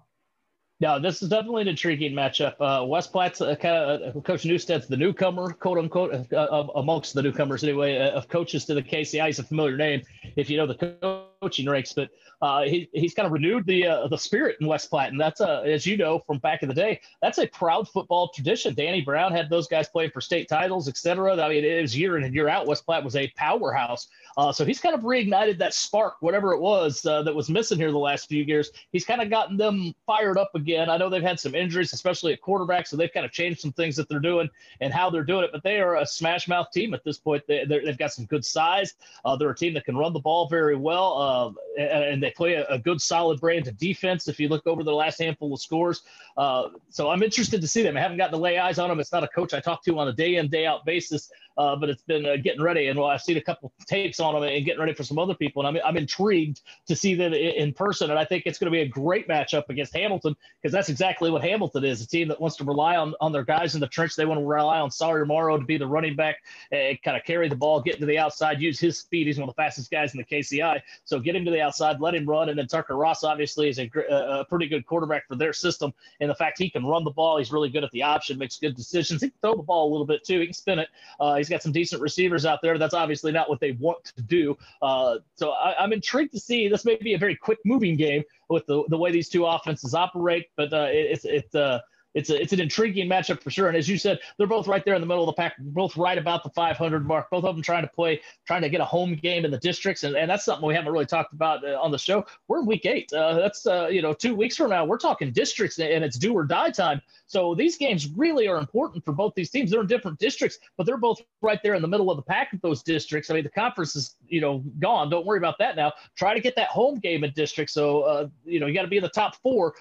No, 0.81 0.99
this 0.99 1.23
is 1.23 1.29
definitely 1.29 1.63
an 1.63 1.69
intriguing 1.69 2.13
matchup. 2.13 2.55
Uh, 2.59 2.87
West 2.87 3.13
Platte's 3.13 3.43
uh, 3.43 3.55
kind 3.55 3.77
of 3.77 4.17
uh, 4.17 4.21
Coach 4.21 4.47
Newstead's 4.47 4.89
the 4.89 4.97
newcomer, 4.97 5.53
quote 5.53 5.77
unquote, 5.77 6.33
uh, 6.33 6.67
amongst 6.75 7.13
the 7.13 7.23
newcomers 7.23 7.63
anyway, 7.63 7.99
uh, 7.99 8.13
of 8.13 8.29
coaches 8.29 8.65
to 8.65 8.73
the 8.73 8.83
KCI. 8.83 9.27
He's 9.27 9.39
a 9.39 9.43
familiar 9.43 9.77
name 9.77 10.03
if 10.37 10.49
you 10.49 10.57
know 10.57 10.67
the 10.67 11.29
coaching 11.43 11.69
ranks, 11.69 11.93
but 11.93 12.09
uh, 12.43 12.63
he, 12.63 12.89
he's 12.95 13.13
kind 13.13 13.27
of 13.27 13.33
renewed 13.33 13.67
the 13.67 13.87
uh, 13.87 14.09
the 14.09 14.17
spirit 14.17 14.57
in 14.63 14.67
West 14.67 14.89
Platte, 14.89 15.11
and 15.11 15.21
that's 15.21 15.43
a, 15.43 15.63
as 15.67 15.87
you 15.87 15.99
know 15.99 16.21
from 16.27 16.39
back 16.39 16.63
in 16.63 16.69
the 16.71 16.75
day, 16.75 16.99
that's 17.21 17.37
a 17.37 17.47
proud 17.49 17.87
football 17.87 18.31
tradition. 18.35 18.73
Danny 18.75 19.03
Brown 19.03 19.33
had 19.33 19.51
those 19.51 19.69
guys 19.69 19.89
playing 19.89 20.11
for 20.13 20.23
state 20.23 20.49
titles, 20.49 20.89
et 20.89 20.97
cetera. 20.97 21.37
I 21.37 21.49
mean, 21.51 21.65
it 21.65 21.83
was 21.83 21.97
year 21.97 22.17
in 22.17 22.25
and 22.25 22.35
year 22.35 22.49
out. 22.49 22.67
West 22.67 22.87
Platte 22.87 23.05
was 23.05 23.17
a 23.17 23.29
powerhouse. 23.37 24.09
Uh, 24.39 24.53
so 24.53 24.65
he's 24.65 24.81
kind 24.81 24.95
of 24.95 25.03
reignited 25.03 25.59
that 25.59 25.75
spark, 25.75 26.15
whatever 26.21 26.55
it 26.55 26.61
was 26.61 27.05
uh, 27.05 27.23
that 27.23 27.35
was 27.35 27.51
missing 27.51 27.77
here 27.77 27.91
the 27.91 27.99
last 27.99 28.29
few 28.29 28.43
years. 28.43 28.71
He's 28.93 29.05
kind 29.05 29.21
of 29.21 29.29
gotten 29.29 29.59
them 29.59 29.95
fired 30.07 30.39
up 30.39 30.51
again. 30.55 30.70
I 30.79 30.97
know 30.97 31.09
they've 31.09 31.23
had 31.23 31.41
some 31.41 31.55
injuries, 31.55 31.93
especially 31.93 32.33
at 32.33 32.41
quarterback, 32.41 32.87
so 32.87 32.97
they've 32.97 33.13
kind 33.13 33.27
of 33.27 33.33
changed 33.33 33.61
some 33.61 33.73
things 33.73 33.97
that 33.97 34.09
they're 34.09 34.21
doing 34.21 34.49
and 34.81 34.93
how 34.93 35.11
they're 35.11 35.25
doing 35.25 35.45
it. 35.45 35.51
But 35.53 35.63
they 35.63 35.81
are 35.81 35.97
a 35.97 36.07
smash 36.07 36.49
mouth 36.49 36.71
team 36.73 36.95
at 36.95 37.05
this 37.05 37.19
point. 37.19 37.43
They, 37.47 37.65
have 37.87 37.99
got 37.99 38.13
some 38.13 38.27
good 38.27 38.45
size. 38.45 38.95
Uh, 39.25 39.37
they're 39.37 39.51
a 39.51 39.57
team 39.57 39.75
that 39.75 39.85
can 39.85 39.97
run 39.97 40.13
the 40.13 40.21
ball 40.21 40.49
very 40.49 40.77
well, 40.77 41.57
uh, 41.79 41.81
and, 41.81 42.05
and, 42.05 42.23
they 42.23 42.31
play 42.31 42.55
a, 42.55 42.67
a 42.67 42.79
good 42.79 43.01
solid 43.01 43.41
brand 43.41 43.67
of 43.67 43.77
defense 43.79 44.29
if 44.29 44.39
you 44.39 44.49
look 44.49 44.67
over 44.67 44.85
the 44.85 44.93
last 44.93 45.19
handful 45.19 45.53
of 45.53 45.61
scores. 45.61 46.03
Uh, 46.37 46.69
so 46.89 47.11
I'm 47.11 47.23
interested 47.23 47.61
to 47.61 47.69
see 47.69 47.83
them. 47.83 47.97
I 47.97 48.01
haven't 48.01 48.19
gotten 48.19 48.33
to 48.33 48.39
lay 48.39 48.59
eyes 48.59 48.79
on 48.79 48.89
them. 48.89 49.01
It's 49.01 49.13
not 49.13 49.25
a 49.25 49.29
coach 49.29 49.55
I 49.55 49.61
talk 49.61 49.83
to 49.85 49.99
on 49.99 50.09
a 50.09 50.13
day 50.13 50.37
in, 50.37 50.49
day 50.49 50.67
out 50.67 50.85
basis, 50.85 51.31
uh, 51.61 51.77
but 51.77 51.91
it's 51.91 52.03
been 52.03 52.25
uh, 52.25 52.37
getting 52.43 52.63
ready. 52.63 52.89
And 52.89 52.99
well, 52.99 53.09
I've 53.09 53.21
seen 53.21 53.37
a 53.37 53.43
couple 53.43 53.71
tapes 53.87 54.19
on 54.19 54.33
them 54.33 54.45
and 54.45 54.65
getting 54.65 54.81
ready 54.81 54.95
for 54.95 55.05
some 55.05 55.19
other 55.19 55.35
people. 55.35 55.61
And 55.65 55.77
I'm, 55.77 55.85
I'm 55.85 55.97
intrigued 55.99 56.63
to 56.87 56.97
see 56.97 57.15
them 57.15 57.35
in 57.35 57.75
person. 57.75 58.09
And 58.09 58.19
I 58.19 58.25
think 58.25 58.45
it's 58.47 58.59
going 58.59 58.73
to 58.73 58.75
be 58.75 58.81
a 58.81 58.89
great 58.89 59.29
matchup 59.29 59.69
against 59.69 59.95
Hamilton 59.95 60.35
because 60.61 60.73
that's 60.73 60.89
exactly 60.89 61.31
what 61.31 61.43
Hamilton 61.43 61.85
is 61.85 62.01
a 62.01 62.09
team 62.09 62.29
that 62.29 62.41
wants 62.41 62.57
to 62.57 62.65
rely 62.65 62.97
on, 62.97 63.13
on 63.21 63.31
their 63.31 63.45
guys 63.45 63.75
in 63.75 63.81
the 63.83 63.89
trench. 63.89 64.17
They 64.17 64.25
want 64.25 64.41
to 64.41 64.47
rely 64.47 64.81
on 64.81 64.91
Sawyer 64.91 65.27
Morrow 65.27 65.59
to 65.59 65.65
be 65.65 65.77
the 65.77 65.87
running 65.87 66.17
back 66.17 66.37
and 66.73 67.01
kind 67.03 67.15
of 67.15 67.25
carry 67.25 67.47
the 67.51 67.57
ball, 67.57 67.83
get 67.83 67.99
to 67.99 68.07
the 68.07 68.17
outside, 68.17 68.63
use 68.63 68.81
his 68.81 68.99
speed. 68.99 69.27
He's 69.27 69.39
one 69.39 69.47
of 69.47 69.55
the 69.55 69.63
fastest 69.63 69.91
guys 69.91 70.15
in 70.15 70.19
the 70.19 70.25
KCI. 70.25 70.81
So 71.05 71.21
get 71.21 71.37
him 71.37 71.45
to 71.45 71.51
the 71.51 71.61
outside, 71.61 72.01
let 72.01 72.15
him 72.15 72.25
run. 72.25 72.49
And 72.49 72.59
then 72.59 72.69
Tucker 72.69 72.97
Ross 72.97 73.23
obviously 73.23 73.69
is 73.69 73.79
a, 73.79 73.91
a 74.11 74.47
pretty 74.47 74.67
good 74.67 74.87
quarterback 74.87 75.29
for 75.29 75.37
their 75.37 75.53
system. 75.53 75.93
And 76.21 76.31
the 76.31 76.35
fact 76.35 76.57
he 76.59 76.71
can 76.71 76.87
run 76.87 77.05
the 77.05 77.11
ball, 77.11 77.37
he's 77.37 77.53
really 77.53 77.69
good 77.69 77.85
at 77.85 77.91
the 77.91 78.03
option, 78.03 78.39
makes 78.39 78.59
good 78.59 78.77
decisions. 78.77 79.21
He 79.21 79.29
can 79.29 79.39
throw 79.43 79.57
the 79.57 79.63
ball 79.63 79.91
a 79.91 79.91
little 79.91 80.07
bit 80.07 80.25
too. 80.25 80.41
He 80.41 80.47
can 80.47 80.55
spin 80.55 80.79
it. 80.79 80.89
Uh, 81.21 81.35
he's 81.35 81.50
got 81.51 81.63
some 81.63 81.73
decent 81.73 82.01
receivers 82.01 82.47
out 82.47 82.61
there. 82.63 82.79
That's 82.79 82.95
obviously 82.95 83.33
not 83.33 83.49
what 83.49 83.61
they 83.61 83.73
want 83.73 84.05
to 84.17 84.23
do. 84.23 84.57
Uh, 84.81 85.17
so 85.35 85.51
I, 85.51 85.83
am 85.83 85.93
intrigued 85.93 86.33
to 86.33 86.41
see. 86.41 86.69
This 86.69 86.85
may 86.85 86.97
be 86.97 87.15
a 87.15 87.19
very 87.19 87.37
quick 87.37 87.59
moving 87.65 87.97
game 87.97 88.23
with 88.49 88.67
the, 88.67 88.85
the 88.89 88.97
way 88.97 89.11
these 89.11 89.29
two 89.29 89.47
offenses 89.47 89.95
operate, 89.95 90.47
but 90.57 90.73
uh, 90.73 90.89
it, 90.91 91.07
it's 91.11 91.25
it's 91.25 91.55
uh, 91.55 91.81
it's 92.15 92.31
a, 92.31 92.41
it's 92.41 92.53
an 92.53 92.61
intriguing 92.61 93.09
matchup 93.09 93.43
for 93.43 93.51
sure. 93.51 93.69
And 93.69 93.77
as 93.77 93.89
you 93.89 93.99
said, 93.99 94.19
they're 94.37 94.47
both 94.47 94.67
right 94.67 94.85
there 94.85 94.95
in 94.95 95.01
the 95.01 95.07
middle 95.07 95.23
of 95.23 95.35
the 95.35 95.41
pack, 95.41 95.55
both 95.59 95.97
right 95.97 96.19
about 96.19 96.43
the 96.43 96.51
500 96.51 97.07
mark. 97.07 97.31
Both 97.31 97.45
of 97.45 97.55
them 97.55 97.63
trying 97.63 97.83
to 97.83 97.89
play, 97.89 98.21
trying 98.47 98.63
to 98.63 98.69
get 98.69 98.81
a 98.81 98.85
home 98.85 99.15
game 99.15 99.45
in 99.45 99.51
the 99.51 99.59
districts, 99.59 100.03
and, 100.05 100.17
and 100.17 100.31
that's 100.31 100.45
something 100.45 100.67
we 100.67 100.75
haven't 100.75 100.93
really 100.93 101.07
talked 101.07 101.33
about 101.33 101.65
uh, 101.65 101.81
on 101.81 101.91
the 101.91 101.99
show. 101.99 102.25
We're 102.49 102.61
in 102.61 102.67
week 102.67 102.87
eight. 102.87 103.13
Uh, 103.13 103.35
that's 103.35 103.67
uh, 103.67 103.89
you 103.89 104.03
know 104.03 104.13
two 104.13 104.35
weeks 104.35 104.57
from 104.57 104.71
now. 104.71 104.85
We're 104.85 104.99
talking 104.99 105.33
districts, 105.33 105.79
and 105.79 106.05
it's 106.05 106.19
do 106.19 106.33
or 106.33 106.45
die 106.45 106.71
time. 106.71 107.01
So 107.27 107.55
these 107.55 107.77
games 107.77 108.09
really 108.17 108.49
are 108.49 108.59
important 108.59 109.05
for 109.05 109.13
both 109.13 109.35
these 109.35 109.51
teams. 109.51 109.71
They're 109.71 109.81
in 109.81 109.87
different 109.87 110.19
districts, 110.19 110.59
but 110.77 110.87
they're 110.87 110.97
both 110.97 111.21
right 111.43 111.61
there 111.63 111.75
in 111.75 111.83
the 111.83 111.89
middle 111.89 112.11
of 112.11 112.17
the 112.17 112.23
pack 112.23 112.53
of 112.53 112.61
those 112.61 112.83
districts. 112.83 113.31
I 113.31 113.35
mean, 113.35 113.45
the 113.45 113.51
conference 113.51 113.95
is 113.95 114.17
you 114.27 114.41
know 114.41 114.65
gone. 114.81 115.11
Don't 115.11 115.27
worry 115.27 115.39
about 115.39 115.59
that 115.59 115.77
now. 115.77 115.93
Try 116.17 116.35
to 116.35 116.41
get 116.41 116.57
that 116.57 116.69
home 116.69 116.99
game 116.99 117.25
in 117.25 117.33
district. 117.33 117.71
So 117.71 118.03
uh, 118.03 118.29
you 118.45 118.59
know 118.59 118.67
you 118.67 118.75
got 118.75 118.83
to 118.83 118.89
be 118.89 118.97
in 118.97 119.03
the 119.03 119.09
top 119.09 119.37
four 119.37 119.75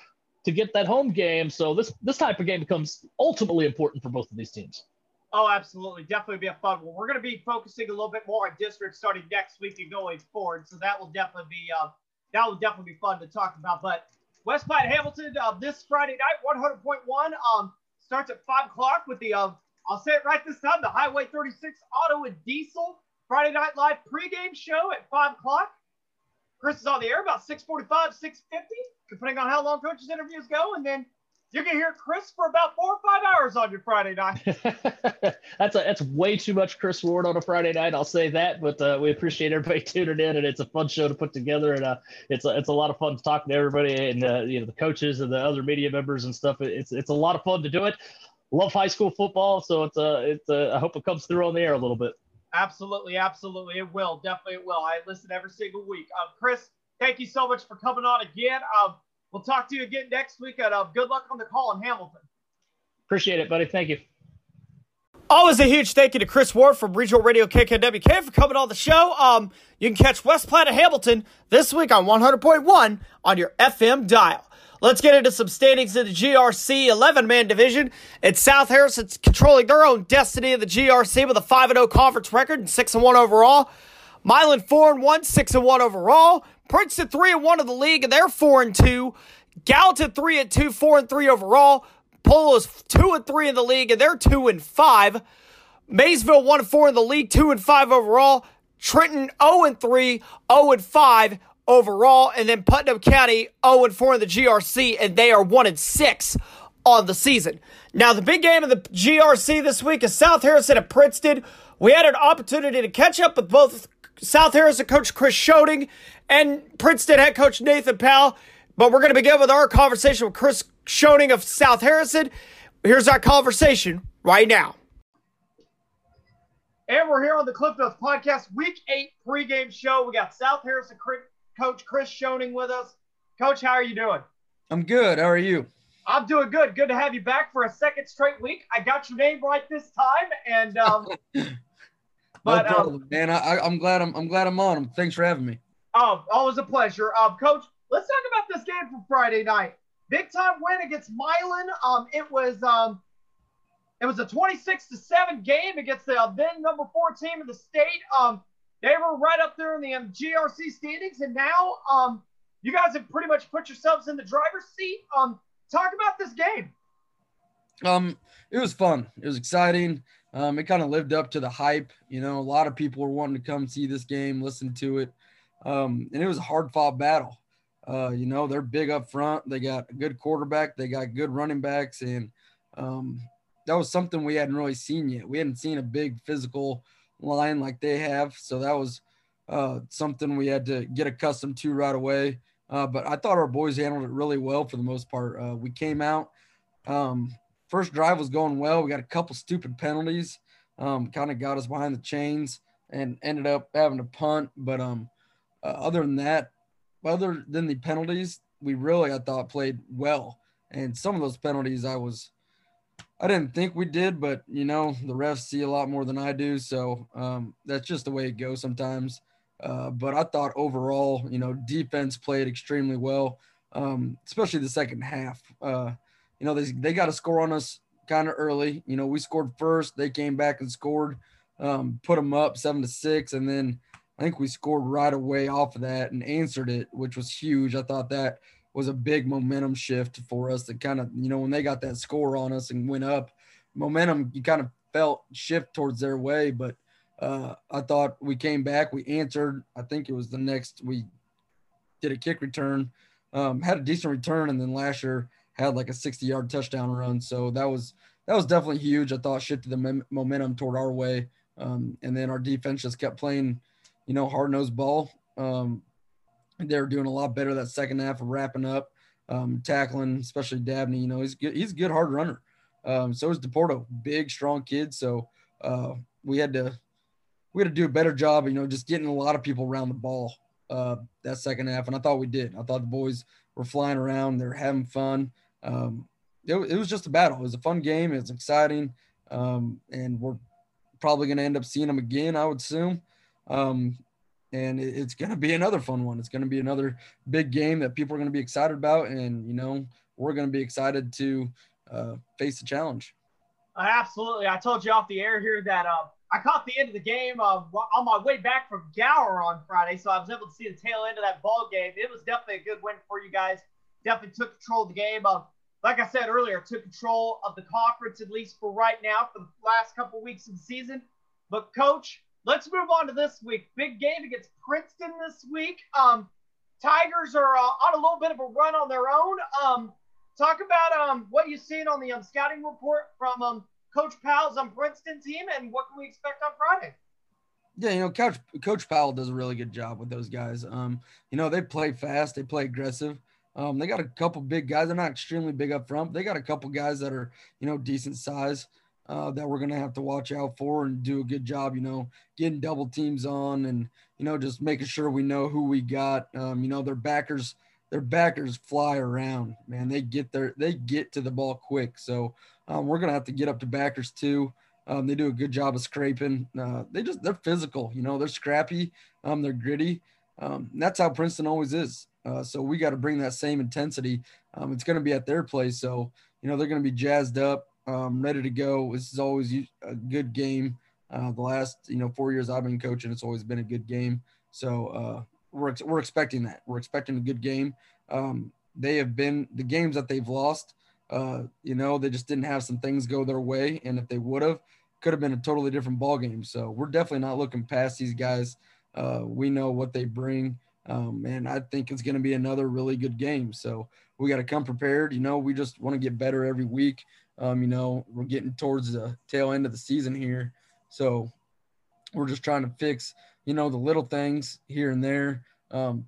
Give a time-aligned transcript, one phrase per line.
[0.45, 1.49] to get that home game.
[1.49, 4.83] So this this type of game becomes ultimately important for both of these teams.
[5.31, 6.03] Oh, absolutely.
[6.03, 6.95] Definitely be a fun one.
[6.95, 9.91] We're going to be focusing a little bit more on districts starting next week and
[9.91, 10.67] going forward.
[10.67, 11.89] So that will definitely be uh,
[12.33, 13.81] that will definitely be fun to talk about.
[13.81, 14.07] But
[14.45, 19.33] West Platte Hamilton uh, this Friday night, 100.1 um, starts at five o'clock with the
[19.33, 19.51] uh,
[19.87, 23.97] I'll say it right this time, the Highway 36 Auto and Diesel Friday Night Live
[24.11, 25.71] pregame show at five o'clock.
[26.59, 28.41] Chris is on the air about 6:45, 6:50
[29.09, 31.05] depending on how long coaches interviews go, and then
[31.51, 34.39] you can hear Chris for about four or five hours on your Friday night.
[35.57, 37.95] that's a, that's way too much Chris Ward on a Friday night.
[37.95, 41.07] I'll say that, but uh, we appreciate everybody tuning in, and it's a fun show
[41.07, 41.97] to put together, and uh,
[42.29, 44.73] it's a, it's a lot of fun talking to everybody and uh, you know the
[44.73, 46.57] coaches and the other media members and stuff.
[46.61, 47.95] It's it's a lot of fun to do it.
[48.51, 51.55] Love high school football, so it's a it's a, I hope it comes through on
[51.55, 52.13] the air a little bit.
[52.53, 54.19] Absolutely, absolutely, it will.
[54.23, 54.79] Definitely, it will.
[54.79, 56.07] I listen every single week.
[56.19, 56.69] Um, Chris,
[56.99, 58.61] thank you so much for coming on again.
[58.83, 58.95] Um,
[59.31, 60.55] we'll talk to you again next week.
[60.57, 62.21] And uh, good luck on the call in Hamilton.
[63.05, 63.65] Appreciate it, buddy.
[63.65, 63.99] Thank you.
[65.31, 68.67] Always a huge thank you to Chris Ward from Regional Radio KKWK for coming on
[68.67, 69.13] the show.
[69.13, 74.48] Um, you can catch West Platte Hamilton this week on 100.1 on your FM dial.
[74.81, 77.91] Let's get into some standings in the GRC 11 man division.
[78.21, 82.31] It's South Harrison's controlling their own destiny in the GRC with a 5 0 conference
[82.31, 83.69] record and 6 1 overall.
[84.23, 86.45] Milan four and one, six and one overall.
[86.67, 89.15] Princeton three and one of the league, and they're four and two.
[89.65, 91.85] Gallatin three and two, four and three overall.
[92.23, 95.21] Polo's two and three in the league, and they're two and five.
[95.87, 98.45] Maysville one and four in the league, two and five overall.
[98.79, 101.39] Trenton 0 and 3, 0 and 5
[101.69, 105.67] overall, and then Putnam County 0 and 4 in the GRC, and they are 1
[105.67, 106.37] and 6
[106.85, 107.59] on the season.
[107.93, 111.43] Now, the big game of the GRC this week is South Harrison at Princeton.
[111.77, 113.87] We had an opportunity to catch up with both
[114.19, 115.87] South Harrison coach Chris Schoening
[116.27, 118.35] and Princeton head coach Nathan Powell.
[118.75, 122.29] But we're going to begin with our conversation with Chris Schoening of South Harrison.
[122.83, 124.75] Here's our conversation right now.
[126.87, 130.07] And we're here on the Cliff Notes Podcast, Week 8 pregame show.
[130.07, 130.97] We got South Harrison
[131.59, 132.95] coach Chris Schoening with us.
[133.39, 134.21] Coach, how are you doing?
[134.71, 135.19] I'm good.
[135.19, 135.65] How are you?
[136.07, 136.75] I'm doing good.
[136.75, 138.63] Good to have you back for a second straight week.
[138.73, 141.53] I got your name right this time, and um, but
[142.45, 143.29] no um, problem, um, man.
[143.29, 144.89] I, am glad I'm I'm glad I'm on.
[144.95, 145.59] Thanks for having me.
[145.93, 147.65] Oh, always a pleasure, um, Coach.
[147.91, 149.75] Let's talk about this game from Friday night.
[150.09, 151.67] Big time win against Milan.
[151.83, 153.01] Um, it was um,
[154.01, 157.47] it was a 26 to 7 game against the uh, then number four team in
[157.47, 158.01] the state.
[158.17, 158.41] Um,
[158.81, 162.23] they were right up there in the um, GRC standings, and now um,
[162.61, 165.01] you guys have pretty much put yourselves in the driver's seat.
[165.17, 165.39] Um,
[165.71, 166.71] talk about this game.
[167.83, 168.17] Um,
[168.51, 169.07] it was fun.
[169.21, 170.03] It was exciting.
[170.33, 171.91] Um, it kind of lived up to the hype.
[172.09, 174.99] You know, a lot of people were wanting to come see this game, listen to
[174.99, 175.11] it.
[175.65, 177.39] Um, and it was a hard fought battle.
[177.87, 179.47] Uh, you know, they're big up front.
[179.49, 180.77] They got a good quarterback.
[180.77, 182.29] They got good running backs, and
[182.77, 183.19] um,
[183.65, 185.27] that was something we hadn't really seen yet.
[185.27, 186.83] We hadn't seen a big physical
[187.19, 189.01] line like they have, so that was
[189.47, 192.39] uh, something we had to get accustomed to right away.
[192.69, 195.41] Uh, but I thought our boys handled it really well for the most part.
[195.41, 196.29] Uh, we came out.
[196.85, 197.33] Um,
[197.67, 198.83] first drive was going well.
[198.83, 200.39] We got a couple stupid penalties,
[200.77, 202.61] um, kind of got us behind the chains
[202.91, 204.49] and ended up having to punt.
[204.55, 205.09] But um,
[205.63, 206.51] uh, other than that,
[207.03, 210.39] other than the penalties, we really I thought played well.
[210.71, 212.31] And some of those penalties I was
[213.21, 216.17] I didn't think we did, but you know, the refs see a lot more than
[216.17, 216.57] I do.
[216.57, 219.21] So um, that's just the way it goes sometimes.
[219.61, 223.39] Uh, but I thought overall, you know, defense played extremely well,
[223.73, 225.41] um, especially the second half.
[225.61, 225.91] Uh,
[226.39, 228.83] you know, they, they got a score on us kind of early.
[228.85, 231.17] You know, we scored first, they came back and scored,
[231.59, 233.33] um, put them up seven to six.
[233.33, 233.79] And then
[234.17, 237.75] I think we scored right away off of that and answered it, which was huge.
[237.75, 238.39] I thought that
[238.73, 241.81] was a big momentum shift for us to kind of, you know, when they got
[241.81, 243.31] that score on us and went up,
[243.75, 246.51] momentum you kind of felt shift towards their way.
[246.51, 246.75] But
[247.19, 249.63] uh, I thought we came back, we answered.
[249.75, 251.05] I think it was the next we
[252.01, 252.91] did a kick return,
[253.33, 257.19] um, had a decent return, and then Lasher had like a 60 yard touchdown run.
[257.19, 257.93] So that was
[258.27, 259.11] that was definitely huge.
[259.11, 261.29] I thought shifted the momentum toward our way.
[261.57, 263.59] Um, and then our defense just kept playing,
[264.05, 265.11] you know, hard nosed ball.
[265.37, 265.81] Um,
[266.59, 268.91] they were doing a lot better that second half of wrapping up,
[269.29, 270.99] um, tackling, especially Dabney.
[270.99, 271.55] You know, he's good.
[271.55, 272.41] He's a good hard runner.
[272.85, 274.93] Um, so is Deporto, big, strong kid.
[274.93, 275.29] So
[275.61, 275.93] uh,
[276.23, 276.77] we had to
[277.53, 278.47] we had to do a better job.
[278.47, 280.33] You know, just getting a lot of people around the ball
[280.69, 282.55] uh, that second half, and I thought we did.
[282.55, 284.37] I thought the boys were flying around.
[284.37, 285.31] They're having fun.
[285.63, 286.07] Um,
[286.45, 287.37] it, it, was just a battle.
[287.37, 288.13] It was a fun game.
[288.13, 288.93] It was exciting,
[289.29, 290.37] um, and we're
[290.99, 292.35] probably going to end up seeing them again.
[292.35, 293.01] I would assume.
[293.47, 293.97] Um,
[294.51, 296.19] and it's going to be another fun one.
[296.19, 296.97] It's going to be another
[297.29, 299.85] big game that people are going to be excited about, and you know
[300.17, 301.49] we're going to be excited to
[301.91, 303.15] uh, face the challenge.
[303.77, 306.93] Absolutely, I told you off the air here that uh, I caught the end of
[306.93, 307.63] the game uh,
[307.95, 310.75] on my way back from Gower on Friday, so I was able to see the
[310.75, 311.93] tail end of that ball game.
[311.95, 313.59] It was definitely a good win for you guys.
[314.03, 315.25] Definitely took control of the game.
[315.25, 315.43] Um,
[315.83, 319.39] like I said earlier, took control of the conference at least for right now for
[319.39, 321.01] the last couple weeks of the season.
[321.49, 323.69] But coach, Let's move on to this week.
[323.75, 325.79] Big game against Princeton this week.
[325.97, 326.29] Um,
[326.81, 329.37] Tigers are uh, on a little bit of a run on their own.
[329.63, 329.91] Um,
[330.37, 333.63] talk about um, what you've seen on the um, scouting report from um,
[333.95, 336.95] Coach Powell's um, Princeton team and what can we expect on Friday?
[337.77, 340.65] Yeah, you know, Coach Coach Powell does a really good job with those guys.
[340.65, 340.99] Um,
[341.31, 343.17] you know, they play fast, they play aggressive.
[343.55, 344.87] Um, they got a couple big guys.
[344.87, 346.13] They're not extremely big up front.
[346.13, 348.67] They got a couple guys that are, you know, decent size
[349.09, 351.75] uh, that we're going to have to watch out for and do a good job,
[351.75, 352.07] you know,
[352.37, 353.89] getting double teams on and,
[354.19, 356.27] you know, just making sure we know who we got.
[356.35, 357.55] Um, you know, their backers,
[357.89, 359.89] their backers fly around, man.
[359.89, 361.97] They get their, they get to the ball quick.
[361.97, 362.35] So
[362.67, 364.53] um, we're going to have to get up to backers too.
[364.85, 366.47] Um, they do a good job of scraping.
[366.59, 368.91] Uh, they just, they're physical, you know, they're scrappy.
[369.23, 370.01] Um, they're gritty.
[370.37, 372.07] Um, that's how Princeton always is.
[372.25, 374.21] Uh, so we got to bring that same intensity.
[374.53, 375.79] Um, it's going to be at their place.
[375.79, 378.93] So, you know, they're going to be jazzed up um, ready to go.
[378.93, 380.77] This is always a good game
[381.09, 383.85] Uh, the last you know four years I've been coaching, it's always been a good
[383.87, 384.21] game.
[384.51, 384.69] So
[384.99, 385.19] uh,
[385.51, 386.61] we're we're expecting that.
[386.67, 387.73] We're expecting a good game.
[388.09, 390.75] Um, they have been the games that they've lost.
[391.09, 394.19] Uh, you know, they just didn't have some things go their way, and if they
[394.19, 394.59] would have,
[395.01, 396.43] could have been a totally different ball game.
[396.43, 398.57] So we're definitely not looking past these guys.
[398.93, 402.67] Uh, we know what they bring, um, and I think it's going to be another
[402.67, 403.53] really good game.
[403.53, 403.87] So
[404.19, 405.13] we got to come prepared.
[405.13, 407.03] You know, we just want to get better every week.
[407.39, 410.53] Um, you know, we're getting towards the tail end of the season here,
[410.89, 411.31] so
[412.13, 413.15] we're just trying to fix,
[413.45, 416.05] you know, the little things here and there, um,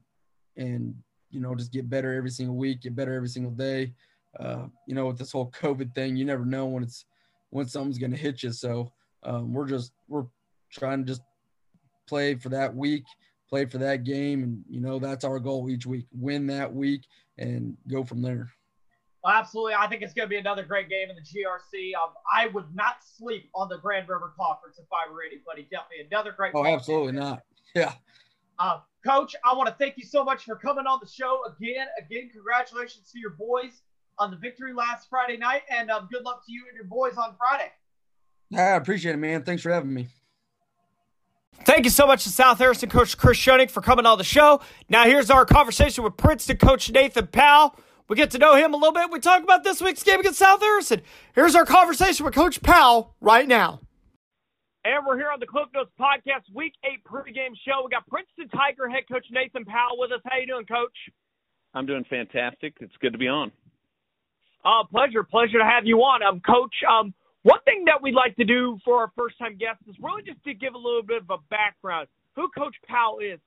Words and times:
and 0.58 0.94
you 1.30 1.40
know, 1.40 1.56
just 1.56 1.72
get 1.72 1.90
better 1.90 2.14
every 2.14 2.30
single 2.30 2.56
week, 2.56 2.82
get 2.82 2.96
better 2.96 3.14
every 3.14 3.30
single 3.30 3.52
day. 3.52 3.94
Uh, 4.40 4.66
you 4.88 4.96
know, 4.96 5.08
with 5.08 5.18
this 5.18 5.32
whole 5.32 5.52
COVID 5.52 5.94
thing, 5.96 6.16
you 6.16 6.26
never 6.26 6.46
know 6.46 6.66
when 6.66 6.84
it's 6.84 7.06
when 7.50 7.68
something's 7.68 7.98
going 7.98 8.12
to 8.12 8.18
hit 8.18 8.44
you. 8.44 8.52
So 8.52 8.92
um, 9.24 9.54
we're 9.54 9.68
just 9.68 9.94
we're 10.08 10.26
trying 10.72 11.06
to 11.06 11.12
just 11.12 11.22
play 12.08 12.36
for 12.36 12.50
that 12.50 12.76
week, 12.76 13.04
play 13.50 13.66
for 13.66 13.78
that 13.80 14.04
game, 14.04 14.44
and 14.44 14.64
you 14.70 14.82
know 14.82 15.00
that's 15.00 15.24
our 15.24 15.40
goal 15.40 15.70
each 15.70 15.86
week: 15.86 16.08
win 16.12 16.48
that 16.48 16.74
week 16.74 17.04
and 17.38 17.78
go 17.88 18.04
from 18.04 18.22
there. 18.22 18.50
Well, 19.24 19.34
absolutely, 19.34 19.76
I 19.76 19.88
think 19.88 20.02
it's 20.02 20.14
going 20.14 20.28
to 20.28 20.30
be 20.30 20.38
another 20.38 20.64
great 20.64 20.90
game 20.90 21.10
in 21.10 21.16
the 21.16 21.22
GRC. 21.22 21.94
Um, 21.94 22.14
I 22.34 22.48
would 22.48 22.74
not 22.74 22.96
sleep 23.18 23.50
on 23.54 23.70
the 23.70 23.78
Grand 23.78 24.10
River 24.10 24.34
Conference 24.38 24.80
if 24.80 24.86
I 24.92 25.12
were 25.12 25.22
anybody. 25.22 25.68
Definitely 25.70 26.08
another 26.12 26.32
great. 26.32 26.54
Oh, 26.56 26.66
absolutely 26.66 27.14
game. 27.14 27.22
not. 27.22 27.44
Yeah. 27.74 27.94
Uh, 28.60 28.80
Coach, 29.08 29.34
I 29.46 29.56
want 29.56 29.70
to 29.70 29.76
thank 29.76 29.98
you 29.98 30.04
so 30.04 30.26
much 30.26 30.44
for 30.44 30.58
coming 30.58 30.86
on 30.86 31.00
the 31.02 31.08
show 31.08 31.42
again. 31.46 31.88
Again, 31.98 32.30
congratulations 32.34 33.10
to 33.14 33.20
your 33.20 33.30
boys 33.30 33.82
on 34.20 34.30
the 34.30 34.36
victory 34.36 34.74
last 34.74 35.10
Friday 35.10 35.38
night, 35.38 35.62
and 35.70 35.90
um, 35.90 36.10
good 36.12 36.24
luck 36.24 36.46
to 36.46 36.52
you 36.52 36.66
and 36.68 36.76
your 36.76 36.84
boys 36.84 37.16
on 37.16 37.34
Friday. 37.38 37.72
I 38.54 38.76
appreciate 38.76 39.16
it, 39.16 39.20
man. 39.20 39.44
Thanks 39.44 39.64
for 39.64 39.72
having 39.72 39.94
me. 39.94 40.10
Thank 41.64 41.86
you 41.86 41.92
so 41.92 42.06
much 42.06 42.24
to 42.24 42.30
South 42.30 42.58
Harrison 42.60 42.90
coach 42.90 43.18
Chris 43.18 43.38
Schoening 43.38 43.70
for 43.70 43.82
coming 43.82 44.06
on 44.06 44.18
the 44.18 44.24
show. 44.24 44.62
Now 44.90 45.06
here's 45.06 45.30
our 45.30 45.46
conversation 45.46 46.04
with 46.04 46.18
Princeton 46.18 46.58
coach 46.58 46.92
Nathan 46.92 47.28
Powell. 47.28 47.76
We 48.12 48.18
get 48.18 48.32
to 48.32 48.40
know 48.40 48.56
him 48.58 48.74
a 48.74 48.76
little 48.76 48.92
bit. 48.92 49.10
We 49.10 49.22
talk 49.22 49.42
about 49.42 49.64
this 49.64 49.82
week's 49.82 50.04
game 50.04 50.20
against 50.20 50.38
South 50.38 50.60
Harrison. 50.60 51.02
Here's 51.34 51.56
our 51.56 51.64
conversation 51.64 52.26
with 52.26 52.36
Coach 52.36 52.62
Powell 52.62 53.16
right 53.22 53.48
now. 53.48 53.80
And 54.84 55.06
we're 55.08 55.16
here 55.16 55.32
on 55.32 55.40
the 55.40 55.46
Cliff 55.46 55.68
Notes 55.74 55.92
Podcast 55.98 56.44
Week 56.54 56.74
8 56.84 57.06
pregame 57.06 57.56
show. 57.66 57.80
We 57.86 57.90
got 57.90 58.06
Princeton 58.10 58.50
Tiger 58.50 58.90
head 58.90 59.04
coach 59.10 59.24
Nathan 59.32 59.64
Powell 59.64 59.96
with 59.96 60.12
us. 60.12 60.20
How 60.26 60.40
you 60.40 60.46
doing, 60.46 60.66
Coach? 60.66 60.92
I'm 61.74 61.86
doing 61.86 62.04
fantastic. 62.10 62.74
It's 62.82 62.92
good 63.00 63.14
to 63.14 63.18
be 63.18 63.30
on. 63.30 63.50
Uh, 64.66 64.84
pleasure, 64.92 65.24
pleasure 65.24 65.60
to 65.60 65.64
have 65.64 65.86
you 65.86 66.00
on. 66.00 66.22
Um, 66.22 66.42
Coach, 66.42 66.76
um, 66.84 67.14
one 67.44 67.62
thing 67.64 67.86
that 67.86 68.02
we'd 68.02 68.14
like 68.14 68.36
to 68.36 68.44
do 68.44 68.78
for 68.84 68.98
our 68.98 69.12
first 69.16 69.40
time 69.40 69.56
guests 69.56 69.88
is 69.88 69.96
really 70.04 70.24
just 70.24 70.44
to 70.44 70.54
give 70.54 70.74
a 70.74 70.78
little 70.78 71.02
bit 71.02 71.24
of 71.24 71.30
a 71.30 71.40
background 71.50 72.10
who 72.36 72.50
Coach 72.50 72.76
Powell 72.90 73.20
is, 73.20 73.40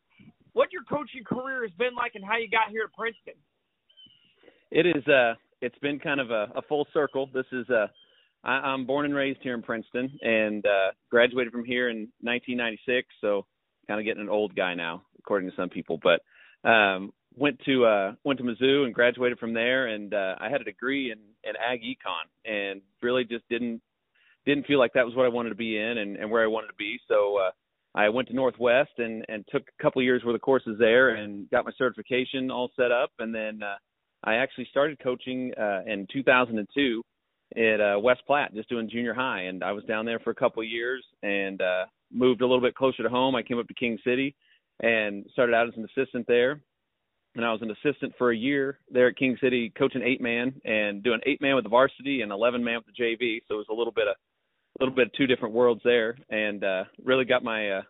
what 0.54 0.72
your 0.72 0.84
coaching 0.88 1.22
career 1.22 1.68
has 1.68 1.72
been 1.76 1.94
like, 1.94 2.12
and 2.14 2.24
how 2.24 2.38
you 2.38 2.48
got 2.48 2.70
here 2.70 2.88
at 2.88 2.96
Princeton. 2.96 3.36
It 4.74 4.86
is. 4.86 5.06
Uh, 5.06 5.34
it's 5.62 5.78
been 5.78 6.00
kind 6.00 6.20
of 6.20 6.32
a, 6.32 6.48
a 6.56 6.62
full 6.62 6.86
circle. 6.92 7.30
This 7.32 7.46
is. 7.52 7.70
Uh, 7.70 7.86
I, 8.42 8.54
I'm 8.54 8.84
born 8.84 9.06
and 9.06 9.14
raised 9.14 9.38
here 9.40 9.54
in 9.54 9.62
Princeton, 9.62 10.10
and 10.20 10.66
uh, 10.66 10.90
graduated 11.10 11.52
from 11.52 11.64
here 11.64 11.88
in 11.88 12.08
1996. 12.20 13.06
So, 13.20 13.46
kind 13.86 14.00
of 14.00 14.04
getting 14.04 14.22
an 14.22 14.28
old 14.28 14.56
guy 14.56 14.74
now, 14.74 15.04
according 15.20 15.48
to 15.48 15.56
some 15.56 15.68
people. 15.68 16.00
But 16.02 16.68
um, 16.68 17.12
went 17.36 17.60
to 17.66 17.84
uh 17.84 18.12
went 18.24 18.38
to 18.38 18.44
Mizzou 18.44 18.84
and 18.84 18.94
graduated 18.94 19.38
from 19.38 19.54
there 19.54 19.88
and 19.88 20.14
uh 20.14 20.36
I 20.38 20.48
had 20.48 20.60
a 20.60 20.64
degree 20.64 21.10
in 21.10 21.18
in 21.42 21.54
ag 21.56 21.82
econ 21.82 22.50
and 22.50 22.80
really 23.02 23.24
just 23.24 23.42
didn't 23.48 23.80
didn't 24.46 24.66
feel 24.66 24.78
like 24.78 24.92
that 24.92 25.04
was 25.04 25.16
what 25.16 25.26
I 25.26 25.30
wanted 25.30 25.48
to 25.48 25.56
be 25.56 25.76
in 25.76 25.98
and 25.98 26.16
and 26.16 26.30
where 26.30 26.44
I 26.44 26.46
wanted 26.46 26.68
to 26.68 26.74
be 26.78 26.98
so 27.08 27.38
uh 27.38 27.50
I 27.92 28.08
went 28.08 28.28
to 28.28 28.34
Northwest 28.34 28.92
and 28.98 29.24
and 29.28 29.44
took 29.50 29.62
a 29.62 29.82
couple 29.82 30.00
of 30.00 30.04
years 30.04 30.22
worth 30.24 30.36
of 30.36 30.42
courses 30.42 30.76
there 30.78 31.16
and 31.16 31.50
got 31.50 31.64
my 31.64 31.72
certification 31.76 32.52
all 32.52 32.70
set 32.76 32.92
up 32.92 33.10
and 33.18 33.34
then 33.34 33.64
uh 33.64 33.78
I 34.24 34.34
actually 34.36 34.66
started 34.70 34.98
coaching 35.02 35.52
uh 35.58 35.82
in 35.86 36.06
2002 36.12 37.02
at 37.56 37.80
uh 37.80 37.98
West 38.00 38.22
Platte 38.26 38.54
just 38.54 38.68
doing 38.68 38.88
junior 38.90 39.14
high 39.14 39.42
and 39.42 39.62
I 39.62 39.72
was 39.72 39.84
down 39.84 40.06
there 40.06 40.18
for 40.20 40.30
a 40.30 40.34
couple 40.34 40.62
of 40.62 40.68
years 40.68 41.04
and 41.22 41.60
uh 41.60 41.84
moved 42.12 42.40
a 42.40 42.46
little 42.46 42.60
bit 42.60 42.74
closer 42.74 43.02
to 43.02 43.08
home 43.08 43.34
I 43.34 43.42
came 43.42 43.58
up 43.58 43.68
to 43.68 43.74
King 43.74 43.98
City 44.04 44.34
and 44.80 45.24
started 45.32 45.54
out 45.54 45.68
as 45.68 45.74
an 45.76 45.86
assistant 45.96 46.26
there 46.26 46.60
and 47.36 47.44
I 47.44 47.52
was 47.52 47.62
an 47.62 47.70
assistant 47.70 48.14
for 48.16 48.30
a 48.30 48.36
year 48.36 48.78
there 48.90 49.08
at 49.08 49.16
King 49.16 49.36
City, 49.40 49.72
coaching 49.76 50.02
eight 50.02 50.20
man 50.20 50.54
and 50.64 51.02
doing 51.02 51.20
eight 51.26 51.40
man 51.40 51.56
with 51.56 51.64
the 51.64 51.70
varsity 51.70 52.22
and 52.22 52.30
eleven 52.30 52.62
man 52.62 52.76
with 52.76 52.86
the 52.86 53.02
JV. 53.02 53.40
So 53.48 53.54
it 53.54 53.58
was 53.58 53.66
a 53.70 53.74
little 53.74 53.92
bit 53.92 54.08
of 54.08 54.14
a 54.14 54.84
little 54.84 54.94
bit 54.94 55.08
of 55.08 55.12
two 55.14 55.26
different 55.26 55.54
worlds 55.54 55.80
there, 55.84 56.16
and 56.30 56.62
uh, 56.64 56.84
really 57.02 57.24
got 57.24 57.42
my 57.42 57.70
uh, 57.70 57.82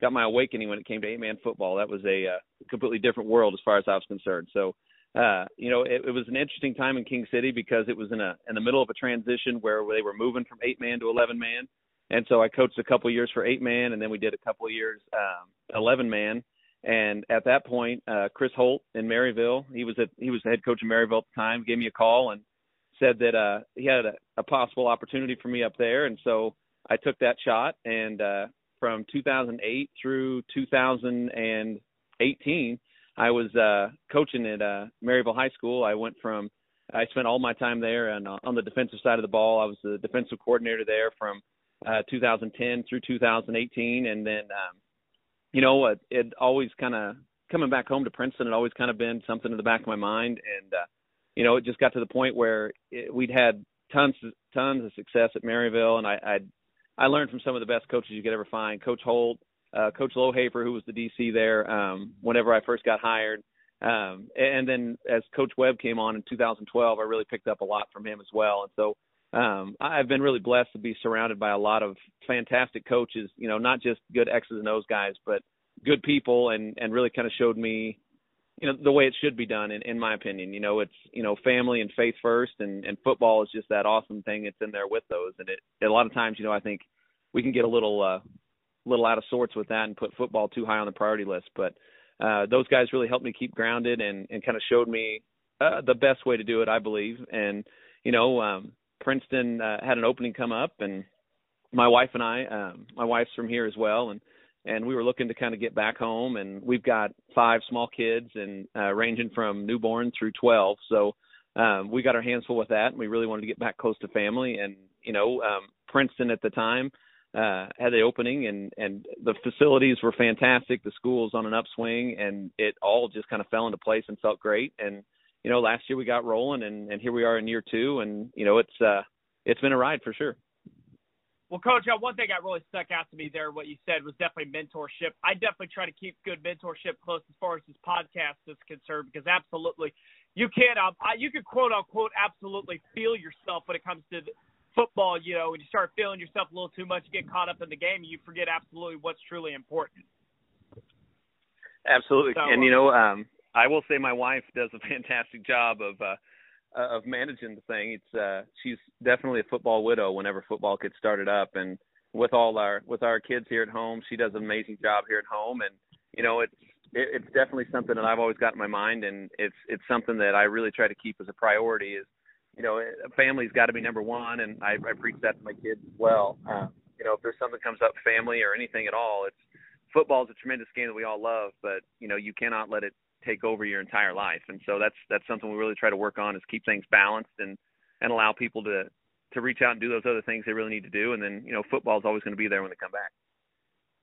got 0.00 0.12
my 0.12 0.24
awakening 0.24 0.68
when 0.68 0.78
it 0.78 0.86
came 0.86 1.00
to 1.00 1.08
eight 1.08 1.20
man 1.20 1.38
football. 1.42 1.76
That 1.76 1.88
was 1.88 2.04
a 2.04 2.26
uh, 2.26 2.38
completely 2.68 2.98
different 2.98 3.28
world 3.28 3.54
as 3.54 3.60
far 3.64 3.78
as 3.78 3.84
I 3.86 3.94
was 3.94 4.04
concerned. 4.08 4.48
So. 4.52 4.74
Uh, 5.14 5.44
you 5.56 5.70
know, 5.70 5.82
it, 5.82 6.02
it 6.06 6.12
was 6.12 6.26
an 6.28 6.36
interesting 6.36 6.74
time 6.74 6.96
in 6.96 7.04
King 7.04 7.26
City 7.32 7.50
because 7.50 7.86
it 7.88 7.96
was 7.96 8.12
in 8.12 8.20
a 8.20 8.36
in 8.48 8.54
the 8.54 8.60
middle 8.60 8.82
of 8.82 8.90
a 8.90 8.94
transition 8.94 9.56
where 9.60 9.82
they 9.82 10.02
were 10.02 10.14
moving 10.16 10.44
from 10.44 10.58
eight 10.62 10.80
man 10.80 11.00
to 11.00 11.10
eleven 11.10 11.38
man, 11.38 11.66
and 12.10 12.24
so 12.28 12.42
I 12.42 12.48
coached 12.48 12.78
a 12.78 12.84
couple 12.84 13.10
years 13.10 13.30
for 13.34 13.44
eight 13.44 13.60
man, 13.60 13.92
and 13.92 14.00
then 14.00 14.10
we 14.10 14.18
did 14.18 14.34
a 14.34 14.44
couple 14.44 14.66
of 14.66 14.72
years 14.72 15.00
um, 15.12 15.48
eleven 15.74 16.08
man, 16.08 16.44
and 16.84 17.24
at 17.28 17.44
that 17.44 17.66
point, 17.66 18.02
uh, 18.06 18.28
Chris 18.34 18.52
Holt 18.54 18.82
in 18.94 19.06
Maryville, 19.06 19.64
he 19.74 19.82
was 19.84 19.96
at, 19.98 20.10
he 20.18 20.30
was 20.30 20.40
the 20.44 20.50
head 20.50 20.64
coach 20.64 20.80
in 20.82 20.88
Maryville 20.88 21.18
at 21.18 21.24
the 21.34 21.40
time, 21.40 21.64
gave 21.66 21.78
me 21.78 21.88
a 21.88 21.90
call 21.90 22.30
and 22.30 22.40
said 23.00 23.18
that 23.18 23.34
uh, 23.34 23.64
he 23.74 23.86
had 23.86 24.06
a, 24.06 24.12
a 24.36 24.44
possible 24.44 24.86
opportunity 24.86 25.36
for 25.42 25.48
me 25.48 25.64
up 25.64 25.76
there, 25.76 26.06
and 26.06 26.20
so 26.22 26.54
I 26.88 26.96
took 26.96 27.18
that 27.18 27.34
shot. 27.44 27.74
And 27.84 28.22
uh, 28.22 28.46
from 28.78 29.04
2008 29.12 29.90
through 30.00 30.42
2018, 30.54 32.78
I 33.20 33.30
was 33.30 33.54
uh, 33.54 33.90
coaching 34.10 34.46
at 34.46 34.62
uh, 34.62 34.86
Maryville 35.04 35.34
High 35.34 35.50
School. 35.50 35.84
I 35.84 35.92
went 35.92 36.16
from 36.22 36.48
I 36.92 37.04
spent 37.10 37.26
all 37.26 37.38
my 37.38 37.52
time 37.52 37.78
there, 37.78 38.08
and 38.08 38.26
uh, 38.26 38.38
on 38.44 38.54
the 38.54 38.62
defensive 38.62 38.98
side 39.02 39.18
of 39.18 39.22
the 39.22 39.28
ball, 39.28 39.60
I 39.60 39.66
was 39.66 39.76
the 39.84 39.98
defensive 39.98 40.38
coordinator 40.42 40.84
there 40.86 41.10
from 41.18 41.42
uh, 41.86 42.00
2010 42.08 42.84
through 42.88 43.00
2018, 43.06 44.06
and 44.06 44.26
then 44.26 44.44
um, 44.44 44.78
you 45.52 45.60
know, 45.60 45.84
it, 45.86 46.00
it 46.10 46.32
always 46.40 46.70
kind 46.80 46.94
of 46.94 47.16
coming 47.52 47.68
back 47.68 47.88
home 47.88 48.04
to 48.04 48.10
Princeton 48.10 48.46
had 48.46 48.54
always 48.54 48.72
kind 48.72 48.90
of 48.90 48.96
been 48.96 49.22
something 49.26 49.50
in 49.50 49.58
the 49.58 49.62
back 49.62 49.82
of 49.82 49.86
my 49.86 49.96
mind, 49.96 50.40
and 50.58 50.72
uh, 50.72 50.86
you 51.36 51.44
know, 51.44 51.56
it 51.56 51.64
just 51.64 51.78
got 51.78 51.92
to 51.92 52.00
the 52.00 52.06
point 52.06 52.34
where 52.34 52.72
it, 52.90 53.14
we'd 53.14 53.30
had 53.30 53.62
tons 53.92 54.14
tons 54.54 54.82
of 54.82 54.94
success 54.94 55.28
at 55.36 55.44
Maryville, 55.44 55.98
and 55.98 56.06
I 56.06 56.18
I'd, 56.24 56.48
I 56.96 57.06
learned 57.08 57.28
from 57.28 57.40
some 57.44 57.54
of 57.54 57.60
the 57.60 57.66
best 57.66 57.86
coaches 57.90 58.12
you 58.12 58.22
could 58.22 58.32
ever 58.32 58.46
find, 58.50 58.80
Coach 58.80 59.02
Holt, 59.04 59.38
uh, 59.76 59.90
Coach 59.96 60.12
Lohafer, 60.16 60.64
who 60.64 60.72
was 60.72 60.82
the 60.86 60.92
DC 60.92 61.32
there 61.32 61.70
um, 61.70 62.12
whenever 62.20 62.52
I 62.54 62.64
first 62.64 62.84
got 62.84 63.00
hired. 63.00 63.42
Um, 63.82 64.28
and 64.36 64.68
then 64.68 64.98
as 65.10 65.22
Coach 65.34 65.52
Webb 65.56 65.78
came 65.78 65.98
on 65.98 66.14
in 66.16 66.22
2012, 66.28 66.98
I 66.98 67.02
really 67.02 67.24
picked 67.24 67.48
up 67.48 67.60
a 67.60 67.64
lot 67.64 67.88
from 67.92 68.06
him 68.06 68.20
as 68.20 68.26
well. 68.32 68.64
And 68.64 68.72
so 68.76 68.96
um, 69.32 69.76
I've 69.80 70.08
been 70.08 70.22
really 70.22 70.38
blessed 70.38 70.72
to 70.72 70.78
be 70.78 70.96
surrounded 71.02 71.38
by 71.38 71.50
a 71.50 71.58
lot 71.58 71.82
of 71.82 71.96
fantastic 72.26 72.86
coaches. 72.86 73.30
You 73.36 73.48
know, 73.48 73.58
not 73.58 73.80
just 73.80 74.00
good 74.12 74.28
X's 74.28 74.58
and 74.58 74.68
O's 74.68 74.84
guys, 74.88 75.14
but 75.24 75.42
good 75.84 76.02
people, 76.02 76.50
and 76.50 76.76
and 76.78 76.92
really 76.92 77.10
kind 77.10 77.26
of 77.26 77.32
showed 77.38 77.56
me, 77.56 77.98
you 78.60 78.68
know, 78.68 78.76
the 78.82 78.92
way 78.92 79.06
it 79.06 79.14
should 79.20 79.36
be 79.36 79.46
done. 79.46 79.70
In, 79.70 79.82
in 79.82 79.98
my 80.00 80.14
opinion, 80.14 80.52
you 80.52 80.60
know, 80.60 80.80
it's 80.80 80.92
you 81.12 81.22
know 81.22 81.36
family 81.44 81.80
and 81.80 81.92
faith 81.96 82.16
first, 82.20 82.54
and 82.58 82.84
and 82.84 82.98
football 83.04 83.42
is 83.44 83.50
just 83.54 83.68
that 83.68 83.86
awesome 83.86 84.22
thing 84.22 84.44
that's 84.44 84.60
in 84.60 84.72
there 84.72 84.88
with 84.88 85.04
those. 85.08 85.32
And 85.38 85.48
it 85.48 85.60
a 85.84 85.88
lot 85.88 86.06
of 86.06 86.12
times, 86.12 86.38
you 86.38 86.44
know, 86.44 86.52
I 86.52 86.60
think 86.60 86.80
we 87.32 87.42
can 87.42 87.52
get 87.52 87.64
a 87.64 87.68
little 87.68 88.02
uh, 88.02 88.18
little 88.90 89.06
out 89.06 89.18
of 89.18 89.24
sorts 89.30 89.56
with 89.56 89.68
that 89.68 89.84
and 89.84 89.96
put 89.96 90.14
football 90.16 90.48
too 90.48 90.66
high 90.66 90.78
on 90.78 90.86
the 90.86 90.92
priority 90.92 91.24
list, 91.24 91.50
but. 91.56 91.74
Uh, 92.22 92.44
those 92.50 92.68
guys 92.68 92.92
really 92.92 93.08
helped 93.08 93.24
me 93.24 93.32
keep 93.32 93.54
grounded 93.54 93.98
and, 94.02 94.26
and 94.28 94.44
kind 94.44 94.54
of 94.54 94.62
showed 94.68 94.86
me 94.86 95.22
uh, 95.58 95.80
the 95.86 95.94
best 95.94 96.26
way 96.26 96.36
to 96.36 96.44
do 96.44 96.60
it, 96.60 96.68
I 96.68 96.78
believe. 96.78 97.16
And 97.32 97.64
you 98.04 98.12
know, 98.12 98.40
um, 98.40 98.72
Princeton 99.00 99.60
uh, 99.60 99.78
had 99.84 99.98
an 99.98 100.04
opening 100.04 100.32
come 100.32 100.52
up, 100.52 100.72
and 100.80 101.04
my 101.72 101.88
wife 101.88 102.10
and 102.14 102.22
I, 102.22 102.44
um, 102.46 102.86
my 102.96 103.04
wife's 103.04 103.30
from 103.36 103.48
here 103.48 103.66
as 103.66 103.76
well, 103.76 104.10
and 104.10 104.20
and 104.66 104.84
we 104.84 104.94
were 104.94 105.04
looking 105.04 105.28
to 105.28 105.34
kind 105.34 105.54
of 105.54 105.60
get 105.60 105.74
back 105.74 105.96
home, 105.96 106.36
and 106.36 106.62
we've 106.62 106.82
got 106.82 107.12
five 107.34 107.60
small 107.68 107.88
kids, 107.88 108.28
and 108.34 108.68
uh, 108.76 108.92
ranging 108.92 109.30
from 109.34 109.64
newborn 109.64 110.12
through 110.18 110.32
12, 110.38 110.76
so 110.90 111.14
um, 111.56 111.90
we 111.90 112.02
got 112.02 112.14
our 112.14 112.20
hands 112.20 112.44
full 112.46 112.56
with 112.56 112.68
that, 112.68 112.88
and 112.88 112.98
we 112.98 113.06
really 113.06 113.26
wanted 113.26 113.40
to 113.40 113.46
get 113.46 113.58
back 113.58 113.78
close 113.78 113.98
to 114.00 114.08
family, 114.08 114.58
and 114.58 114.76
you 115.02 115.14
know, 115.14 115.40
um, 115.40 115.62
Princeton 115.88 116.30
at 116.30 116.42
the 116.42 116.50
time 116.50 116.90
uh, 117.34 117.66
had 117.78 117.92
the 117.92 118.02
opening, 118.02 118.46
and 118.46 118.72
and 118.76 119.06
the 119.22 119.34
facilities 119.42 119.98
were 120.02 120.12
fantastic, 120.12 120.82
the 120.82 120.92
school's 120.94 121.34
on 121.34 121.46
an 121.46 121.54
upswing, 121.54 122.16
and 122.18 122.50
it 122.58 122.74
all 122.82 123.08
just 123.08 123.28
kind 123.28 123.40
of 123.40 123.48
fell 123.48 123.66
into 123.66 123.78
place 123.78 124.04
and 124.08 124.18
felt 124.18 124.40
great, 124.40 124.72
and 124.78 125.02
you 125.42 125.50
know, 125.50 125.60
last 125.60 125.84
year 125.88 125.96
we 125.96 126.04
got 126.04 126.24
rolling 126.24 126.62
and, 126.62 126.92
and 126.92 127.00
here 127.00 127.12
we 127.12 127.24
are 127.24 127.38
in 127.38 127.48
year 127.48 127.62
two 127.70 128.00
and, 128.00 128.30
you 128.34 128.44
know, 128.44 128.58
it's, 128.58 128.80
uh, 128.84 129.00
it's 129.46 129.60
been 129.60 129.72
a 129.72 129.76
ride 129.76 130.00
for 130.04 130.12
sure. 130.12 130.36
Well, 131.48 131.60
Coach, 131.60 131.86
uh, 131.88 131.98
one 131.98 132.14
thing 132.14 132.28
that 132.28 132.44
really 132.44 132.60
stuck 132.68 132.92
out 132.92 133.10
to 133.10 133.16
me 133.16 133.30
there, 133.32 133.50
what 133.50 133.66
you 133.66 133.76
said 133.84 134.04
was 134.04 134.14
definitely 134.20 134.52
mentorship. 134.52 135.10
I 135.24 135.34
definitely 135.34 135.70
try 135.74 135.86
to 135.86 135.92
keep 135.92 136.16
good 136.24 136.40
mentorship 136.44 136.94
close 137.02 137.22
as 137.28 137.34
far 137.40 137.56
as 137.56 137.62
this 137.66 137.76
podcast 137.82 138.38
is 138.46 138.56
concerned, 138.68 139.08
because 139.12 139.26
absolutely, 139.26 139.92
you 140.36 140.48
can 140.48 140.78
um, 140.78 140.94
you 141.18 141.32
can 141.32 141.42
quote 141.42 141.72
unquote 141.72 142.12
absolutely 142.14 142.80
feel 142.94 143.16
yourself 143.16 143.64
when 143.66 143.74
it 143.74 143.82
comes 143.82 144.04
to 144.12 144.20
football. 144.74 145.20
You 145.20 145.34
know, 145.34 145.50
when 145.50 145.60
you 145.60 145.66
start 145.66 145.92
feeling 145.96 146.20
yourself 146.20 146.48
a 146.50 146.54
little 146.54 146.70
too 146.70 146.86
much, 146.86 147.04
you 147.10 147.22
get 147.22 147.30
caught 147.30 147.48
up 147.48 147.62
in 147.62 147.68
the 147.68 147.76
game, 147.76 147.96
and 147.96 148.06
you 148.06 148.18
forget 148.24 148.48
absolutely 148.48 148.96
what's 149.00 149.20
truly 149.28 149.54
important. 149.54 150.04
Absolutely, 151.86 152.32
So, 152.34 152.52
and 152.52 152.62
you 152.62 152.70
know, 152.70 152.90
um, 152.90 153.26
I 153.54 153.66
will 153.66 153.82
say 153.88 153.98
my 153.98 154.12
wife 154.12 154.44
does 154.54 154.70
a 154.74 154.78
fantastic 154.88 155.46
job 155.46 155.78
of. 155.80 156.00
uh 156.00 156.16
uh, 156.78 156.98
of 156.98 157.04
managing 157.04 157.56
the 157.56 157.60
thing. 157.62 157.94
It's 157.94 158.14
uh 158.14 158.42
she's 158.62 158.78
definitely 159.02 159.40
a 159.40 159.50
football 159.50 159.82
widow 159.82 160.12
whenever 160.12 160.44
football 160.48 160.76
gets 160.76 160.94
started 160.98 161.28
up 161.28 161.56
and 161.56 161.76
with 162.12 162.32
all 162.32 162.58
our 162.58 162.82
with 162.86 163.02
our 163.02 163.20
kids 163.20 163.46
here 163.48 163.62
at 163.62 163.68
home, 163.68 164.02
she 164.08 164.16
does 164.16 164.32
an 164.34 164.42
amazing 164.42 164.78
job 164.82 165.04
here 165.08 165.18
at 165.18 165.24
home 165.24 165.60
and 165.60 165.70
you 166.16 166.22
know 166.22 166.40
it's 166.40 166.54
it, 166.92 167.08
it's 167.22 167.26
definitely 167.26 167.66
something 167.70 167.94
that 167.94 168.04
I've 168.04 168.18
always 168.18 168.36
got 168.36 168.52
in 168.52 168.58
my 168.58 168.66
mind 168.66 169.04
and 169.04 169.30
it's 169.38 169.54
it's 169.68 169.82
something 169.88 170.18
that 170.18 170.34
I 170.34 170.42
really 170.44 170.70
try 170.70 170.88
to 170.88 170.94
keep 170.94 171.16
as 171.20 171.28
a 171.28 171.32
priority 171.32 171.94
is 171.94 172.06
you 172.60 172.66
know 172.66 172.78
family's 173.16 173.50
got 173.52 173.66
to 173.66 173.72
be 173.72 173.80
number 173.80 174.02
one 174.02 174.40
and 174.40 174.62
I, 174.62 174.74
I 174.74 174.92
preach 174.92 175.16
that 175.22 175.38
to 175.38 175.42
my 175.42 175.54
kids 175.54 175.80
as 175.80 175.96
well. 175.96 176.36
Uh, 176.44 176.66
you 176.98 177.06
know 177.06 177.14
if 177.14 177.22
there's 177.22 177.36
something 177.38 177.58
comes 177.60 177.78
up 177.82 177.92
family 178.04 178.42
or 178.42 178.52
anything 178.54 178.86
at 178.86 178.92
all, 178.92 179.24
it's 179.26 179.40
football 179.94 180.24
is 180.24 180.30
a 180.30 180.34
tremendous 180.34 180.68
game 180.76 180.88
that 180.88 180.94
we 180.94 181.04
all 181.04 181.20
love, 181.20 181.52
but 181.62 181.80
you 182.00 182.08
know 182.08 182.16
you 182.16 182.34
cannot 182.34 182.68
let 182.68 182.84
it 182.84 182.92
take 183.24 183.44
over 183.44 183.64
your 183.64 183.80
entire 183.80 184.12
life. 184.12 184.42
And 184.48 184.60
so 184.66 184.78
that's 184.78 184.94
that's 185.08 185.26
something 185.26 185.50
we 185.50 185.56
really 185.56 185.74
try 185.74 185.88
to 185.88 185.96
work 185.96 186.18
on 186.18 186.36
is 186.36 186.42
keep 186.50 186.64
things 186.66 186.84
balanced 186.90 187.32
and 187.38 187.56
and 188.02 188.12
allow 188.12 188.34
people 188.36 188.62
to 188.64 188.84
to 189.32 189.40
reach 189.40 189.62
out 189.64 189.72
and 189.72 189.80
do 189.80 189.88
those 189.88 190.04
other 190.04 190.22
things 190.22 190.44
they 190.44 190.52
really 190.52 190.70
need 190.70 190.84
to 190.84 190.90
do. 190.90 191.14
And 191.14 191.22
then 191.22 191.42
you 191.46 191.54
know 191.54 191.62
football 191.70 191.96
is 191.96 192.04
always 192.04 192.22
going 192.22 192.36
to 192.36 192.40
be 192.40 192.48
there 192.48 192.60
when 192.60 192.70
they 192.70 192.76
come 192.76 192.92
back. 192.92 193.10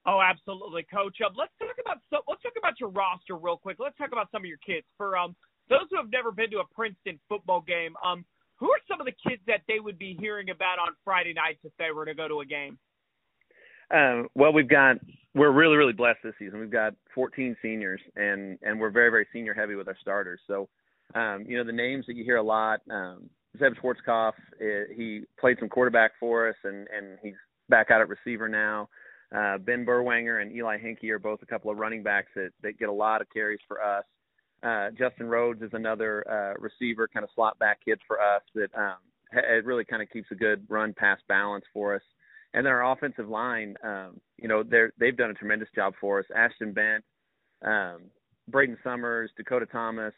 Oh, 0.07 0.17
absolutely, 0.17 0.81
Coach. 0.89 1.17
Um, 1.21 1.35
let's 1.37 1.53
talk 1.59 1.77
about 1.77 2.01
so, 2.09 2.25
let's 2.27 2.41
talk 2.41 2.57
about 2.57 2.79
your 2.79 2.89
roster 2.89 3.37
real 3.37 3.57
quick. 3.57 3.77
Let's 3.77 3.97
talk 3.97 4.09
about 4.13 4.31
some 4.31 4.41
of 4.41 4.49
your 4.49 4.63
kids. 4.65 4.87
For 4.97 5.15
um, 5.15 5.35
those 5.69 5.85
who 5.91 5.97
have 5.97 6.09
never 6.11 6.31
been 6.31 6.49
to 6.51 6.59
a 6.59 6.67
Princeton 6.73 7.19
football 7.27 7.61
game, 7.61 7.93
um, 8.03 8.25
who 8.57 8.71
are 8.71 8.79
some 8.87 8.99
of 8.99 9.05
the 9.05 9.29
kids 9.29 9.41
that 9.47 9.61
they 9.67 9.79
would 9.79 9.97
be 9.97 10.17
hearing 10.19 10.49
about 10.49 10.79
on 10.79 10.89
Friday 11.03 11.33
nights 11.33 11.59
if 11.63 11.71
they 11.77 11.91
were 11.91 12.05
to 12.05 12.13
go 12.13 12.27
to 12.27 12.41
a 12.41 12.45
game? 12.45 12.77
Um, 13.89 14.27
well, 14.35 14.51
we've 14.51 14.67
got 14.67 14.97
we're 15.33 15.51
really 15.51 15.77
really 15.77 15.93
blessed 15.93 16.19
this 16.23 16.33
season. 16.39 16.59
We've 16.59 16.71
got 16.71 16.93
14 17.15 17.55
seniors, 17.61 18.01
and 18.15 18.57
and 18.61 18.79
we're 18.79 18.89
very 18.89 19.09
very 19.09 19.27
senior 19.31 19.53
heavy 19.53 19.75
with 19.75 19.87
our 19.87 19.97
starters. 20.01 20.39
So, 20.47 20.67
um, 21.15 21.45
you 21.47 21.57
know, 21.57 21.63
the 21.63 21.71
names 21.71 22.05
that 22.07 22.15
you 22.15 22.23
hear 22.23 22.37
a 22.37 22.43
lot. 22.43 22.81
Um, 22.89 23.29
Zeb 23.57 23.73
Schwarzkopf, 23.81 24.33
uh, 24.61 24.93
he 24.95 25.23
played 25.39 25.57
some 25.59 25.69
quarterback 25.69 26.11
for 26.19 26.49
us, 26.49 26.55
and 26.63 26.87
and 26.95 27.17
he's 27.21 27.35
back 27.69 27.91
out 27.91 28.01
at 28.01 28.09
receiver 28.09 28.49
now. 28.49 28.89
Uh, 29.35 29.57
ben 29.57 29.85
Berwanger 29.85 30.41
and 30.41 30.55
Eli 30.55 30.77
Henke 30.77 31.09
are 31.09 31.19
both 31.19 31.41
a 31.41 31.45
couple 31.45 31.69
of 31.69 31.77
running 31.77 32.03
backs 32.03 32.29
that 32.35 32.49
that 32.63 32.77
get 32.79 32.89
a 32.89 32.93
lot 32.93 33.21
of 33.21 33.27
carries 33.31 33.59
for 33.67 33.81
us. 33.81 34.03
Uh, 34.63 34.89
Justin 34.97 35.27
Rhodes 35.27 35.61
is 35.61 35.69
another 35.73 36.25
uh, 36.29 36.59
receiver, 36.59 37.07
kind 37.07 37.23
of 37.23 37.29
slot 37.35 37.59
back 37.59 37.79
kid 37.85 37.99
for 38.07 38.19
us 38.19 38.41
that 38.55 38.69
um, 38.75 38.97
it 39.31 39.65
really 39.65 39.85
kind 39.85 40.01
of 40.01 40.09
keeps 40.09 40.29
a 40.31 40.35
good 40.35 40.65
run 40.69 40.93
pass 40.93 41.19
balance 41.27 41.65
for 41.73 41.95
us. 41.95 42.01
And 42.53 42.65
then 42.65 42.73
our 42.73 42.91
offensive 42.91 43.29
line, 43.29 43.75
um, 43.83 44.19
you 44.37 44.47
know, 44.47 44.63
they're 44.63 44.91
they've 44.97 45.17
done 45.17 45.29
a 45.29 45.35
tremendous 45.35 45.69
job 45.75 45.93
for 45.99 46.19
us. 46.19 46.25
Ashton 46.35 46.73
Bent, 46.73 47.03
um, 47.63 48.03
Braden 48.47 48.77
Summers, 48.83 49.29
Dakota 49.37 49.65
Thomas, 49.65 50.13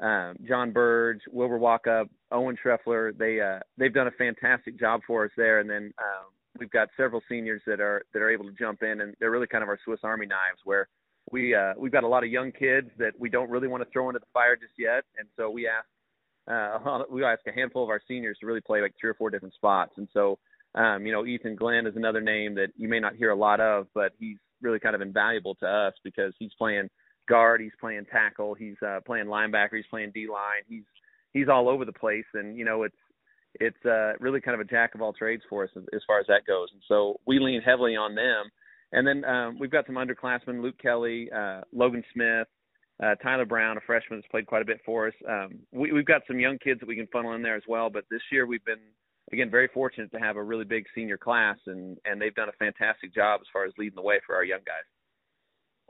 um, 0.00 0.36
John 0.46 0.72
Burge, 0.72 1.20
Wilbur 1.30 1.58
Walkup, 1.58 2.08
Owen 2.32 2.56
Treffler. 2.56 3.16
They 3.16 3.40
uh, 3.40 3.60
they've 3.76 3.94
done 3.94 4.06
a 4.08 4.12
fantastic 4.12 4.78
job 4.78 5.02
for 5.06 5.24
us 5.24 5.30
there. 5.36 5.60
And 5.60 5.68
then 5.68 5.92
um, 5.98 6.26
we've 6.58 6.70
got 6.70 6.88
several 6.96 7.20
seniors 7.28 7.62
that 7.66 7.80
are 7.80 8.04
that 8.12 8.22
are 8.22 8.30
able 8.30 8.46
to 8.46 8.52
jump 8.58 8.82
in, 8.82 9.02
and 9.02 9.14
they're 9.20 9.30
really 9.30 9.46
kind 9.46 9.62
of 9.62 9.68
our 9.68 9.78
Swiss 9.84 10.00
Army 10.02 10.26
knives, 10.26 10.60
where 10.64 10.88
we 11.30 11.54
uh, 11.54 11.74
we've 11.76 11.92
got 11.92 12.04
a 12.04 12.08
lot 12.08 12.24
of 12.24 12.30
young 12.30 12.52
kids 12.52 12.90
that 12.98 13.12
we 13.18 13.28
don't 13.28 13.50
really 13.50 13.68
want 13.68 13.82
to 13.82 13.88
throw 13.90 14.08
into 14.08 14.20
the 14.20 14.26
fire 14.32 14.56
just 14.56 14.72
yet, 14.78 15.04
and 15.18 15.28
so 15.36 15.50
we 15.50 15.68
ask 15.68 15.86
uh, 16.50 17.04
we 17.10 17.24
ask 17.24 17.40
a 17.46 17.52
handful 17.52 17.82
of 17.82 17.90
our 17.90 18.00
seniors 18.08 18.38
to 18.40 18.46
really 18.46 18.60
play 18.60 18.80
like 18.80 18.94
three 19.00 19.10
or 19.10 19.14
four 19.14 19.30
different 19.30 19.54
spots, 19.54 19.92
and 19.96 20.08
so 20.12 20.38
um, 20.74 21.06
you 21.06 21.12
know, 21.12 21.24
Ethan 21.26 21.56
Glenn 21.56 21.86
is 21.86 21.96
another 21.96 22.20
name 22.20 22.54
that 22.54 22.68
you 22.76 22.88
may 22.88 23.00
not 23.00 23.16
hear 23.16 23.30
a 23.30 23.36
lot 23.36 23.60
of, 23.60 23.86
but 23.94 24.12
he's 24.18 24.36
really 24.60 24.78
kind 24.78 24.94
of 24.94 25.00
invaluable 25.00 25.54
to 25.56 25.66
us 25.66 25.94
because 26.04 26.34
he's 26.38 26.52
playing 26.58 26.88
guard, 27.28 27.60
he's 27.60 27.72
playing 27.80 28.04
tackle, 28.10 28.54
he's 28.54 28.76
uh, 28.86 29.00
playing 29.06 29.26
linebacker, 29.26 29.76
he's 29.76 29.86
playing 29.90 30.12
D 30.14 30.28
line, 30.28 30.62
he's 30.68 30.84
he's 31.32 31.48
all 31.48 31.68
over 31.68 31.84
the 31.84 31.92
place, 31.92 32.24
and 32.34 32.56
you 32.56 32.64
know, 32.64 32.82
it's 32.82 32.96
it's 33.54 33.86
uh, 33.86 34.12
really 34.20 34.40
kind 34.40 34.54
of 34.54 34.60
a 34.60 34.70
jack 34.70 34.94
of 34.94 35.02
all 35.02 35.12
trades 35.12 35.42
for 35.48 35.64
us 35.64 35.70
as, 35.76 35.82
as 35.94 36.02
far 36.06 36.20
as 36.20 36.26
that 36.26 36.46
goes, 36.46 36.68
and 36.72 36.82
so 36.86 37.18
we 37.26 37.38
lean 37.38 37.60
heavily 37.60 37.96
on 37.96 38.14
them. 38.14 38.50
And 38.92 39.06
then 39.06 39.24
um, 39.24 39.58
we've 39.58 39.70
got 39.70 39.86
some 39.86 39.96
underclassmen: 39.96 40.62
Luke 40.62 40.78
Kelly, 40.80 41.30
uh, 41.34 41.62
Logan 41.72 42.02
Smith, 42.12 42.48
uh, 43.02 43.14
Tyler 43.16 43.44
Brown, 43.44 43.76
a 43.76 43.80
freshman 43.80 44.18
that's 44.18 44.30
played 44.30 44.46
quite 44.46 44.62
a 44.62 44.66
bit 44.66 44.80
for 44.84 45.08
us. 45.08 45.14
Um, 45.28 45.58
we, 45.72 45.92
we've 45.92 46.06
got 46.06 46.22
some 46.26 46.40
young 46.40 46.58
kids 46.58 46.80
that 46.80 46.88
we 46.88 46.96
can 46.96 47.08
funnel 47.12 47.34
in 47.34 47.42
there 47.42 47.56
as 47.56 47.64
well. 47.68 47.90
But 47.90 48.04
this 48.10 48.22
year 48.32 48.46
we've 48.46 48.64
been 48.64 48.80
again 49.32 49.50
very 49.50 49.68
fortunate 49.68 50.10
to 50.12 50.18
have 50.18 50.36
a 50.36 50.42
really 50.42 50.64
big 50.64 50.84
senior 50.94 51.18
class 51.18 51.58
and 51.66 51.98
and 52.06 52.20
they've 52.20 52.34
done 52.34 52.48
a 52.48 52.52
fantastic 52.52 53.14
job 53.14 53.40
as 53.42 53.46
far 53.52 53.64
as 53.64 53.72
leading 53.76 53.96
the 53.96 54.02
way 54.02 54.18
for 54.26 54.34
our 54.34 54.44
young 54.44 54.60
guys 54.64 54.84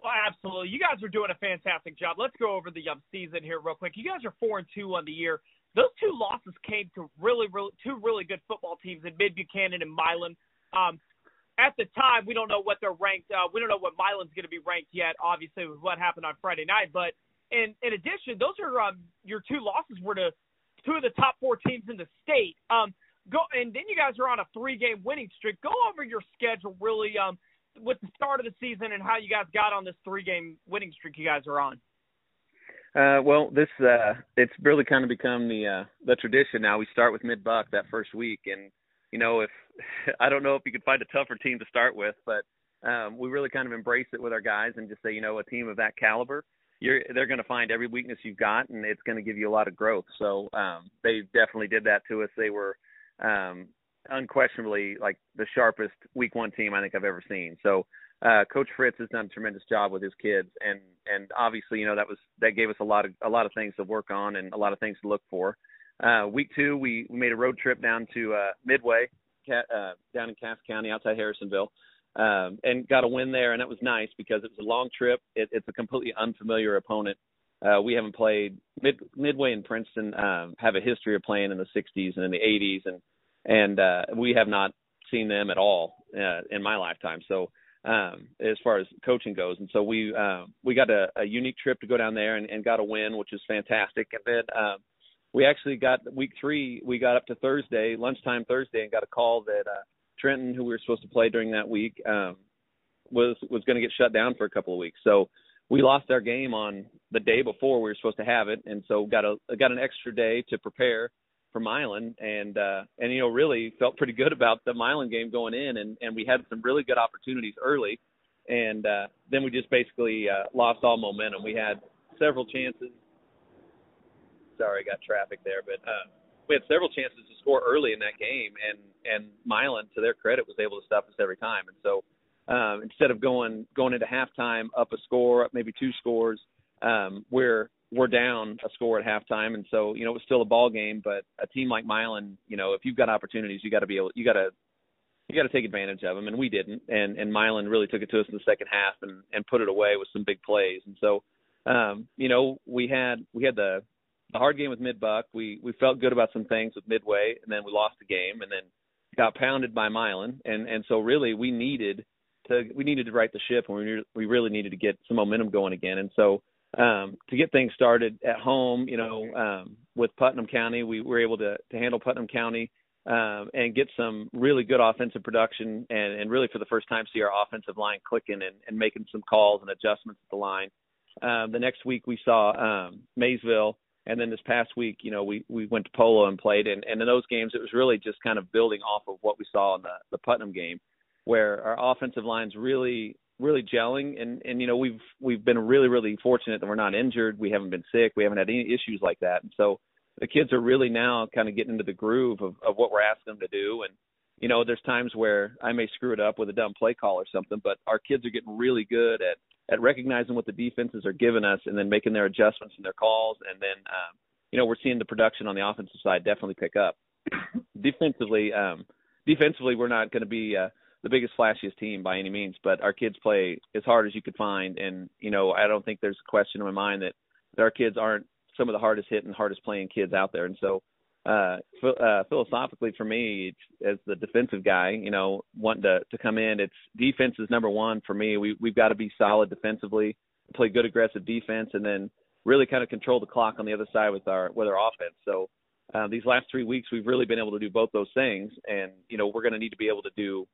well, 0.02 0.12
absolutely. 0.26 0.68
You 0.68 0.78
guys 0.78 1.02
are 1.02 1.08
doing 1.08 1.30
a 1.30 1.38
fantastic 1.38 1.98
job. 1.98 2.16
Let's 2.18 2.36
go 2.38 2.54
over 2.54 2.70
the 2.70 2.88
um, 2.88 3.02
season 3.10 3.42
here 3.42 3.58
real 3.60 3.74
quick. 3.74 3.94
You 3.96 4.04
guys 4.08 4.24
are 4.24 4.34
four 4.38 4.58
and 4.58 4.66
two 4.74 4.94
on 4.94 5.04
the 5.04 5.12
year. 5.12 5.40
Those 5.74 5.90
two 6.00 6.12
losses 6.14 6.54
came 6.66 6.90
to 6.94 7.10
really, 7.20 7.46
really 7.52 7.70
two 7.82 7.98
really 8.02 8.24
good 8.24 8.40
football 8.46 8.78
teams 8.82 9.02
in 9.04 9.14
Mid 9.18 9.34
Buchanan 9.34 9.82
and 9.82 9.90
Milan. 9.90 10.36
Um, 10.72 11.00
at 11.58 11.74
the 11.76 11.84
time, 11.94 12.24
we 12.26 12.34
don't 12.34 12.48
know 12.48 12.62
what 12.62 12.78
they're 12.80 12.96
ranked. 12.96 13.30
Uh, 13.30 13.50
we 13.52 13.60
don't 13.60 13.68
know 13.68 13.78
what 13.78 13.94
Milan's 13.98 14.30
going 14.34 14.46
to 14.46 14.52
be 14.52 14.62
ranked 14.64 14.90
yet. 14.92 15.16
Obviously, 15.22 15.66
with 15.66 15.80
what 15.80 15.98
happened 15.98 16.24
on 16.24 16.34
Friday 16.40 16.64
night. 16.64 16.90
But 16.92 17.12
in 17.50 17.74
in 17.82 17.92
addition, 17.92 18.38
those 18.38 18.54
are 18.62 18.80
um, 18.80 18.98
your 19.24 19.42
two 19.46 19.60
losses 19.60 19.98
were 20.02 20.14
to 20.14 20.30
two 20.86 20.92
of 20.92 21.02
the 21.02 21.10
top 21.18 21.34
four 21.40 21.56
teams 21.56 21.84
in 21.90 21.96
the 21.96 22.06
state. 22.22 22.56
Um, 22.70 22.94
go 23.30 23.40
and 23.52 23.74
then 23.74 23.82
you 23.88 23.96
guys 23.96 24.14
are 24.18 24.28
on 24.28 24.40
a 24.40 24.46
three 24.54 24.76
game 24.76 25.00
winning 25.04 25.28
streak. 25.36 25.60
Go 25.60 25.72
over 25.90 26.04
your 26.04 26.22
schedule 26.34 26.76
really 26.80 27.18
um 27.18 27.38
with 27.80 27.98
the 28.00 28.08
start 28.16 28.40
of 28.40 28.46
the 28.46 28.54
season 28.60 28.92
and 28.92 29.02
how 29.02 29.18
you 29.18 29.28
guys 29.28 29.44
got 29.52 29.72
on 29.72 29.84
this 29.84 29.94
three 30.04 30.22
game 30.22 30.56
winning 30.68 30.92
streak 30.92 31.18
you 31.18 31.24
guys 31.24 31.42
are 31.46 31.60
on. 31.60 31.80
Uh, 32.96 33.22
well, 33.22 33.50
this 33.50 33.68
uh, 33.80 34.14
it's 34.36 34.52
really 34.62 34.84
kind 34.84 35.04
of 35.04 35.08
become 35.08 35.48
the 35.48 35.66
uh, 35.66 35.84
the 36.06 36.16
tradition 36.16 36.62
now. 36.62 36.78
We 36.78 36.86
start 36.92 37.12
with 37.12 37.22
mid 37.22 37.44
buck 37.44 37.66
that 37.72 37.84
first 37.90 38.14
week, 38.14 38.40
and 38.46 38.70
you 39.12 39.18
know 39.18 39.40
if 39.40 39.50
I 40.20 40.28
don't 40.28 40.42
know 40.42 40.54
if 40.54 40.62
you 40.66 40.72
could 40.72 40.84
find 40.84 41.02
a 41.02 41.06
tougher 41.06 41.36
team 41.36 41.58
to 41.58 41.64
start 41.68 41.94
with, 41.94 42.14
but 42.26 42.42
um, 42.88 43.18
we 43.18 43.28
really 43.28 43.48
kind 43.48 43.66
of 43.66 43.72
embrace 43.72 44.06
it 44.12 44.22
with 44.22 44.32
our 44.32 44.40
guys 44.40 44.72
and 44.76 44.88
just 44.88 45.02
say, 45.02 45.12
you 45.12 45.20
know, 45.20 45.38
a 45.38 45.44
team 45.44 45.68
of 45.68 45.76
that 45.76 45.96
caliber, 45.96 46.44
you're 46.80 47.02
they're 47.12 47.26
going 47.26 47.38
to 47.38 47.44
find 47.44 47.70
every 47.70 47.88
weakness 47.88 48.18
you've 48.22 48.36
got, 48.36 48.68
and 48.68 48.84
it's 48.84 49.02
going 49.02 49.16
to 49.16 49.22
give 49.22 49.36
you 49.36 49.48
a 49.48 49.52
lot 49.52 49.68
of 49.68 49.74
growth. 49.74 50.04
So 50.18 50.48
um, 50.52 50.90
they 51.02 51.22
definitely 51.34 51.68
did 51.68 51.84
that 51.84 52.02
to 52.08 52.22
us. 52.22 52.30
They 52.36 52.50
were 52.50 52.76
um, 53.22 53.66
unquestionably 54.08 54.96
like 55.00 55.16
the 55.36 55.46
sharpest 55.54 55.94
week 56.14 56.34
one 56.34 56.52
team 56.52 56.74
I 56.74 56.80
think 56.80 56.94
I've 56.94 57.04
ever 57.04 57.22
seen. 57.28 57.56
So 57.62 57.84
uh, 58.22 58.44
Coach 58.52 58.68
Fritz 58.76 58.96
has 58.98 59.08
done 59.10 59.26
a 59.26 59.28
tremendous 59.28 59.62
job 59.68 59.90
with 59.90 60.02
his 60.02 60.14
kids, 60.22 60.48
and 60.60 60.80
and 61.12 61.30
obviously 61.36 61.80
you 61.80 61.86
know 61.86 61.96
that 61.96 62.08
was 62.08 62.18
that 62.40 62.52
gave 62.52 62.70
us 62.70 62.76
a 62.80 62.84
lot 62.84 63.04
of 63.04 63.12
a 63.24 63.28
lot 63.28 63.46
of 63.46 63.52
things 63.54 63.74
to 63.76 63.84
work 63.84 64.10
on 64.10 64.36
and 64.36 64.52
a 64.52 64.56
lot 64.56 64.72
of 64.72 64.78
things 64.78 64.96
to 65.02 65.08
look 65.08 65.22
for. 65.28 65.56
Uh, 66.02 66.26
week 66.28 66.50
two, 66.54 66.76
we, 66.76 67.06
we 67.10 67.18
made 67.18 67.32
a 67.32 67.36
road 67.36 67.58
trip 67.58 67.82
down 67.82 68.06
to 68.14 68.34
uh, 68.34 68.50
Midway, 68.64 69.08
uh, 69.50 69.92
down 70.14 70.28
in 70.28 70.34
Cass 70.36 70.58
County, 70.66 70.90
outside 70.90 71.16
Harrisonville, 71.16 71.68
um, 72.16 72.58
and 72.62 72.86
got 72.88 73.04
a 73.04 73.08
win 73.08 73.32
there, 73.32 73.52
and 73.52 73.60
that 73.60 73.68
was 73.68 73.78
nice 73.82 74.08
because 74.16 74.44
it 74.44 74.50
was 74.56 74.64
a 74.64 74.68
long 74.68 74.88
trip. 74.96 75.20
It, 75.34 75.48
it's 75.52 75.66
a 75.68 75.72
completely 75.72 76.12
unfamiliar 76.18 76.76
opponent. 76.76 77.18
Uh, 77.64 77.80
we 77.82 77.94
haven't 77.94 78.14
played 78.14 78.56
Mid, 78.80 79.00
Midway 79.16 79.52
and 79.52 79.64
Princeton 79.64 80.14
um, 80.14 80.54
have 80.58 80.76
a 80.76 80.80
history 80.80 81.16
of 81.16 81.22
playing 81.22 81.50
in 81.50 81.58
the 81.58 81.66
60s 81.76 82.16
and 82.16 82.24
in 82.24 82.30
the 82.30 82.38
80s, 82.38 82.82
and 82.84 83.00
and 83.44 83.80
uh, 83.80 84.02
we 84.16 84.34
have 84.36 84.48
not 84.48 84.72
seen 85.10 85.28
them 85.28 85.50
at 85.50 85.58
all 85.58 86.04
uh, 86.16 86.40
in 86.50 86.62
my 86.62 86.76
lifetime. 86.76 87.20
So 87.26 87.50
um, 87.84 88.28
as 88.40 88.58
far 88.62 88.78
as 88.78 88.86
coaching 89.04 89.34
goes, 89.34 89.56
and 89.58 89.68
so 89.72 89.82
we 89.82 90.14
uh, 90.14 90.44
we 90.62 90.74
got 90.74 90.90
a, 90.90 91.08
a 91.16 91.24
unique 91.24 91.56
trip 91.56 91.80
to 91.80 91.86
go 91.86 91.96
down 91.96 92.14
there 92.14 92.36
and, 92.36 92.48
and 92.48 92.64
got 92.64 92.80
a 92.80 92.84
win, 92.84 93.16
which 93.16 93.32
is 93.32 93.40
fantastic. 93.48 94.08
And 94.12 94.22
then 94.24 94.42
uh, 94.56 94.76
we 95.32 95.44
actually 95.44 95.76
got 95.76 96.00
week 96.14 96.32
three. 96.40 96.82
We 96.84 96.98
got 96.98 97.16
up 97.16 97.26
to 97.26 97.34
Thursday, 97.36 97.96
lunchtime 97.96 98.44
Thursday, 98.46 98.82
and 98.82 98.90
got 98.90 99.02
a 99.02 99.06
call 99.06 99.42
that 99.42 99.64
uh, 99.70 99.82
Trenton, 100.18 100.54
who 100.54 100.64
we 100.64 100.70
were 100.70 100.80
supposed 100.82 101.02
to 101.02 101.08
play 101.08 101.28
during 101.28 101.50
that 101.52 101.68
week, 101.68 102.00
um, 102.06 102.36
was 103.10 103.36
was 103.50 103.62
going 103.64 103.76
to 103.76 103.82
get 103.82 103.92
shut 103.96 104.12
down 104.12 104.34
for 104.34 104.44
a 104.44 104.50
couple 104.50 104.74
of 104.74 104.78
weeks. 104.78 104.98
So 105.04 105.28
we 105.68 105.82
lost 105.82 106.10
our 106.10 106.20
game 106.20 106.54
on 106.54 106.86
the 107.12 107.20
day 107.20 107.42
before 107.42 107.82
we 107.82 107.90
were 107.90 107.94
supposed 107.94 108.16
to 108.18 108.24
have 108.24 108.48
it, 108.48 108.62
and 108.66 108.82
so 108.88 109.06
got 109.06 109.24
a 109.24 109.36
got 109.58 109.72
an 109.72 109.78
extra 109.78 110.14
day 110.14 110.42
to 110.48 110.58
prepare 110.58 111.10
for 111.52 111.60
Milan, 111.60 112.14
and 112.18 112.56
uh, 112.56 112.82
and 112.98 113.12
you 113.12 113.20
know 113.20 113.28
really 113.28 113.74
felt 113.78 113.96
pretty 113.96 114.12
good 114.12 114.32
about 114.32 114.64
the 114.64 114.74
Milan 114.74 115.10
game 115.10 115.30
going 115.30 115.54
in, 115.54 115.76
and 115.76 115.96
and 116.00 116.16
we 116.16 116.24
had 116.26 116.40
some 116.48 116.62
really 116.62 116.84
good 116.84 116.98
opportunities 116.98 117.54
early, 117.62 118.00
and 118.48 118.86
uh, 118.86 119.06
then 119.30 119.42
we 119.42 119.50
just 119.50 119.68
basically 119.70 120.26
uh, 120.28 120.44
lost 120.54 120.80
all 120.82 120.96
momentum. 120.96 121.42
We 121.42 121.54
had 121.54 121.80
several 122.18 122.46
chances. 122.46 122.90
Sorry, 124.58 124.84
got 124.84 125.00
traffic 125.00 125.40
there, 125.44 125.62
but 125.64 125.80
uh, 125.88 126.10
we 126.48 126.54
had 126.54 126.62
several 126.68 126.88
chances 126.88 127.18
to 127.28 127.34
score 127.40 127.62
early 127.66 127.92
in 127.92 127.98
that 128.00 128.18
game, 128.18 128.52
and 128.58 128.78
and 129.06 129.30
Milan, 129.44 129.84
to 129.94 130.00
their 130.00 130.14
credit, 130.14 130.46
was 130.46 130.56
able 130.58 130.80
to 130.80 130.86
stop 130.86 131.06
us 131.08 131.14
every 131.20 131.36
time. 131.36 131.64
And 131.68 131.76
so 131.82 132.02
um, 132.52 132.82
instead 132.82 133.10
of 133.10 133.20
going 133.20 133.66
going 133.76 133.92
into 133.92 134.06
halftime 134.06 134.68
up 134.76 134.92
a 134.92 134.96
score, 135.04 135.44
up 135.44 135.54
maybe 135.54 135.72
two 135.78 135.90
scores, 135.98 136.40
um, 136.82 137.24
we're 137.30 137.70
we're 137.92 138.06
down 138.06 138.58
a 138.64 138.68
score 138.74 138.98
at 138.98 139.06
halftime, 139.06 139.54
and 139.54 139.64
so 139.70 139.94
you 139.94 140.04
know 140.04 140.10
it 140.10 140.14
was 140.14 140.22
still 140.24 140.42
a 140.42 140.46
ball 140.46 140.70
game. 140.70 141.00
But 141.04 141.24
a 141.38 141.46
team 141.46 141.68
like 141.68 141.86
Milan, 141.86 142.36
you 142.48 142.56
know, 142.56 142.72
if 142.74 142.80
you've 142.84 142.96
got 142.96 143.08
opportunities, 143.08 143.60
you 143.62 143.70
got 143.70 143.80
to 143.80 143.86
be 143.86 143.96
able, 143.96 144.10
you 144.14 144.24
got 144.24 144.34
to 144.34 144.48
you 145.28 145.36
got 145.36 145.46
to 145.46 145.54
take 145.54 145.66
advantage 145.66 146.02
of 146.04 146.16
them, 146.16 146.26
and 146.26 146.38
we 146.38 146.48
didn't. 146.48 146.82
And 146.88 147.18
and 147.18 147.32
Milan 147.32 147.68
really 147.68 147.86
took 147.86 148.02
it 148.02 148.10
to 148.10 148.20
us 148.20 148.26
in 148.28 148.34
the 148.34 148.44
second 148.44 148.68
half 148.70 148.94
and 149.02 149.22
and 149.32 149.46
put 149.46 149.60
it 149.60 149.68
away 149.68 149.96
with 149.98 150.08
some 150.12 150.24
big 150.26 150.42
plays. 150.42 150.80
And 150.86 150.96
so, 151.00 151.22
um, 151.66 152.08
you 152.16 152.28
know, 152.28 152.58
we 152.66 152.88
had 152.88 153.24
we 153.34 153.44
had 153.44 153.56
the 153.56 153.82
the 154.32 154.38
hard 154.38 154.56
game 154.56 154.70
with 154.70 154.80
Mid 154.80 155.00
Buck. 155.00 155.26
We 155.32 155.60
we 155.62 155.72
felt 155.72 156.00
good 156.00 156.12
about 156.12 156.30
some 156.32 156.44
things 156.44 156.74
with 156.74 156.86
Midway, 156.88 157.36
and 157.42 157.50
then 157.50 157.64
we 157.64 157.72
lost 157.72 157.96
the 157.98 158.06
game, 158.06 158.42
and 158.42 158.50
then 158.50 158.62
got 159.16 159.34
pounded 159.34 159.74
by 159.74 159.88
Milan. 159.88 160.40
And 160.44 160.68
and 160.68 160.84
so 160.88 161.00
really 161.00 161.34
we 161.34 161.50
needed 161.50 162.04
to 162.48 162.64
we 162.74 162.84
needed 162.84 163.06
to 163.06 163.12
right 163.12 163.32
the 163.32 163.40
ship, 163.48 163.66
and 163.68 163.76
we 163.76 164.04
we 164.14 164.26
really 164.26 164.50
needed 164.50 164.70
to 164.70 164.76
get 164.76 164.98
some 165.06 165.16
momentum 165.16 165.50
going 165.50 165.72
again. 165.72 165.98
And 165.98 166.10
so 166.16 166.42
um, 166.76 167.16
to 167.30 167.36
get 167.36 167.50
things 167.50 167.72
started 167.74 168.18
at 168.26 168.38
home, 168.40 168.88
you 168.88 168.96
know, 168.96 169.34
um, 169.34 169.76
with 169.96 170.10
Putnam 170.16 170.46
County, 170.46 170.82
we 170.82 171.00
were 171.00 171.20
able 171.20 171.38
to 171.38 171.56
to 171.70 171.78
handle 171.78 172.00
Putnam 172.00 172.26
County 172.26 172.70
um, 173.06 173.48
and 173.54 173.74
get 173.74 173.88
some 173.96 174.28
really 174.34 174.64
good 174.64 174.80
offensive 174.80 175.22
production, 175.22 175.86
and 175.88 176.12
and 176.20 176.30
really 176.30 176.48
for 176.52 176.58
the 176.58 176.66
first 176.66 176.88
time 176.88 177.04
see 177.12 177.22
our 177.22 177.30
offensive 177.42 177.78
line 177.78 177.98
clicking 178.06 178.42
and, 178.42 178.56
and 178.66 178.76
making 178.76 179.06
some 179.10 179.22
calls 179.22 179.62
and 179.62 179.70
adjustments 179.70 180.20
at 180.22 180.30
the 180.30 180.36
line. 180.36 180.68
Um, 181.22 181.50
the 181.50 181.58
next 181.58 181.84
week 181.84 182.06
we 182.06 182.18
saw 182.24 182.52
um, 182.86 183.00
Maysville, 183.16 183.76
and 184.08 184.18
then 184.18 184.30
this 184.30 184.40
past 184.46 184.70
week, 184.76 184.98
you 185.02 185.10
know, 185.10 185.22
we 185.22 185.44
we 185.48 185.66
went 185.66 185.84
to 185.84 185.90
Polo 185.94 186.26
and 186.26 186.38
played, 186.38 186.66
and 186.66 186.82
and 186.84 187.00
in 187.00 187.06
those 187.06 187.26
games 187.26 187.52
it 187.54 187.60
was 187.60 187.72
really 187.74 187.98
just 187.98 188.18
kind 188.22 188.38
of 188.38 188.50
building 188.50 188.80
off 188.80 189.02
of 189.06 189.16
what 189.20 189.38
we 189.38 189.44
saw 189.52 189.76
in 189.76 189.82
the 189.82 189.94
the 190.10 190.18
Putnam 190.18 190.52
game 190.52 190.80
where 191.24 191.62
our 191.62 191.92
offensive 191.92 192.24
line's 192.24 192.56
really 192.56 193.14
really 193.38 193.62
gelling. 193.62 194.20
And 194.20 194.40
and 194.44 194.60
you 194.60 194.66
know 194.66 194.78
we've 194.78 195.00
we've 195.20 195.44
been 195.44 195.58
really 195.58 195.88
really 195.88 196.16
fortunate 196.22 196.60
that 196.60 196.66
we're 196.66 196.74
not 196.74 196.94
injured. 196.94 197.38
We 197.38 197.50
haven't 197.50 197.70
been 197.70 197.84
sick. 197.92 198.12
We 198.16 198.24
haven't 198.24 198.38
had 198.38 198.48
any 198.48 198.62
issues 198.62 199.00
like 199.02 199.20
that. 199.20 199.42
And 199.42 199.52
so 199.56 199.78
the 200.18 200.26
kids 200.26 200.52
are 200.52 200.60
really 200.60 200.88
now 200.88 201.28
kind 201.32 201.48
of 201.48 201.54
getting 201.54 201.72
into 201.72 201.84
the 201.84 201.92
groove 201.92 202.40
of 202.40 202.56
of 202.66 202.76
what 202.76 202.90
we're 202.90 203.02
asking 203.02 203.34
them 203.34 203.40
to 203.40 203.48
do. 203.48 203.82
And 203.82 203.92
you 204.40 204.48
know 204.48 204.64
there's 204.64 204.80
times 204.86 205.14
where 205.14 205.54
I 205.62 205.72
may 205.72 205.86
screw 205.94 206.14
it 206.14 206.20
up 206.20 206.38
with 206.38 206.48
a 206.48 206.54
dumb 206.54 206.72
play 206.78 206.94
call 206.94 207.16
or 207.16 207.26
something 207.30 207.60
but 207.62 207.78
our 207.86 207.98
kids 207.98 208.24
are 208.24 208.30
getting 208.30 208.56
really 208.56 208.86
good 208.88 209.20
at 209.20 209.36
at 209.70 209.80
recognizing 209.80 210.34
what 210.34 210.46
the 210.46 210.52
defenses 210.52 211.04
are 211.04 211.12
giving 211.12 211.44
us 211.44 211.60
and 211.66 211.76
then 211.76 211.88
making 211.88 212.12
their 212.12 212.26
adjustments 212.26 212.74
and 212.76 212.84
their 212.84 212.92
calls. 212.92 213.38
And 213.50 213.60
then 213.60 213.76
um 213.86 214.16
you 214.50 214.58
know 214.58 214.66
we're 214.66 214.76
seeing 214.82 214.98
the 214.98 215.04
production 215.04 215.46
on 215.46 215.54
the 215.54 215.66
offensive 215.66 216.00
side 216.02 216.24
definitely 216.24 216.54
pick 216.54 216.76
up. 216.76 216.96
Defensively 217.80 218.52
um 218.52 218.84
defensively 219.26 219.74
we're 219.74 219.88
not 219.88 220.10
going 220.10 220.22
to 220.22 220.26
be 220.26 220.56
uh 220.56 220.68
the 221.02 221.10
biggest 221.10 221.34
flashiest 221.38 221.76
team 221.78 222.02
by 222.02 222.18
any 222.18 222.30
means, 222.30 222.56
but 222.64 222.80
our 222.82 222.92
kids 222.92 223.16
play 223.22 223.60
as 223.74 223.84
hard 223.84 224.06
as 224.06 224.14
you 224.14 224.22
could 224.22 224.36
find, 224.36 224.78
and 224.78 225.08
you 225.20 225.30
know 225.30 225.52
I 225.52 225.66
don't 225.66 225.84
think 225.84 226.00
there's 226.00 226.18
a 226.26 226.30
question 226.30 226.60
in 226.60 226.64
my 226.66 226.72
mind 226.72 227.02
that, 227.02 227.12
that 227.56 227.62
our 227.62 227.70
kids 227.70 227.96
aren't 227.96 228.26
some 228.56 228.68
of 228.68 228.72
the 228.72 228.78
hardest 228.78 229.08
hitting, 229.08 229.32
hardest 229.32 229.62
playing 229.64 229.88
kids 229.88 230.12
out 230.12 230.32
there, 230.32 230.44
and 230.44 230.58
so 230.60 230.82
uh, 231.28 231.58
uh, 231.86 232.24
philosophically 232.28 232.92
for 232.96 233.04
me, 233.04 233.54
as 233.86 233.98
the 234.06 234.16
defensive 234.16 234.64
guy, 234.64 234.90
you 234.90 235.10
know, 235.10 235.42
wanting 235.56 235.82
to 235.82 236.00
to 236.10 236.18
come 236.18 236.38
in, 236.38 236.58
it's 236.58 236.72
defense 236.96 237.34
is 237.38 237.50
number 237.50 237.68
one 237.68 238.00
for 238.06 238.14
me. 238.14 238.38
We 238.38 238.56
we've 238.60 238.74
got 238.74 238.88
to 238.88 238.94
be 238.94 239.12
solid 239.18 239.50
defensively, 239.50 240.16
play 240.54 240.70
good 240.70 240.86
aggressive 240.86 241.26
defense, 241.26 241.70
and 241.74 241.84
then 241.84 242.10
really 242.44 242.64
kind 242.64 242.82
of 242.82 242.88
control 242.88 243.20
the 243.20 243.26
clock 243.26 243.56
on 243.58 243.66
the 243.66 243.74
other 243.74 243.86
side 243.92 244.10
with 244.10 244.26
our 244.26 244.50
with 244.52 244.68
our 244.68 244.76
offense. 244.76 245.14
So. 245.24 245.48
Uh, 245.94 246.06
these 246.06 246.26
last 246.26 246.44
three 246.50 246.64
weeks, 246.64 246.88
we've 246.92 247.06
really 247.06 247.24
been 247.24 247.38
able 247.38 247.52
to 247.52 247.58
do 247.58 247.70
both 247.70 247.88
those 247.94 248.10
things, 248.12 248.52
and 248.66 248.92
you 249.08 249.16
know 249.16 249.28
we're 249.28 249.40
going 249.40 249.54
to 249.54 249.58
need 249.58 249.70
to 249.70 249.76
be 249.78 249.88
able 249.88 250.02
to 250.02 250.10
do 250.18 250.46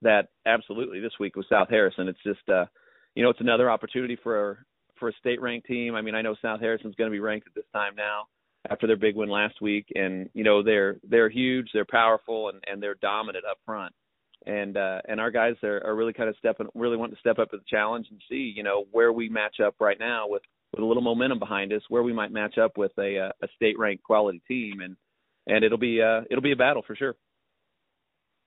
that 0.00 0.28
absolutely 0.46 1.00
this 1.00 1.12
week 1.20 1.36
with 1.36 1.44
South 1.50 1.68
Harrison. 1.68 2.08
It's 2.08 2.22
just 2.24 2.48
uh, 2.48 2.64
you 3.14 3.22
know, 3.22 3.28
it's 3.28 3.42
another 3.42 3.70
opportunity 3.70 4.16
for 4.22 4.64
for 4.98 5.10
a 5.10 5.12
state 5.20 5.42
ranked 5.42 5.66
team. 5.66 5.94
I 5.94 6.00
mean, 6.00 6.14
I 6.14 6.22
know 6.22 6.34
South 6.40 6.60
Harrison's 6.60 6.94
going 6.94 7.10
to 7.10 7.14
be 7.14 7.20
ranked 7.20 7.46
at 7.46 7.54
this 7.54 7.66
time 7.74 7.94
now 7.94 8.22
after 8.70 8.86
their 8.86 8.96
big 8.96 9.16
win 9.16 9.28
last 9.28 9.60
week, 9.60 9.86
and 9.94 10.28
you 10.34 10.44
know 10.44 10.62
they're 10.62 10.96
they're 11.08 11.28
huge, 11.28 11.68
they're 11.72 11.84
powerful, 11.84 12.48
and 12.48 12.62
and 12.66 12.82
they're 12.82 12.96
dominant 12.96 13.44
up 13.50 13.58
front. 13.66 13.94
And 14.46 14.76
uh, 14.76 15.00
and 15.08 15.20
our 15.20 15.30
guys 15.30 15.54
are, 15.62 15.82
are 15.84 15.94
really 15.94 16.12
kind 16.12 16.28
of 16.28 16.36
stepping, 16.38 16.68
really 16.74 16.96
wanting 16.96 17.14
to 17.14 17.20
step 17.20 17.38
up 17.38 17.50
to 17.50 17.56
the 17.56 17.64
challenge 17.68 18.06
and 18.10 18.20
see, 18.28 18.52
you 18.54 18.62
know, 18.62 18.84
where 18.92 19.12
we 19.12 19.28
match 19.28 19.56
up 19.64 19.74
right 19.80 19.98
now 19.98 20.28
with 20.28 20.42
with 20.72 20.82
a 20.82 20.86
little 20.86 21.02
momentum 21.02 21.38
behind 21.38 21.72
us, 21.72 21.82
where 21.88 22.02
we 22.02 22.12
might 22.12 22.32
match 22.32 22.58
up 22.58 22.76
with 22.76 22.92
a 22.98 23.18
uh, 23.18 23.32
a 23.42 23.48
state 23.56 23.78
ranked 23.78 24.02
quality 24.02 24.42
team, 24.46 24.80
and 24.80 24.96
and 25.46 25.64
it'll 25.64 25.78
be 25.78 26.00
uh 26.02 26.22
it'll 26.30 26.42
be 26.42 26.52
a 26.52 26.56
battle 26.56 26.82
for 26.86 26.96
sure. 26.96 27.16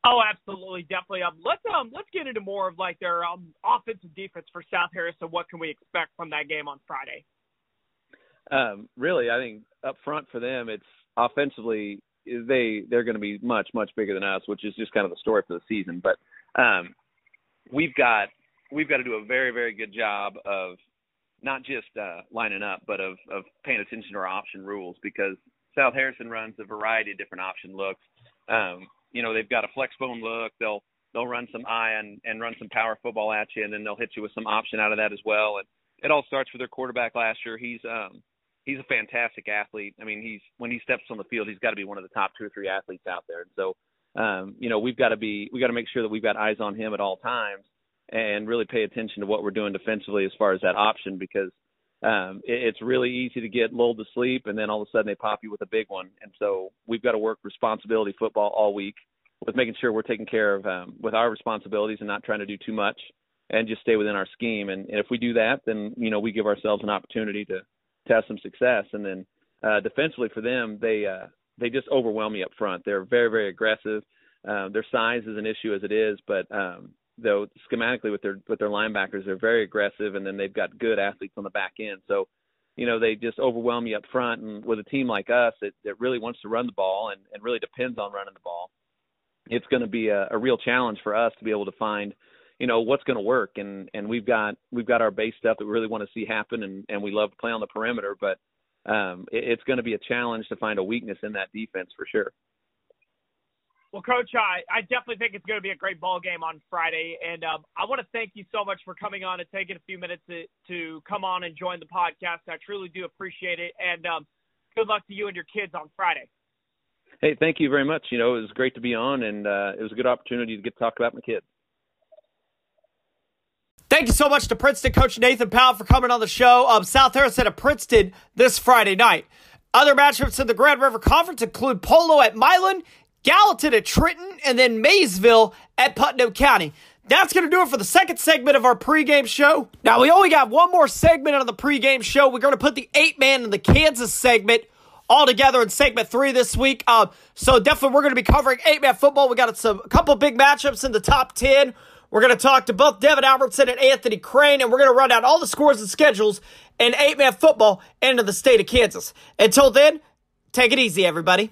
Oh, 0.05 0.21
absolutely, 0.27 0.83
definitely. 0.83 1.23
Um, 1.23 1.37
let's 1.43 1.61
um 1.73 1.91
let's 1.93 2.07
get 2.13 2.27
into 2.27 2.41
more 2.41 2.67
of 2.69 2.77
like 2.77 2.99
their 2.99 3.25
um 3.25 3.53
offensive 3.65 4.13
defense 4.15 4.45
for 4.51 4.63
South 4.71 4.89
Harrison. 4.93 5.27
What 5.29 5.49
can 5.49 5.59
we 5.59 5.69
expect 5.69 6.11
from 6.15 6.29
that 6.29 6.47
game 6.47 6.67
on 6.67 6.79
Friday? 6.87 7.25
Um, 8.51 8.87
really, 8.97 9.29
I 9.29 9.37
think 9.37 9.63
up 9.85 9.95
front 10.03 10.27
for 10.31 10.39
them, 10.39 10.69
it's 10.69 10.83
offensively 11.17 11.99
they 12.25 12.83
they're 12.89 13.03
going 13.03 13.15
to 13.15 13.19
be 13.19 13.39
much 13.41 13.69
much 13.73 13.89
bigger 13.95 14.13
than 14.13 14.23
us, 14.23 14.41
which 14.45 14.65
is 14.65 14.75
just 14.75 14.91
kind 14.91 15.05
of 15.05 15.11
the 15.11 15.17
story 15.19 15.43
for 15.47 15.53
the 15.53 15.61
season. 15.67 16.01
But 16.03 16.17
um, 16.61 16.93
we've 17.71 17.93
got 17.95 18.29
we've 18.71 18.89
got 18.89 18.97
to 18.97 19.03
do 19.03 19.15
a 19.15 19.25
very 19.25 19.51
very 19.51 19.73
good 19.73 19.93
job 19.93 20.33
of 20.45 20.75
not 21.41 21.63
just 21.63 21.87
uh, 21.99 22.21
lining 22.31 22.63
up, 22.63 22.81
but 22.87 22.99
of 22.99 23.17
of 23.31 23.43
paying 23.63 23.79
attention 23.79 24.13
to 24.13 24.19
our 24.19 24.27
option 24.27 24.65
rules 24.65 24.95
because 25.01 25.35
South 25.75 25.93
Harrison 25.93 26.29
runs 26.29 26.55
a 26.59 26.65
variety 26.65 27.11
of 27.11 27.17
different 27.17 27.41
option 27.43 27.75
looks. 27.75 28.01
Um, 28.49 28.87
you 29.11 29.21
know 29.21 29.33
they've 29.33 29.49
got 29.49 29.63
a 29.63 29.69
flex 29.73 29.93
bone 29.99 30.21
look. 30.21 30.51
They'll 30.59 30.83
they'll 31.13 31.27
run 31.27 31.47
some 31.51 31.65
I 31.65 31.91
and, 31.93 32.19
and 32.25 32.41
run 32.41 32.55
some 32.59 32.69
power 32.69 32.97
football 33.01 33.31
at 33.31 33.47
you, 33.55 33.63
and 33.63 33.71
then 33.73 33.83
they'll 33.83 33.95
hit 33.95 34.11
you 34.15 34.21
with 34.21 34.33
some 34.33 34.47
option 34.47 34.79
out 34.79 34.91
of 34.91 34.97
that 34.97 35.13
as 35.13 35.19
well. 35.25 35.57
And 35.57 35.67
it 36.03 36.11
all 36.11 36.23
starts 36.27 36.51
with 36.53 36.59
their 36.59 36.67
quarterback 36.67 37.15
last 37.15 37.39
year. 37.45 37.57
He's 37.57 37.79
um 37.85 38.21
he's 38.67 38.79
a 38.79 38.83
fantastic 38.83 39.47
athlete. 39.47 39.95
I 39.99 40.03
mean, 40.03 40.21
he's 40.21 40.41
when 40.57 40.69
he 40.69 40.79
steps 40.83 41.03
on 41.09 41.17
the 41.17 41.23
field, 41.23 41.47
he's 41.47 41.57
got 41.59 41.71
to 41.71 41.75
be 41.75 41.85
one 41.85 41.97
of 41.97 42.03
the 42.03 42.09
top 42.09 42.31
two 42.37 42.45
or 42.45 42.49
three 42.49 42.67
athletes 42.67 43.07
out 43.07 43.23
there. 43.27 43.41
And 43.41 43.51
so, 43.55 44.21
um, 44.21 44.55
you 44.59 44.69
know, 44.69 44.77
we've 44.77 44.97
got 44.97 45.09
to 45.09 45.17
be 45.17 45.49
we 45.51 45.59
got 45.59 45.67
to 45.67 45.73
make 45.73 45.87
sure 45.91 46.03
that 46.03 46.09
we've 46.09 46.21
got 46.21 46.35
eyes 46.35 46.57
on 46.59 46.75
him 46.75 46.93
at 46.93 46.99
all 46.99 47.17
times 47.17 47.63
and 48.11 48.47
really 48.47 48.65
pay 48.65 48.83
attention 48.83 49.21
to 49.21 49.25
what 49.25 49.41
we're 49.41 49.51
doing 49.51 49.73
defensively 49.73 50.25
as 50.25 50.31
far 50.37 50.53
as 50.53 50.61
that 50.61 50.75
option 50.75 51.17
because 51.17 51.51
um, 52.03 52.41
it, 52.45 52.63
it's 52.63 52.81
really 52.81 53.09
easy 53.09 53.41
to 53.41 53.49
get 53.49 53.73
lulled 53.73 53.97
to 53.97 54.05
sleep 54.13 54.43
and 54.45 54.57
then 54.57 54.69
all 54.69 54.81
of 54.81 54.87
a 54.87 54.91
sudden 54.91 55.07
they 55.07 55.15
pop 55.15 55.39
you 55.41 55.49
with 55.49 55.61
a 55.61 55.67
big 55.67 55.87
one. 55.89 56.09
And 56.21 56.31
so 56.37 56.69
we've 56.85 57.01
got 57.01 57.13
to 57.13 57.17
work 57.17 57.39
responsibility 57.43 58.13
football 58.19 58.53
all 58.55 58.73
week 58.73 58.95
with 59.45 59.55
making 59.55 59.75
sure 59.79 59.91
we're 59.91 60.01
taking 60.01 60.25
care 60.25 60.55
of 60.55 60.65
um, 60.65 60.95
with 61.01 61.13
our 61.13 61.29
responsibilities 61.29 61.97
and 61.99 62.07
not 62.07 62.23
trying 62.23 62.39
to 62.39 62.45
do 62.45 62.57
too 62.65 62.73
much 62.73 62.99
and 63.49 63.67
just 63.67 63.81
stay 63.81 63.95
within 63.95 64.15
our 64.15 64.27
scheme. 64.33 64.69
And, 64.69 64.89
and 64.89 64.99
if 64.99 65.07
we 65.09 65.17
do 65.17 65.33
that, 65.33 65.61
then 65.65 65.93
you 65.97 66.09
know 66.09 66.19
we 66.19 66.31
give 66.31 66.45
ourselves 66.45 66.83
an 66.83 66.89
opportunity 66.89 67.45
to, 67.45 67.59
to 68.07 68.13
have 68.13 68.23
some 68.27 68.39
success. 68.39 68.85
And 68.93 69.05
then 69.05 69.25
uh, 69.63 69.79
defensively 69.81 70.29
for 70.33 70.41
them, 70.41 70.77
they 70.81 71.05
uh, 71.05 71.27
they 71.57 71.69
just 71.69 71.87
overwhelm 71.89 72.33
me 72.33 72.43
up 72.43 72.51
front. 72.57 72.83
They're 72.85 73.05
very 73.05 73.29
very 73.29 73.49
aggressive. 73.49 74.03
Uh, 74.47 74.69
their 74.69 74.85
size 74.91 75.23
is 75.27 75.37
an 75.37 75.45
issue 75.45 75.73
as 75.73 75.83
it 75.83 75.91
is, 75.91 76.19
but 76.27 76.49
um, 76.51 76.91
though 77.17 77.47
schematically 77.69 78.11
with 78.11 78.21
their 78.21 78.39
with 78.47 78.59
their 78.59 78.69
linebackers, 78.69 79.25
they're 79.25 79.37
very 79.37 79.63
aggressive, 79.63 80.15
and 80.15 80.25
then 80.25 80.37
they've 80.37 80.53
got 80.53 80.77
good 80.77 80.99
athletes 80.99 81.33
on 81.37 81.43
the 81.43 81.49
back 81.49 81.73
end. 81.79 81.99
So, 82.07 82.27
you 82.75 82.85
know, 82.85 82.99
they 82.99 83.15
just 83.15 83.39
overwhelm 83.39 83.87
you 83.87 83.97
up 83.97 84.03
front. 84.11 84.41
And 84.41 84.63
with 84.63 84.79
a 84.79 84.83
team 84.83 85.07
like 85.07 85.29
us, 85.29 85.53
it, 85.61 85.73
it 85.83 85.99
really 85.99 86.19
wants 86.19 86.41
to 86.41 86.47
run 86.47 86.67
the 86.67 86.71
ball 86.73 87.09
and, 87.09 87.21
and 87.33 87.43
really 87.43 87.59
depends 87.59 87.97
on 87.97 88.13
running 88.13 88.35
the 88.35 88.39
ball. 88.43 88.69
It's 89.49 89.65
going 89.67 89.81
to 89.81 89.87
be 89.87 90.09
a, 90.09 90.27
a 90.29 90.37
real 90.37 90.57
challenge 90.57 90.99
for 91.03 91.15
us 91.15 91.33
to 91.39 91.45
be 91.45 91.51
able 91.51 91.65
to 91.65 91.71
find, 91.79 92.13
you 92.59 92.67
know, 92.67 92.81
what's 92.81 93.03
going 93.03 93.17
to 93.17 93.21
work. 93.21 93.51
And 93.57 93.89
and 93.93 94.07
we've 94.07 94.25
got 94.25 94.55
we've 94.71 94.85
got 94.85 95.01
our 95.01 95.11
base 95.11 95.33
stuff 95.39 95.57
that 95.59 95.65
we 95.65 95.71
really 95.71 95.87
want 95.87 96.03
to 96.03 96.09
see 96.13 96.25
happen, 96.25 96.63
and 96.63 96.85
and 96.89 97.01
we 97.01 97.11
love 97.11 97.31
to 97.31 97.37
play 97.37 97.51
on 97.51 97.59
the 97.59 97.67
perimeter, 97.67 98.15
but 98.19 98.37
um, 98.91 99.25
it, 99.31 99.43
it's 99.43 99.63
going 99.63 99.77
to 99.77 99.83
be 99.83 99.93
a 99.93 99.99
challenge 99.99 100.47
to 100.49 100.55
find 100.55 100.79
a 100.79 100.83
weakness 100.83 101.17
in 101.23 101.33
that 101.33 101.51
defense 101.53 101.89
for 101.95 102.05
sure. 102.09 102.31
Well, 103.93 104.01
Coach, 104.01 104.31
I, 104.35 104.61
I 104.69 104.81
definitely 104.81 105.15
think 105.15 105.33
it's 105.33 105.45
going 105.45 105.57
to 105.57 105.61
be 105.61 105.69
a 105.69 105.75
great 105.75 105.99
ball 105.99 106.19
game 106.19 106.43
on 106.43 106.61
Friday, 106.69 107.17
and 107.25 107.43
um, 107.45 107.63
I 107.77 107.85
want 107.85 108.01
to 108.01 108.07
thank 108.11 108.31
you 108.33 108.43
so 108.51 108.65
much 108.65 108.81
for 108.83 108.93
coming 108.93 109.23
on 109.23 109.39
and 109.39 109.47
taking 109.53 109.77
a 109.77 109.79
few 109.87 109.97
minutes 109.97 110.21
to, 110.29 110.43
to 110.67 111.01
come 111.07 111.23
on 111.23 111.45
and 111.45 111.55
join 111.57 111.79
the 111.79 111.85
podcast. 111.85 112.43
I 112.49 112.57
truly 112.65 112.89
do 112.89 113.05
appreciate 113.05 113.59
it, 113.59 113.71
and 113.79 114.05
um, 114.05 114.27
good 114.75 114.87
luck 114.87 115.07
to 115.07 115.13
you 115.13 115.27
and 115.27 115.35
your 115.35 115.45
kids 115.45 115.73
on 115.73 115.89
Friday. 115.95 116.27
Hey, 117.21 117.35
thank 117.39 117.59
you 117.59 117.69
very 117.69 117.85
much. 117.85 118.07
You 118.11 118.17
know, 118.17 118.35
it 118.35 118.41
was 118.41 118.51
great 118.51 118.75
to 118.75 118.81
be 118.81 118.93
on, 118.93 119.23
and 119.23 119.47
uh, 119.47 119.71
it 119.79 119.81
was 119.81 119.91
a 119.93 119.95
good 119.95 120.05
opportunity 120.05 120.57
to 120.57 120.61
get 120.61 120.73
to 120.75 120.79
talk 120.79 120.95
about 120.99 121.13
my 121.13 121.21
kids. 121.21 121.45
Thank 123.97 124.09
you 124.09 124.13
so 124.13 124.29
much 124.29 124.47
to 124.49 124.55
Princeton 124.55 124.91
coach 124.91 125.17
Nathan 125.17 125.49
Powell 125.49 125.73
for 125.73 125.83
coming 125.83 126.11
on 126.11 126.19
the 126.19 126.27
show. 126.27 126.69
Um, 126.69 126.83
South 126.83 127.15
Harrison 127.15 127.47
at 127.47 127.57
Princeton 127.57 128.13
this 128.35 128.59
Friday 128.59 128.95
night. 128.95 129.25
Other 129.73 129.95
matchups 129.95 130.39
in 130.39 130.45
the 130.45 130.53
Grand 130.53 130.79
River 130.79 130.99
Conference 130.99 131.41
include 131.41 131.81
Polo 131.81 132.21
at 132.21 132.35
Milan 132.35 132.83
Gallatin 133.23 133.73
at 133.73 133.85
Trenton, 133.85 134.37
and 134.45 134.59
then 134.59 134.81
Maysville 134.81 135.55
at 135.79 135.95
Putnam 135.95 136.33
County. 136.33 136.73
That's 137.07 137.33
going 137.33 137.45
to 137.45 137.49
do 137.49 137.63
it 137.63 137.69
for 137.69 137.77
the 137.77 137.83
second 137.83 138.19
segment 138.19 138.55
of 138.55 138.65
our 138.65 138.75
pregame 138.75 139.25
show. 139.25 139.67
Now, 139.83 139.99
we 139.99 140.11
only 140.11 140.29
got 140.29 140.51
one 140.51 140.69
more 140.69 140.87
segment 140.87 141.35
on 141.35 141.47
the 141.47 141.53
pregame 141.55 142.03
show. 142.03 142.29
We're 142.29 142.37
going 142.37 142.53
to 142.53 142.59
put 142.59 142.75
the 142.75 142.87
eight 142.93 143.17
man 143.17 143.45
in 143.45 143.49
the 143.49 143.57
Kansas 143.57 144.13
segment 144.13 144.61
all 145.09 145.25
together 145.25 145.59
in 145.59 145.69
segment 145.69 146.07
three 146.07 146.33
this 146.33 146.55
week. 146.55 146.83
Uh, 146.85 147.07
so 147.33 147.59
definitely 147.59 147.95
we're 147.95 148.03
going 148.03 148.15
to 148.15 148.21
be 148.21 148.21
covering 148.21 148.59
eight 148.67 148.83
man 148.83 148.93
football. 148.93 149.27
We 149.27 149.35
got 149.35 149.57
some 149.57 149.81
a 149.83 149.89
couple 149.89 150.15
big 150.17 150.37
matchups 150.37 150.83
in 150.83 150.91
the 150.91 150.99
top 150.99 151.33
ten. 151.33 151.73
We're 152.09 152.21
going 152.21 152.35
to 152.35 152.41
talk 152.41 152.67
to 152.67 152.73
both 152.73 152.99
Devin 152.99 153.23
Albertson 153.23 153.69
and 153.69 153.79
Anthony 153.79 154.17
Crane, 154.17 154.61
and 154.61 154.71
we're 154.71 154.77
going 154.77 154.89
to 154.89 154.95
run 154.97 155.11
out 155.11 155.23
all 155.23 155.39
the 155.39 155.47
scores 155.47 155.79
and 155.79 155.89
schedules 155.89 156.39
in 156.79 156.95
eight 156.95 157.17
man 157.17 157.33
football 157.33 157.81
into 158.01 158.23
the 158.23 158.33
state 158.33 158.59
of 158.59 158.65
Kansas. 158.65 159.13
Until 159.37 159.71
then, 159.71 159.99
take 160.51 160.71
it 160.71 160.79
easy, 160.79 161.05
everybody. 161.05 161.51